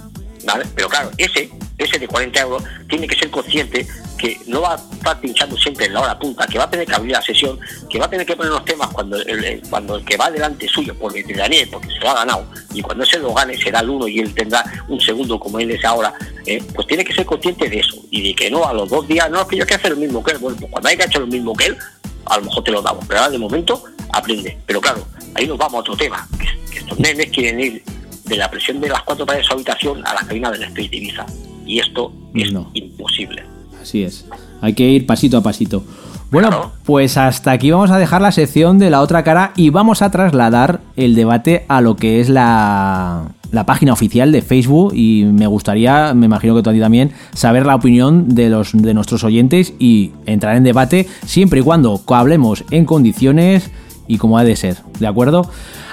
Pero 0.74 0.88
claro, 0.88 1.10
ese, 1.16 1.50
ese 1.78 1.98
de 1.98 2.08
40 2.08 2.40
euros, 2.40 2.62
tiene 2.88 3.06
que 3.06 3.16
ser 3.16 3.30
consciente 3.30 3.86
que 4.18 4.38
no 4.46 4.60
va 4.62 4.74
a 4.74 4.76
estar 4.76 5.20
pinchando 5.20 5.56
siempre 5.56 5.86
en 5.86 5.94
la 5.94 6.00
hora 6.00 6.18
punta, 6.18 6.46
que 6.46 6.58
va 6.58 6.64
a 6.64 6.70
tener 6.70 6.86
que 6.86 6.94
abrir 6.94 7.12
la 7.12 7.22
sesión, 7.22 7.58
que 7.90 7.98
va 7.98 8.06
a 8.06 8.10
tener 8.10 8.26
que 8.26 8.36
poner 8.36 8.52
los 8.52 8.64
temas 8.64 8.88
cuando 8.88 9.20
el, 9.20 9.62
cuando 9.68 9.96
el 9.96 10.04
que 10.04 10.16
va 10.16 10.30
delante 10.30 10.68
suyo 10.68 10.94
por 10.94 11.12
veteranía, 11.12 11.66
porque 11.70 11.88
se 11.88 11.98
lo 11.98 12.10
ha 12.10 12.14
ganado, 12.14 12.46
y 12.72 12.80
cuando 12.80 13.04
ese 13.04 13.18
lo 13.18 13.34
gane 13.34 13.56
será 13.56 13.80
el 13.80 13.90
uno 13.90 14.08
y 14.08 14.20
él 14.20 14.32
tendrá 14.34 14.64
un 14.88 15.00
segundo 15.00 15.38
como 15.38 15.58
él 15.58 15.70
es 15.70 15.84
ahora, 15.84 16.14
eh, 16.46 16.62
pues 16.74 16.86
tiene 16.86 17.04
que 17.04 17.12
ser 17.12 17.26
consciente 17.26 17.68
de 17.68 17.80
eso, 17.80 17.96
y 18.10 18.28
de 18.28 18.34
que 18.34 18.50
no 18.50 18.64
a 18.66 18.72
los 18.72 18.88
dos 18.88 19.06
días, 19.06 19.30
no, 19.30 19.42
es 19.42 19.48
que 19.48 19.56
yo 19.56 19.66
quiero 19.66 19.80
hacer 19.80 19.92
lo 19.92 19.98
mismo 19.98 20.22
que 20.22 20.32
él, 20.32 20.38
bueno, 20.38 20.56
pues 20.58 20.70
cuando 20.70 20.88
haya 20.88 21.04
hecho 21.04 21.20
lo 21.20 21.26
mismo 21.26 21.54
que 21.54 21.66
él, 21.66 21.78
a 22.26 22.38
lo 22.38 22.44
mejor 22.44 22.64
te 22.64 22.70
lo 22.70 22.82
damos, 22.82 23.04
pero 23.06 23.20
ahora 23.20 23.32
de 23.32 23.38
momento 23.38 23.84
aprende. 24.10 24.56
Pero 24.64 24.80
claro, 24.80 25.06
ahí 25.34 25.46
nos 25.46 25.58
vamos 25.58 25.74
a 25.74 25.78
otro 25.80 25.96
tema, 25.96 26.26
que, 26.38 26.72
que 26.72 26.78
estos 26.78 26.98
nenes 26.98 27.30
quieren 27.30 27.60
ir 27.60 27.82
de 28.24 28.36
la 28.36 28.50
presión 28.50 28.80
de 28.80 28.88
las 28.88 29.02
cuatro 29.02 29.26
paredes 29.26 29.44
de 29.44 29.48
su 29.48 29.54
habitación 29.54 30.06
a 30.06 30.14
la 30.14 30.20
cabina 30.20 30.50
del 30.50 30.62
Street 30.64 30.92
Ibiza. 30.92 31.26
Y 31.66 31.78
esto 31.78 32.12
es 32.34 32.52
No. 32.52 32.70
imposible. 32.74 33.42
Así 33.80 34.02
es. 34.02 34.24
Hay 34.60 34.72
que 34.74 34.88
ir 34.88 35.06
pasito 35.06 35.36
a 35.38 35.42
pasito. 35.42 35.84
Bueno, 36.30 36.48
Claro. 36.48 36.72
pues 36.84 37.16
hasta 37.16 37.52
aquí 37.52 37.70
vamos 37.70 37.90
a 37.90 37.98
dejar 37.98 38.20
la 38.22 38.32
sección 38.32 38.78
de 38.78 38.90
la 38.90 39.02
otra 39.02 39.22
cara 39.22 39.52
y 39.56 39.70
vamos 39.70 40.02
a 40.02 40.10
trasladar 40.10 40.80
el 40.96 41.14
debate 41.14 41.64
a 41.68 41.80
lo 41.80 41.94
que 41.96 42.20
es 42.20 42.28
la, 42.28 43.28
la 43.52 43.66
página 43.66 43.92
oficial 43.92 44.32
de 44.32 44.42
Facebook 44.42 44.92
y 44.96 45.24
me 45.26 45.46
gustaría, 45.46 46.12
me 46.14 46.26
imagino 46.26 46.56
que 46.56 46.62
tú 46.62 46.70
a 46.70 46.72
ti 46.72 46.80
también, 46.80 47.12
saber 47.34 47.66
la 47.66 47.76
opinión 47.76 48.34
de 48.34 48.48
los 48.48 48.72
de 48.72 48.94
nuestros 48.94 49.22
oyentes 49.22 49.74
y 49.78 50.12
entrar 50.26 50.56
en 50.56 50.64
debate 50.64 51.06
siempre 51.24 51.60
y 51.60 51.62
cuando 51.62 52.00
hablemos 52.08 52.64
en 52.70 52.84
condiciones 52.86 53.70
y 54.06 54.18
como 54.18 54.38
ha 54.38 54.44
de 54.44 54.56
ser, 54.56 54.76
¿de 54.98 55.06
acuerdo? 55.06 55.50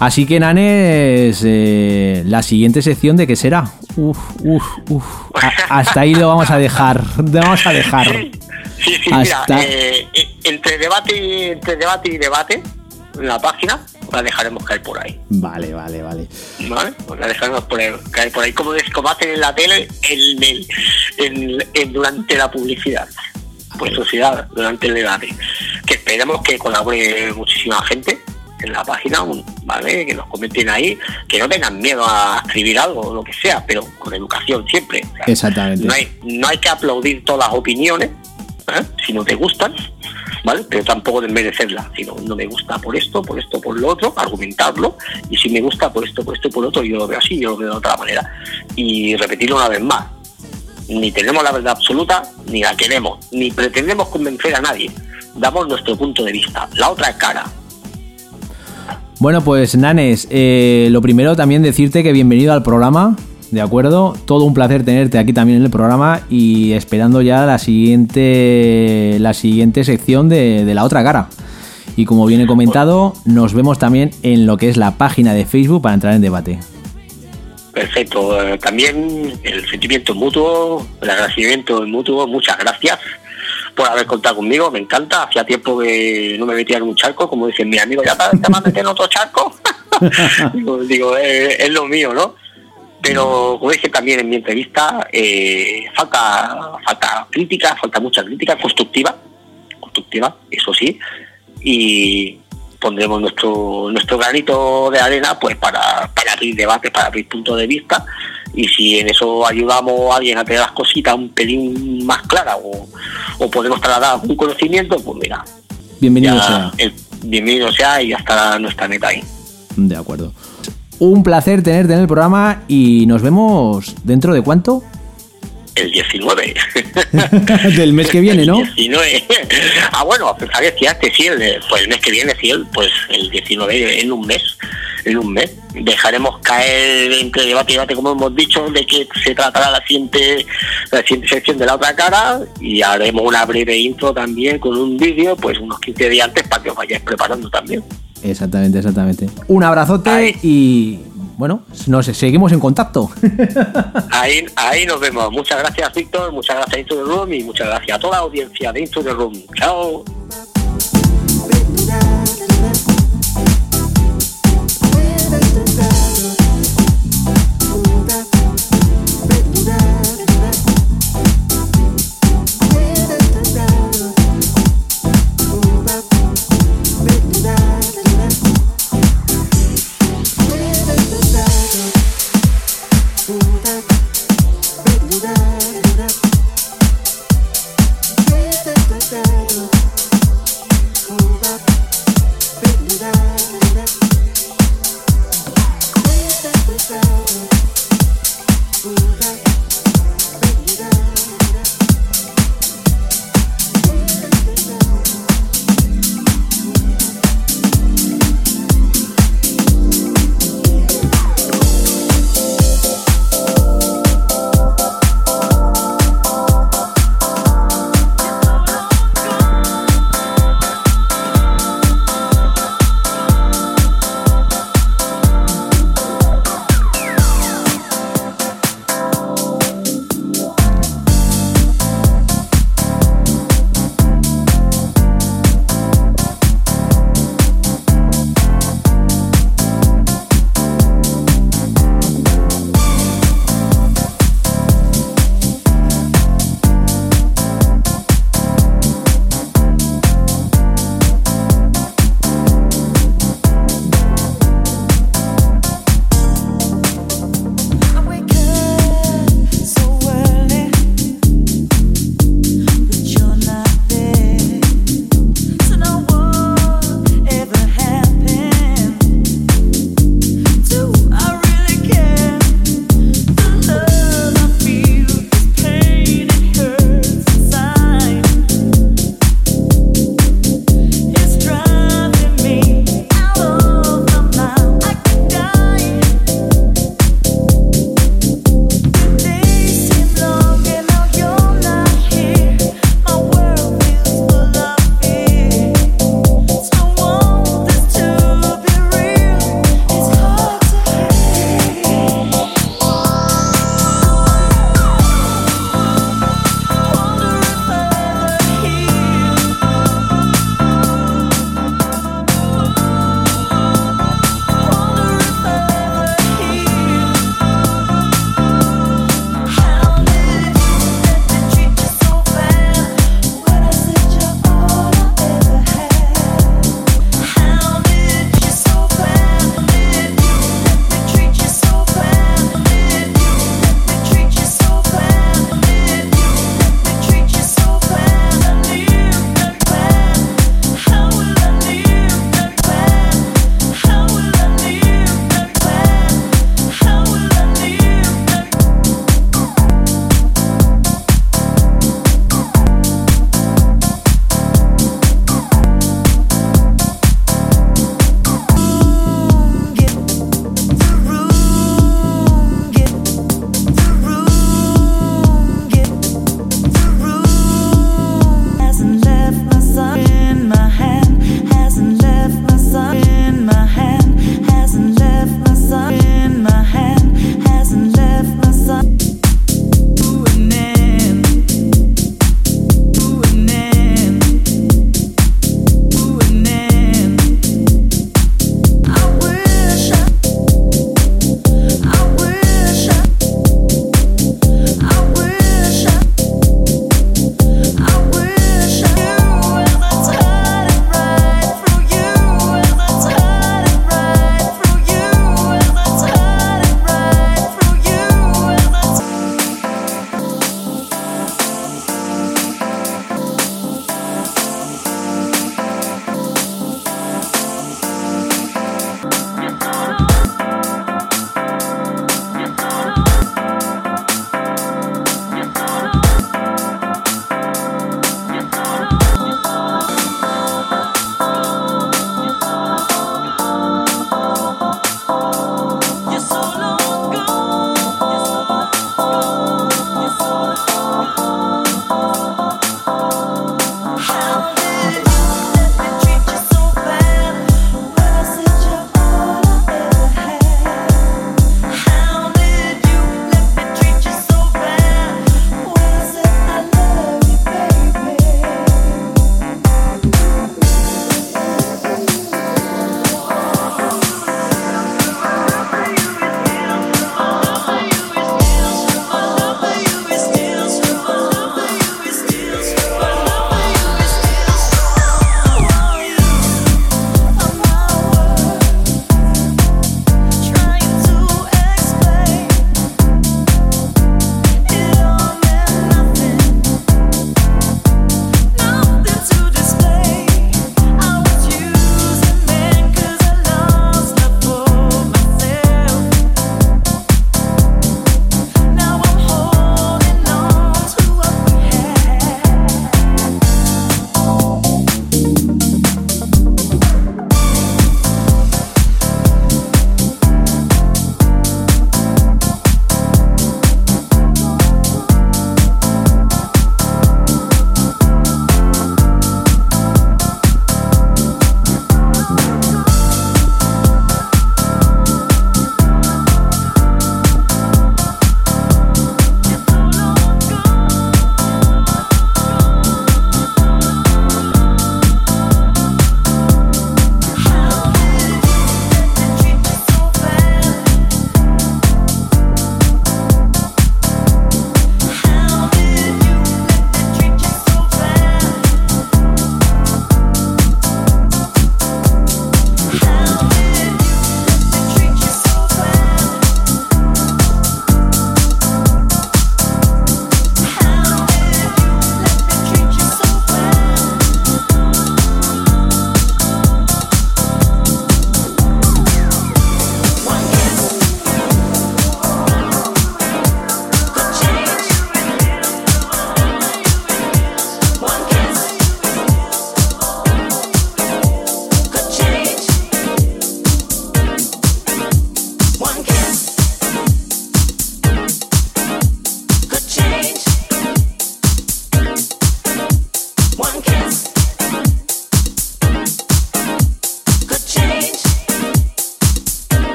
Así 0.00 0.26
que, 0.26 0.40
Nanes, 0.40 1.42
eh, 1.44 2.22
la 2.26 2.42
siguiente 2.42 2.82
sección 2.82 3.16
de 3.16 3.26
qué 3.26 3.36
será. 3.36 3.70
Uf, 3.96 4.18
uf, 4.42 4.64
uf. 4.88 5.04
A- 5.34 5.78
hasta 5.80 6.00
ahí 6.00 6.14
lo 6.14 6.28
vamos 6.28 6.50
a 6.50 6.58
dejar. 6.58 7.04
Lo 7.18 7.24
vamos 7.40 7.64
a 7.66 7.72
dejar. 7.72 8.06
Sí, 8.08 8.32
sí, 8.84 8.94
sí, 9.04 9.10
Hasta- 9.12 9.54
mira, 9.56 9.64
eh, 9.68 10.08
eh, 10.14 10.28
entre, 10.44 10.78
debate 10.78 11.16
y, 11.16 11.42
entre 11.50 11.76
debate 11.76 12.10
y 12.12 12.18
debate, 12.18 12.62
la 13.20 13.38
página 13.38 13.80
la 14.10 14.22
dejaremos 14.22 14.64
caer 14.64 14.82
por 14.82 14.98
ahí. 14.98 15.20
Vale, 15.28 15.72
vale, 15.72 16.02
vale. 16.02 16.26
¿Vale? 16.68 16.92
Pues 17.06 17.20
la 17.20 17.28
dejaremos 17.28 17.62
por 17.64 17.78
ahí, 17.78 17.90
caer 18.10 18.32
por 18.32 18.42
ahí, 18.44 18.52
como, 18.52 18.74
es- 18.74 18.90
como 18.90 19.08
hacen 19.08 19.30
en 19.30 19.40
la 19.40 19.54
tele 19.54 19.88
en 20.08 20.42
el- 20.42 20.66
en- 21.18 21.64
en- 21.74 21.92
durante 21.92 22.36
la 22.36 22.50
publicidad. 22.50 23.06
Pues 23.78 23.94
sociedad, 23.94 24.46
durante 24.54 24.86
el 24.86 24.94
debate. 24.94 25.34
Que 25.86 25.94
esperemos 25.94 26.42
que 26.42 26.58
colabore 26.58 27.32
muchísima 27.32 27.82
gente 27.84 28.20
en 28.62 28.72
la 28.72 28.84
página, 28.84 29.20
¿vale? 29.64 30.06
Que 30.06 30.14
nos 30.14 30.26
comenten 30.28 30.68
ahí, 30.68 30.98
que 31.28 31.38
no 31.38 31.48
tengan 31.48 31.78
miedo 31.80 32.04
a 32.06 32.42
escribir 32.44 32.78
algo 32.78 33.00
o 33.00 33.14
lo 33.14 33.24
que 33.24 33.32
sea, 33.32 33.64
pero 33.66 33.84
con 33.98 34.14
educación 34.14 34.64
siempre. 34.68 35.02
O 35.12 35.16
sea, 35.16 35.24
Exactamente. 35.26 35.84
No 35.84 35.92
hay, 35.92 36.18
no 36.22 36.48
hay 36.48 36.58
que 36.58 36.68
aplaudir 36.68 37.24
todas 37.24 37.48
las 37.48 37.58
opiniones, 37.58 38.10
¿eh? 38.68 38.82
si 39.04 39.12
no 39.12 39.24
te 39.24 39.34
gustan, 39.34 39.74
¿vale? 40.44 40.64
Pero 40.68 40.84
tampoco 40.84 41.20
desmerecerlas, 41.20 41.86
sino 41.96 42.14
no 42.22 42.36
me 42.36 42.46
gusta 42.46 42.78
por 42.78 42.96
esto, 42.96 43.22
por 43.22 43.38
esto, 43.38 43.60
por 43.60 43.78
lo 43.78 43.88
otro, 43.88 44.12
argumentarlo, 44.16 44.96
y 45.28 45.36
si 45.36 45.48
me 45.50 45.60
gusta 45.60 45.92
por 45.92 46.06
esto, 46.06 46.24
por 46.24 46.36
esto, 46.36 46.50
por 46.50 46.62
lo 46.62 46.68
otro, 46.68 46.82
yo 46.82 46.96
lo 46.96 47.06
veo 47.06 47.18
así, 47.18 47.38
yo 47.38 47.50
lo 47.50 47.56
veo 47.56 47.70
de 47.70 47.76
otra 47.76 47.96
manera. 47.96 48.32
Y 48.76 49.16
repetirlo 49.16 49.56
una 49.56 49.68
vez 49.68 49.80
más, 49.80 50.06
ni 50.88 51.12
tenemos 51.12 51.42
la 51.42 51.52
verdad 51.52 51.72
absoluta, 51.76 52.22
ni 52.50 52.62
la 52.62 52.74
queremos, 52.76 53.18
ni 53.30 53.50
pretendemos 53.50 54.08
convencer 54.08 54.54
a 54.54 54.60
nadie. 54.60 54.90
Damos 55.34 55.68
nuestro 55.68 55.96
punto 55.96 56.24
de 56.24 56.32
vista, 56.32 56.68
la 56.74 56.90
otra 56.90 57.16
cara. 57.16 57.44
Bueno, 59.18 59.42
pues 59.42 59.76
Nanes, 59.76 60.26
eh, 60.30 60.88
lo 60.90 61.00
primero 61.00 61.36
también 61.36 61.62
decirte 61.62 62.02
que 62.02 62.12
bienvenido 62.12 62.52
al 62.52 62.62
programa, 62.62 63.16
¿de 63.52 63.60
acuerdo? 63.60 64.14
Todo 64.24 64.44
un 64.44 64.52
placer 64.52 64.84
tenerte 64.84 65.18
aquí 65.18 65.32
también 65.32 65.58
en 65.58 65.64
el 65.64 65.70
programa 65.70 66.22
y 66.28 66.72
esperando 66.72 67.22
ya 67.22 67.46
la 67.46 67.58
siguiente, 67.58 69.16
la 69.20 69.32
siguiente 69.32 69.84
sección 69.84 70.28
de, 70.28 70.64
de 70.64 70.74
la 70.74 70.84
otra 70.84 71.04
cara. 71.04 71.28
Y 71.96 72.04
como 72.04 72.26
viene 72.26 72.46
comentado, 72.46 73.12
nos 73.24 73.54
vemos 73.54 73.78
también 73.78 74.10
en 74.22 74.46
lo 74.46 74.56
que 74.56 74.68
es 74.68 74.76
la 74.76 74.96
página 74.96 75.34
de 75.34 75.44
Facebook 75.44 75.82
para 75.82 75.94
entrar 75.94 76.14
en 76.14 76.22
debate. 76.22 76.58
Perfecto. 77.72 78.42
Eh, 78.42 78.58
También 78.58 79.40
el 79.42 79.68
sentimiento 79.68 80.14
mutuo, 80.14 80.86
el 81.00 81.10
agradecimiento 81.10 81.82
mutuo, 81.86 82.26
muchas 82.26 82.58
gracias 82.58 82.98
por 83.74 83.88
haber 83.88 84.06
contado 84.06 84.36
conmigo, 84.36 84.70
me 84.70 84.78
encanta. 84.78 85.24
Hacía 85.24 85.44
tiempo 85.44 85.78
que 85.78 86.36
no 86.38 86.46
me 86.46 86.54
metía 86.54 86.76
en 86.76 86.82
un 86.84 86.94
charco, 86.94 87.28
como 87.28 87.46
dicen 87.46 87.68
mis 87.68 87.80
amigos, 87.80 88.04
ya 88.04 88.16
te, 88.16 88.36
vas 88.36 88.58
a 88.58 88.60
meter 88.60 88.80
en 88.80 88.86
otro 88.86 89.06
charco. 89.06 89.54
digo, 90.54 90.78
digo, 90.78 91.16
eh, 91.16 91.56
es 91.64 91.70
lo 91.70 91.86
mío, 91.86 92.12
¿no? 92.12 92.36
Pero 93.02 93.56
como 93.58 93.72
dije 93.72 93.88
también 93.88 94.20
en 94.20 94.28
mi 94.28 94.36
entrevista, 94.36 95.08
eh, 95.10 95.84
falta, 95.94 96.72
falta 96.84 97.26
crítica, 97.30 97.74
falta 97.74 97.98
mucha 97.98 98.22
crítica 98.22 98.56
constructiva, 98.56 99.16
constructiva, 99.80 100.36
eso 100.50 100.72
sí, 100.72 100.98
y 101.62 102.38
pondremos 102.82 103.20
nuestro 103.20 103.88
nuestro 103.92 104.18
granito 104.18 104.90
de 104.90 104.98
arena 105.00 105.38
pues 105.38 105.56
para, 105.56 106.10
para 106.14 106.32
abrir 106.32 106.54
debates, 106.56 106.90
para 106.90 107.06
abrir 107.06 107.28
puntos 107.28 107.56
de 107.56 107.66
vista 107.66 108.04
y 108.54 108.66
si 108.68 108.98
en 108.98 109.08
eso 109.08 109.46
ayudamos 109.46 110.12
a 110.12 110.16
alguien 110.16 110.36
a 110.38 110.44
tener 110.44 110.60
las 110.60 110.72
cositas 110.72 111.14
un 111.14 111.28
pelín 111.30 112.04
más 112.04 112.22
claras 112.22 112.56
o, 112.62 112.88
o 113.38 113.50
podemos 113.50 113.80
trasladar 113.80 114.20
algún 114.20 114.36
conocimiento, 114.36 114.96
pues 114.98 115.18
mira, 115.22 115.44
Bienvenido 116.00 116.34
ya 116.36 116.42
sea. 116.46 116.72
el- 116.78 116.92
bienvenido 117.22 117.70
sea 117.72 118.02
y 118.02 118.08
ya 118.08 118.16
estará 118.16 118.58
nuestra 118.58 118.88
meta 118.88 119.08
ahí. 119.08 119.22
De 119.76 119.96
acuerdo. 119.96 120.32
Un 120.98 121.22
placer 121.22 121.62
tenerte 121.62 121.94
en 121.94 122.00
el 122.00 122.06
programa 122.06 122.62
y 122.68 123.06
nos 123.06 123.22
vemos 123.22 123.94
dentro 124.04 124.34
de 124.34 124.42
cuánto? 124.42 124.82
El 125.74 125.90
19. 125.90 126.54
Del 127.76 127.92
mes 127.92 128.08
que 128.08 128.20
viene, 128.20 128.44
¿no? 128.44 128.60
El 128.60 128.74
19. 128.74 129.24
ah, 129.92 130.04
bueno, 130.04 130.36
sabes 130.52 130.72
que 130.72 130.86
este 130.86 131.12
sí, 131.14 131.26
el, 131.26 131.60
pues 131.68 131.82
el 131.82 131.88
mes 131.88 131.98
que 131.98 132.10
viene, 132.10 132.34
sí, 132.40 132.50
el, 132.50 132.66
pues 132.66 132.90
el 133.08 133.30
19 133.30 134.00
en 134.00 134.12
un 134.12 134.26
mes. 134.26 134.42
En 135.04 135.18
un 135.18 135.32
mes. 135.32 135.50
Dejaremos 135.74 136.38
caer 136.40 137.12
entre 137.12 137.46
debate 137.46 137.72
y 137.72 137.74
debate, 137.74 137.94
como 137.94 138.12
hemos 138.12 138.36
dicho, 138.36 138.68
de 138.70 138.84
que 138.86 139.08
se 139.24 139.34
tratará 139.34 139.70
la 139.70 139.84
siguiente, 139.86 140.46
la 140.90 141.00
siguiente 141.00 141.28
sección 141.28 141.58
de 141.58 141.66
la 141.66 141.74
otra 141.76 141.96
cara 141.96 142.40
y 142.60 142.82
haremos 142.82 143.22
una 143.24 143.44
breve 143.46 143.76
intro 143.76 144.12
también 144.12 144.58
con 144.58 144.76
un 144.76 144.96
vídeo, 144.96 145.34
pues 145.36 145.58
unos 145.58 145.80
15 145.80 146.08
días 146.08 146.28
antes 146.28 146.46
para 146.46 146.62
que 146.62 146.70
os 146.70 146.76
vayáis 146.76 147.02
preparando 147.02 147.48
también. 147.48 147.82
Exactamente, 148.22 148.78
exactamente. 148.78 149.28
Un 149.48 149.64
abrazote 149.64 150.36
y 150.42 151.00
bueno, 151.42 151.64
nos 151.88 152.06
seguimos 152.06 152.52
en 152.52 152.60
contacto. 152.60 153.10
Ahí, 154.12 154.46
ahí 154.54 154.86
nos 154.86 155.00
vemos. 155.00 155.32
Muchas 155.32 155.58
gracias, 155.58 155.92
Víctor. 155.92 156.30
Muchas 156.30 156.54
gracias, 156.54 156.78
Into 156.78 156.94
the 156.94 157.02
Room. 157.02 157.32
Y 157.32 157.42
muchas 157.42 157.66
gracias 157.66 157.96
a 157.96 158.00
toda 158.00 158.18
la 158.18 158.22
audiencia 158.22 158.72
de 158.72 158.78
Into 158.78 159.02
the 159.02 159.12
Room. 159.12 159.32
Chao. 159.56 160.04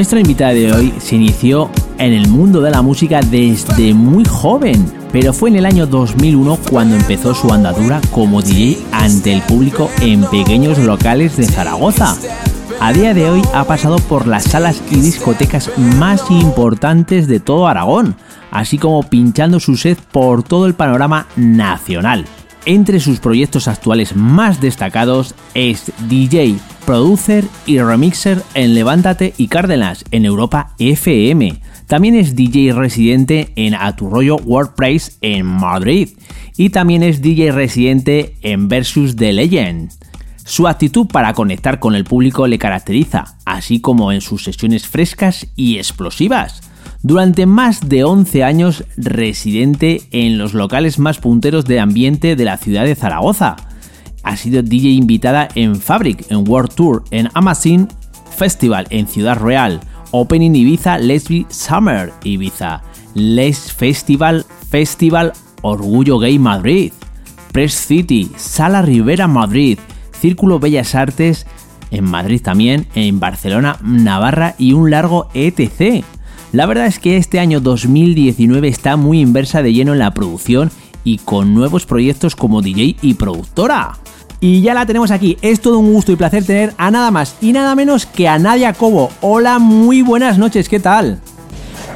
Nuestra 0.00 0.18
invitada 0.18 0.54
de 0.54 0.72
hoy 0.72 0.94
se 0.98 1.16
inició 1.16 1.70
en 1.98 2.14
el 2.14 2.26
mundo 2.26 2.62
de 2.62 2.70
la 2.70 2.80
música 2.80 3.20
desde 3.20 3.92
muy 3.92 4.24
joven, 4.24 4.90
pero 5.12 5.34
fue 5.34 5.50
en 5.50 5.56
el 5.56 5.66
año 5.66 5.86
2001 5.86 6.58
cuando 6.70 6.96
empezó 6.96 7.34
su 7.34 7.52
andadura 7.52 8.00
como 8.10 8.40
DJ 8.40 8.78
ante 8.92 9.30
el 9.30 9.42
público 9.42 9.90
en 10.00 10.24
pequeños 10.30 10.78
locales 10.78 11.36
de 11.36 11.44
Zaragoza. 11.44 12.16
A 12.80 12.94
día 12.94 13.12
de 13.12 13.28
hoy 13.28 13.42
ha 13.52 13.64
pasado 13.64 13.98
por 13.98 14.26
las 14.26 14.44
salas 14.44 14.80
y 14.90 15.02
discotecas 15.02 15.70
más 15.76 16.30
importantes 16.30 17.26
de 17.26 17.38
todo 17.38 17.68
Aragón, 17.68 18.16
así 18.50 18.78
como 18.78 19.02
pinchando 19.02 19.60
su 19.60 19.76
set 19.76 20.00
por 20.00 20.42
todo 20.42 20.64
el 20.64 20.72
panorama 20.72 21.26
nacional. 21.36 22.24
Entre 22.64 23.00
sus 23.00 23.20
proyectos 23.20 23.68
actuales 23.68 24.16
más 24.16 24.62
destacados 24.62 25.34
es 25.52 25.92
DJ, 26.08 26.56
producer 26.90 27.44
y 27.66 27.78
remixer 27.78 28.42
en 28.54 28.74
Levántate 28.74 29.32
y 29.36 29.46
Cárdenas 29.46 30.04
en 30.10 30.24
Europa 30.24 30.74
FM. 30.80 31.60
También 31.86 32.16
es 32.16 32.34
DJ 32.34 32.72
residente 32.72 33.52
en 33.54 33.76
Aturroyo 33.76 34.34
WordPress 34.38 35.16
en 35.20 35.46
Madrid. 35.46 36.08
Y 36.56 36.70
también 36.70 37.04
es 37.04 37.22
DJ 37.22 37.52
residente 37.52 38.34
en 38.42 38.66
Versus 38.66 39.14
The 39.14 39.32
Legend. 39.32 39.92
Su 40.44 40.66
actitud 40.66 41.06
para 41.06 41.32
conectar 41.32 41.78
con 41.78 41.94
el 41.94 42.02
público 42.02 42.48
le 42.48 42.58
caracteriza, 42.58 43.36
así 43.44 43.80
como 43.80 44.10
en 44.10 44.20
sus 44.20 44.42
sesiones 44.42 44.88
frescas 44.88 45.46
y 45.54 45.76
explosivas 45.76 46.60
durante 47.04 47.46
más 47.46 47.88
de 47.88 48.02
11 48.02 48.42
años 48.42 48.82
residente 48.96 50.02
en 50.10 50.38
los 50.38 50.54
locales 50.54 50.98
más 50.98 51.18
punteros 51.18 51.66
de 51.66 51.78
ambiente 51.78 52.34
de 52.34 52.44
la 52.44 52.56
ciudad 52.56 52.84
de 52.84 52.96
Zaragoza. 52.96 53.54
Ha 54.22 54.36
sido 54.36 54.62
DJ 54.62 54.90
invitada 54.90 55.48
en 55.54 55.76
Fabric, 55.76 56.30
en 56.30 56.48
World 56.48 56.74
Tour, 56.74 57.04
en 57.10 57.28
Amazon 57.34 57.88
Festival 58.36 58.86
en 58.90 59.06
Ciudad 59.06 59.38
Real, 59.38 59.80
Opening 60.12 60.54
Ibiza 60.54 60.98
Lesbi 60.98 61.46
Summer 61.50 62.12
Ibiza, 62.24 62.82
Les 63.14 63.72
Festival 63.72 64.46
Festival 64.70 65.32
Orgullo 65.62 66.18
Gay 66.18 66.38
Madrid, 66.38 66.92
Press 67.52 67.74
City, 67.74 68.30
Sala 68.36 68.82
Rivera 68.82 69.26
Madrid, 69.26 69.78
Círculo 70.18 70.58
Bellas 70.58 70.94
Artes 70.94 71.46
en 71.90 72.04
Madrid 72.04 72.40
también, 72.40 72.86
en 72.94 73.20
Barcelona, 73.20 73.78
Navarra 73.82 74.54
y 74.58 74.72
un 74.72 74.90
largo 74.90 75.28
ETC. 75.34 76.04
La 76.52 76.66
verdad 76.66 76.86
es 76.86 76.98
que 76.98 77.16
este 77.16 77.40
año 77.40 77.60
2019 77.60 78.68
está 78.68 78.96
muy 78.96 79.20
inversa 79.20 79.62
de 79.62 79.72
lleno 79.72 79.92
en 79.92 79.98
la 79.98 80.14
producción 80.14 80.70
y 81.04 81.18
con 81.18 81.54
nuevos 81.54 81.86
proyectos 81.86 82.36
como 82.36 82.62
DJ 82.62 82.96
y 83.02 83.14
productora. 83.14 83.92
Y 84.40 84.62
ya 84.62 84.72
la 84.72 84.86
tenemos 84.86 85.10
aquí, 85.10 85.36
es 85.42 85.60
todo 85.60 85.78
un 85.78 85.92
gusto 85.92 86.12
y 86.12 86.16
placer 86.16 86.44
tener 86.44 86.72
a 86.78 86.90
nada 86.90 87.10
más 87.10 87.36
y 87.40 87.52
nada 87.52 87.74
menos 87.74 88.06
que 88.06 88.26
a 88.26 88.38
Nadia 88.38 88.72
Cobo. 88.72 89.10
Hola, 89.20 89.58
muy 89.58 90.02
buenas 90.02 90.38
noches, 90.38 90.68
¿qué 90.68 90.80
tal? 90.80 91.20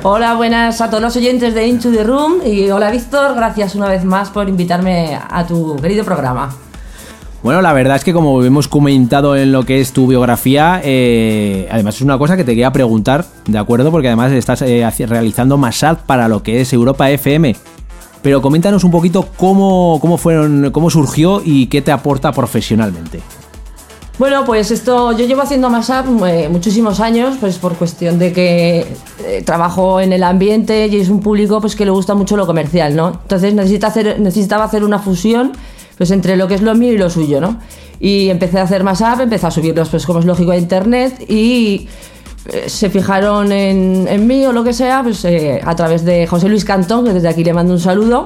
Hola, 0.03 0.35
buenas 0.35 0.83
a 0.83 0.91
todos 0.91 1.03
los 1.03 1.17
oyentes 1.17 1.55
de 1.55 1.67
Into 1.67 1.91
the 1.91 2.05
Room 2.05 2.35
y 2.45 2.69
hola 2.71 2.91
Víctor, 2.91 3.35
gracias 3.35 3.75
una 3.75 3.89
vez 3.89 4.05
más 4.05 4.29
por 4.29 4.49
invitarme 4.49 5.19
a 5.31 5.47
tu 5.47 5.77
querido 5.77 6.05
programa. 6.05 6.55
Bueno, 7.45 7.61
la 7.61 7.75
verdad 7.75 7.97
es 7.97 8.05
que 8.05 8.15
como 8.15 8.43
hemos 8.43 8.69
comentado 8.69 9.37
en 9.37 9.53
lo 9.53 9.65
que 9.65 9.79
es 9.79 9.93
tu 9.93 10.07
biografía, 10.07 10.81
eh, 10.83 11.69
además 11.71 11.97
es 11.97 12.01
una 12.01 12.17
cosa 12.17 12.39
que 12.39 12.45
te 12.45 12.53
quería 12.53 12.73
preguntar, 12.73 13.27
¿de 13.47 13.59
acuerdo? 13.59 13.91
Porque 13.91 14.09
además 14.09 14.33
estás 14.33 14.63
eh, 14.63 14.87
realizando 15.07 15.59
Masad 15.59 15.99
para 16.07 16.27
lo 16.27 16.43
que 16.43 16.63
es 16.63 16.73
Europa 16.73 17.11
FM. 17.11 17.55
Pero 18.25 18.43
coméntanos 18.43 18.83
un 18.83 18.91
poquito 18.91 19.29
cómo, 19.37 19.99
cómo, 20.01 20.19
fueron, 20.19 20.71
cómo 20.73 20.91
surgió 20.91 21.43
y 21.45 21.67
qué 21.67 21.83
te 21.83 21.93
aporta 21.93 22.33
profesionalmente. 22.33 23.21
Bueno, 24.19 24.45
pues 24.45 24.71
esto 24.71 25.13
yo 25.13 25.27
llevo 25.27 25.43
haciendo 25.43 25.71
Mashup 25.71 26.25
eh, 26.27 26.49
muchísimos 26.49 27.01
años, 27.01 27.37
pues 27.39 27.59
por 27.59 27.75
cuestión 27.75 28.19
de 28.19 28.33
que 28.33 28.87
trabajo 29.45 30.01
en 30.01 30.13
el 30.13 30.23
ambiente 30.23 30.87
y 30.87 30.97
es 30.97 31.09
un 31.09 31.21
público 31.21 31.61
pues 31.61 31.77
que 31.77 31.85
le 31.85 31.91
gusta 31.91 32.15
mucho 32.15 32.37
lo 32.37 32.47
comercial, 32.47 32.97
¿no? 32.97 33.21
Entonces 33.23 33.55
necesitaba 33.55 34.65
hacer 34.65 34.85
una 34.85 34.99
fusión 34.99 35.53
pues 35.97 36.11
entre 36.11 36.37
lo 36.37 36.49
que 36.49 36.55
es 36.55 36.63
lo 36.63 36.75
mío 36.75 36.93
y 36.93 36.99
lo 36.99 37.11
suyo, 37.11 37.41
¿no? 37.41 37.59
Y 38.01 38.29
empecé 38.29 38.59
a 38.59 38.63
hacer 38.63 38.85
más 38.85 39.03
app, 39.03 39.21
empecé 39.21 39.47
a 39.47 39.51
subirlos, 39.51 39.89
pues 39.89 40.07
como 40.07 40.19
es 40.19 40.25
lógico, 40.25 40.51
a 40.51 40.57
internet 40.57 41.25
y 41.29 41.35
eh, 41.77 41.89
se 42.67 42.91
fijaron 42.91 43.53
en, 43.53 44.27
mí 44.27 44.45
o 44.45 44.53
lo 44.53 44.65
que 44.65 44.73
sea, 44.73 45.03
pues 45.03 45.25
eh, 45.25 45.61
a 45.65 45.75
través 45.75 46.05
de 46.05 46.27
José 46.27 46.49
Luis 46.49 46.65
Cantón, 46.65 47.05
que 47.05 47.13
desde 47.13 47.29
aquí 47.29 47.43
le 47.45 47.55
mando 47.55 47.73
un 47.73 47.81
saludo. 47.81 48.25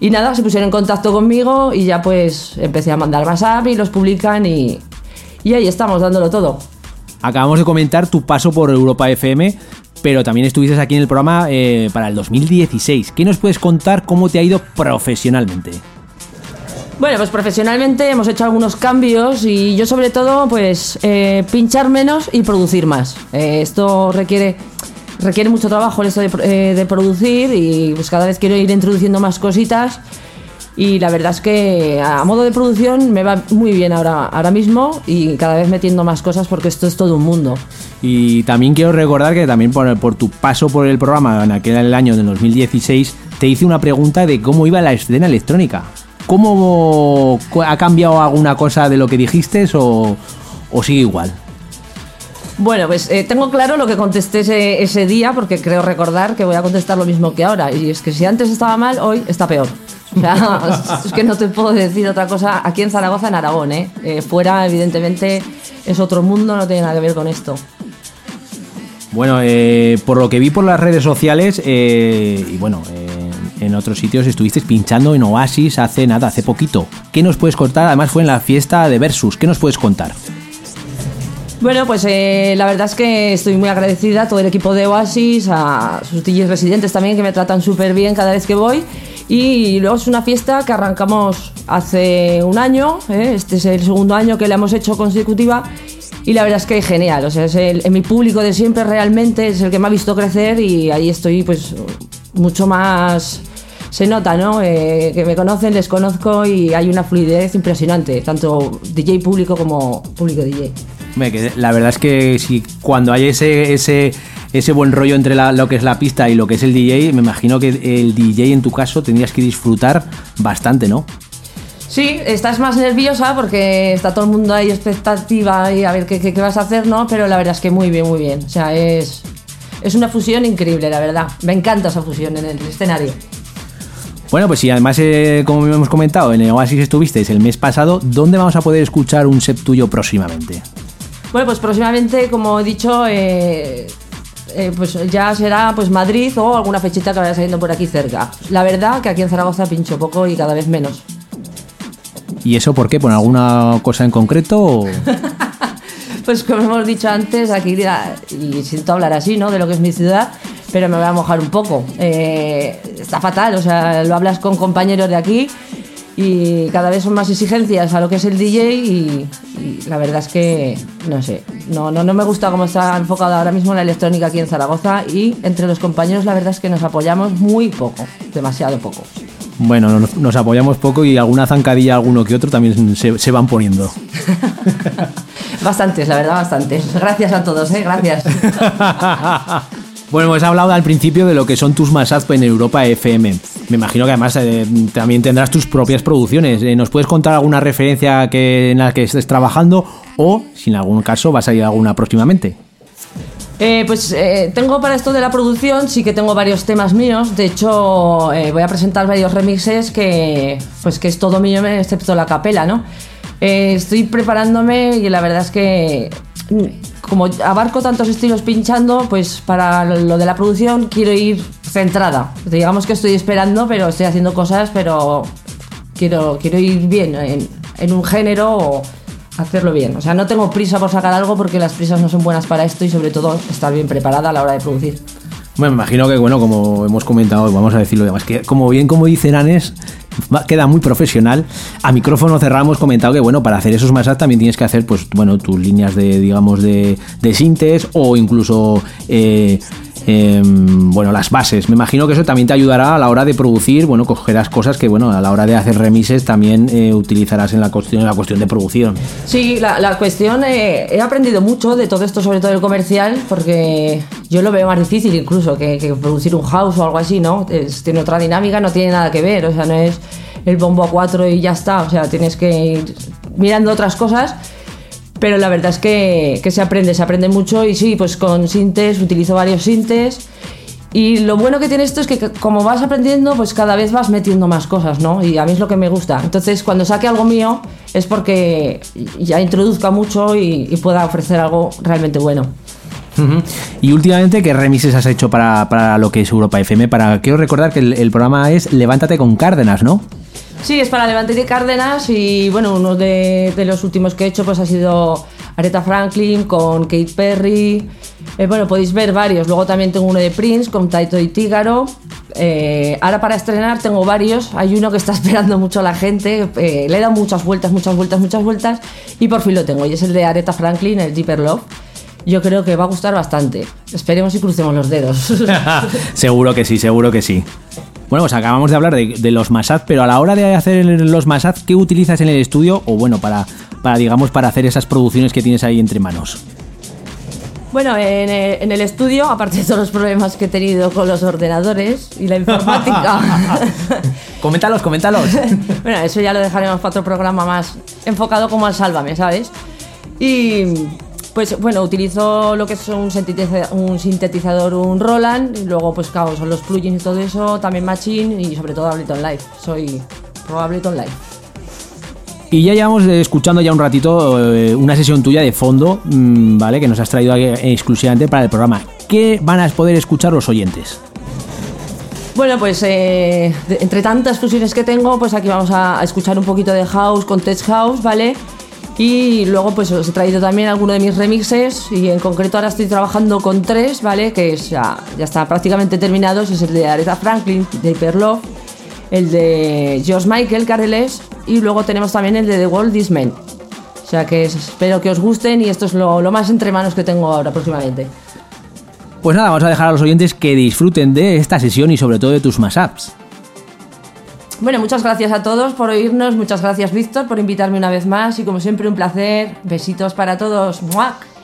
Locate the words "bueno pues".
16.98-17.30, 52.58-53.10, 81.60-82.04, 134.30-134.60, 141.32-141.58, 190.10-190.42, 328.10-328.32, 372.34-372.82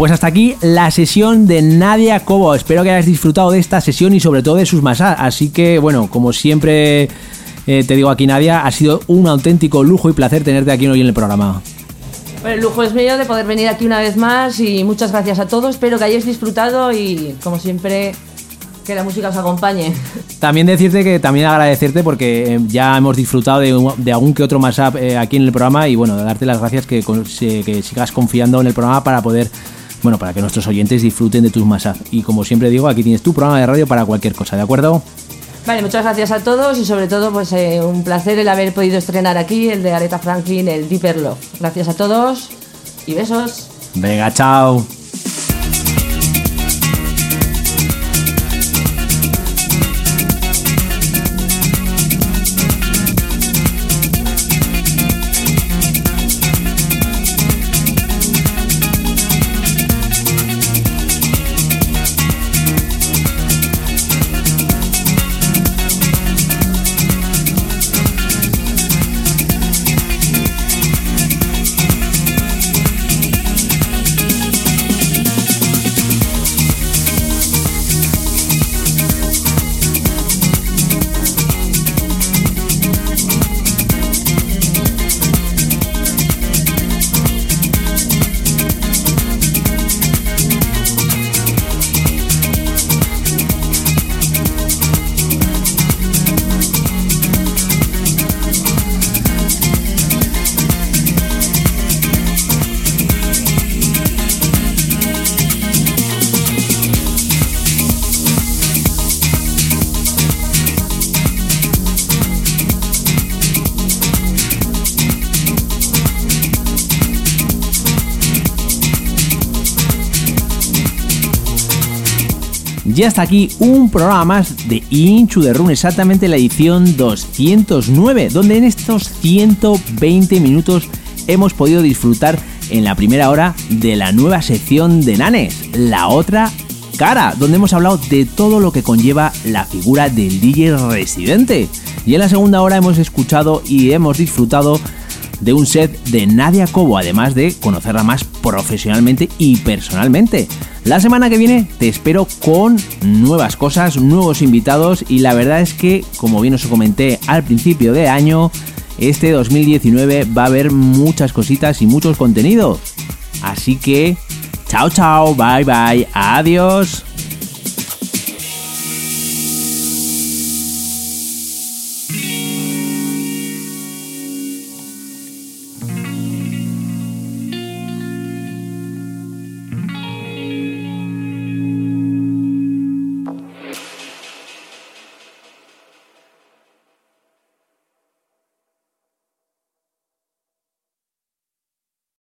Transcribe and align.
Pues 0.00 0.12
hasta 0.12 0.28
aquí 0.28 0.56
la 0.62 0.90
sesión 0.90 1.46
de 1.46 1.60
Nadia 1.60 2.20
Cobo. 2.20 2.54
Espero 2.54 2.82
que 2.82 2.90
hayas 2.90 3.04
disfrutado 3.04 3.50
de 3.50 3.58
esta 3.58 3.82
sesión 3.82 4.14
y 4.14 4.20
sobre 4.20 4.42
todo 4.42 4.54
de 4.54 4.64
sus 4.64 4.80
masas. 4.80 5.14
Así 5.18 5.50
que, 5.50 5.78
bueno, 5.78 6.08
como 6.08 6.32
siempre 6.32 7.10
eh, 7.66 7.84
te 7.86 7.96
digo 7.96 8.08
aquí, 8.08 8.26
Nadia, 8.26 8.64
ha 8.64 8.70
sido 8.70 9.02
un 9.08 9.28
auténtico 9.28 9.84
lujo 9.84 10.08
y 10.08 10.14
placer 10.14 10.42
tenerte 10.42 10.72
aquí 10.72 10.86
hoy 10.86 11.02
en 11.02 11.08
el 11.08 11.12
programa. 11.12 11.60
Bueno, 12.40 12.56
el 12.56 12.62
lujo 12.62 12.82
es 12.82 12.94
mío 12.94 13.18
de 13.18 13.26
poder 13.26 13.44
venir 13.44 13.68
aquí 13.68 13.84
una 13.84 14.00
vez 14.00 14.16
más 14.16 14.58
y 14.58 14.84
muchas 14.84 15.12
gracias 15.12 15.38
a 15.38 15.46
todos. 15.46 15.74
Espero 15.74 15.98
que 15.98 16.04
hayáis 16.04 16.24
disfrutado 16.24 16.92
y, 16.92 17.36
como 17.44 17.58
siempre, 17.58 18.12
que 18.86 18.94
la 18.94 19.04
música 19.04 19.28
os 19.28 19.36
acompañe. 19.36 19.92
También 20.38 20.66
decirte 20.66 21.04
que 21.04 21.20
también 21.20 21.44
agradecerte 21.44 22.02
porque 22.02 22.54
eh, 22.54 22.60
ya 22.68 22.96
hemos 22.96 23.18
disfrutado 23.18 23.60
de, 23.60 24.12
algún 24.12 24.32
que 24.32 24.44
otro 24.44 24.58
mashup 24.58 24.96
eh, 24.96 25.18
aquí 25.18 25.36
en 25.36 25.42
el 25.42 25.52
programa 25.52 25.88
y 25.88 25.94
bueno, 25.94 26.16
darte 26.16 26.46
las 26.46 26.58
gracias 26.58 26.86
que 26.86 27.02
sigas 27.82 28.12
confiando 28.12 28.62
en 28.62 28.68
el 28.68 28.72
programa 28.72 29.04
para 29.04 29.20
poder, 29.20 29.50
bueno, 30.02 30.18
para 30.18 30.32
que 30.32 30.40
nuestros 30.40 30.66
oyentes 30.66 31.02
disfruten 31.02 31.42
de 31.42 31.50
tus 31.50 31.64
mashup. 31.64 31.96
Y 32.10 32.22
como 32.22 32.44
siempre 32.44 32.70
digo, 32.70 32.88
aquí 32.88 33.02
tienes 33.02 33.22
tu 33.22 33.32
programa 33.32 33.60
de 33.60 33.66
radio 33.66 33.86
para 33.86 34.04
cualquier 34.04 34.34
cosa, 34.34 34.56
¿de 34.56 34.62
acuerdo? 34.62 35.02
Vale, 35.66 35.82
muchas 35.82 36.04
gracias 36.04 36.30
a 36.30 36.40
todos 36.40 36.78
y 36.78 36.84
sobre 36.84 37.06
todo 37.06 37.32
pues 37.32 37.52
eh, 37.52 37.80
un 37.82 38.02
placer 38.02 38.38
el 38.38 38.48
haber 38.48 38.72
podido 38.72 38.98
estrenar 38.98 39.36
aquí 39.36 39.68
el 39.68 39.82
de 39.82 39.92
Aretha 39.92 40.18
Franklin, 40.18 40.68
el 40.68 40.88
Deeper 40.88 41.18
Love. 41.18 41.38
Gracias 41.60 41.88
a 41.88 41.94
todos 41.94 42.48
y 43.06 43.14
besos. 43.14 43.68
Venga, 43.94 44.32
chao. 44.32 44.99
Ya 123.00 123.08
está 123.08 123.22
aquí 123.22 123.48
un 123.60 123.88
programa 123.88 124.26
más 124.26 124.68
de 124.68 124.82
Inchu 124.90 125.40
de 125.40 125.54
Run, 125.54 125.70
exactamente 125.70 126.28
la 126.28 126.36
edición 126.36 126.98
209, 126.98 128.28
donde 128.28 128.58
en 128.58 128.64
estos 128.64 129.08
120 129.22 130.38
minutos 130.38 130.86
hemos 131.26 131.54
podido 131.54 131.80
disfrutar 131.80 132.38
en 132.68 132.84
la 132.84 132.94
primera 132.96 133.30
hora 133.30 133.54
de 133.70 133.96
la 133.96 134.12
nueva 134.12 134.42
sección 134.42 135.00
de 135.00 135.16
Nanes, 135.16 135.70
la 135.72 136.08
otra 136.08 136.50
cara, 136.98 137.34
donde 137.38 137.56
hemos 137.56 137.72
hablado 137.72 137.96
de 138.10 138.26
todo 138.26 138.60
lo 138.60 138.70
que 138.70 138.82
conlleva 138.82 139.32
la 139.46 139.64
figura 139.64 140.10
del 140.10 140.38
DJ 140.38 140.76
residente. 140.90 141.70
Y 142.04 142.12
en 142.12 142.20
la 142.20 142.28
segunda 142.28 142.60
hora 142.60 142.76
hemos 142.76 142.98
escuchado 142.98 143.62
y 143.66 143.92
hemos 143.92 144.18
disfrutado 144.18 144.78
de 145.40 145.52
un 145.52 145.66
set 145.66 146.02
de 146.04 146.26
Nadia 146.26 146.66
Cobo, 146.66 146.98
además 146.98 147.34
de 147.34 147.54
conocerla 147.54 148.02
más 148.02 148.24
profesionalmente 148.24 149.28
y 149.38 149.56
personalmente. 149.58 150.48
La 150.84 151.00
semana 151.00 151.28
que 151.28 151.38
viene 151.38 151.68
te 151.78 151.88
espero 151.88 152.26
con 152.42 152.76
nuevas 153.04 153.56
cosas, 153.56 153.96
nuevos 153.96 154.42
invitados 154.42 155.04
y 155.08 155.18
la 155.18 155.34
verdad 155.34 155.60
es 155.60 155.74
que, 155.74 156.04
como 156.16 156.40
bien 156.40 156.54
os 156.54 156.66
comenté 156.66 157.18
al 157.26 157.44
principio 157.44 157.92
de 157.92 158.08
año, 158.08 158.50
este 158.98 159.30
2019 159.30 160.24
va 160.24 160.44
a 160.44 160.46
haber 160.46 160.70
muchas 160.70 161.32
cositas 161.32 161.82
y 161.82 161.86
muchos 161.86 162.16
contenidos. 162.16 162.80
Así 163.42 163.76
que, 163.76 164.16
chao 164.68 164.90
chao, 164.90 165.34
bye 165.34 165.64
bye, 165.64 166.06
adiós. 166.12 167.09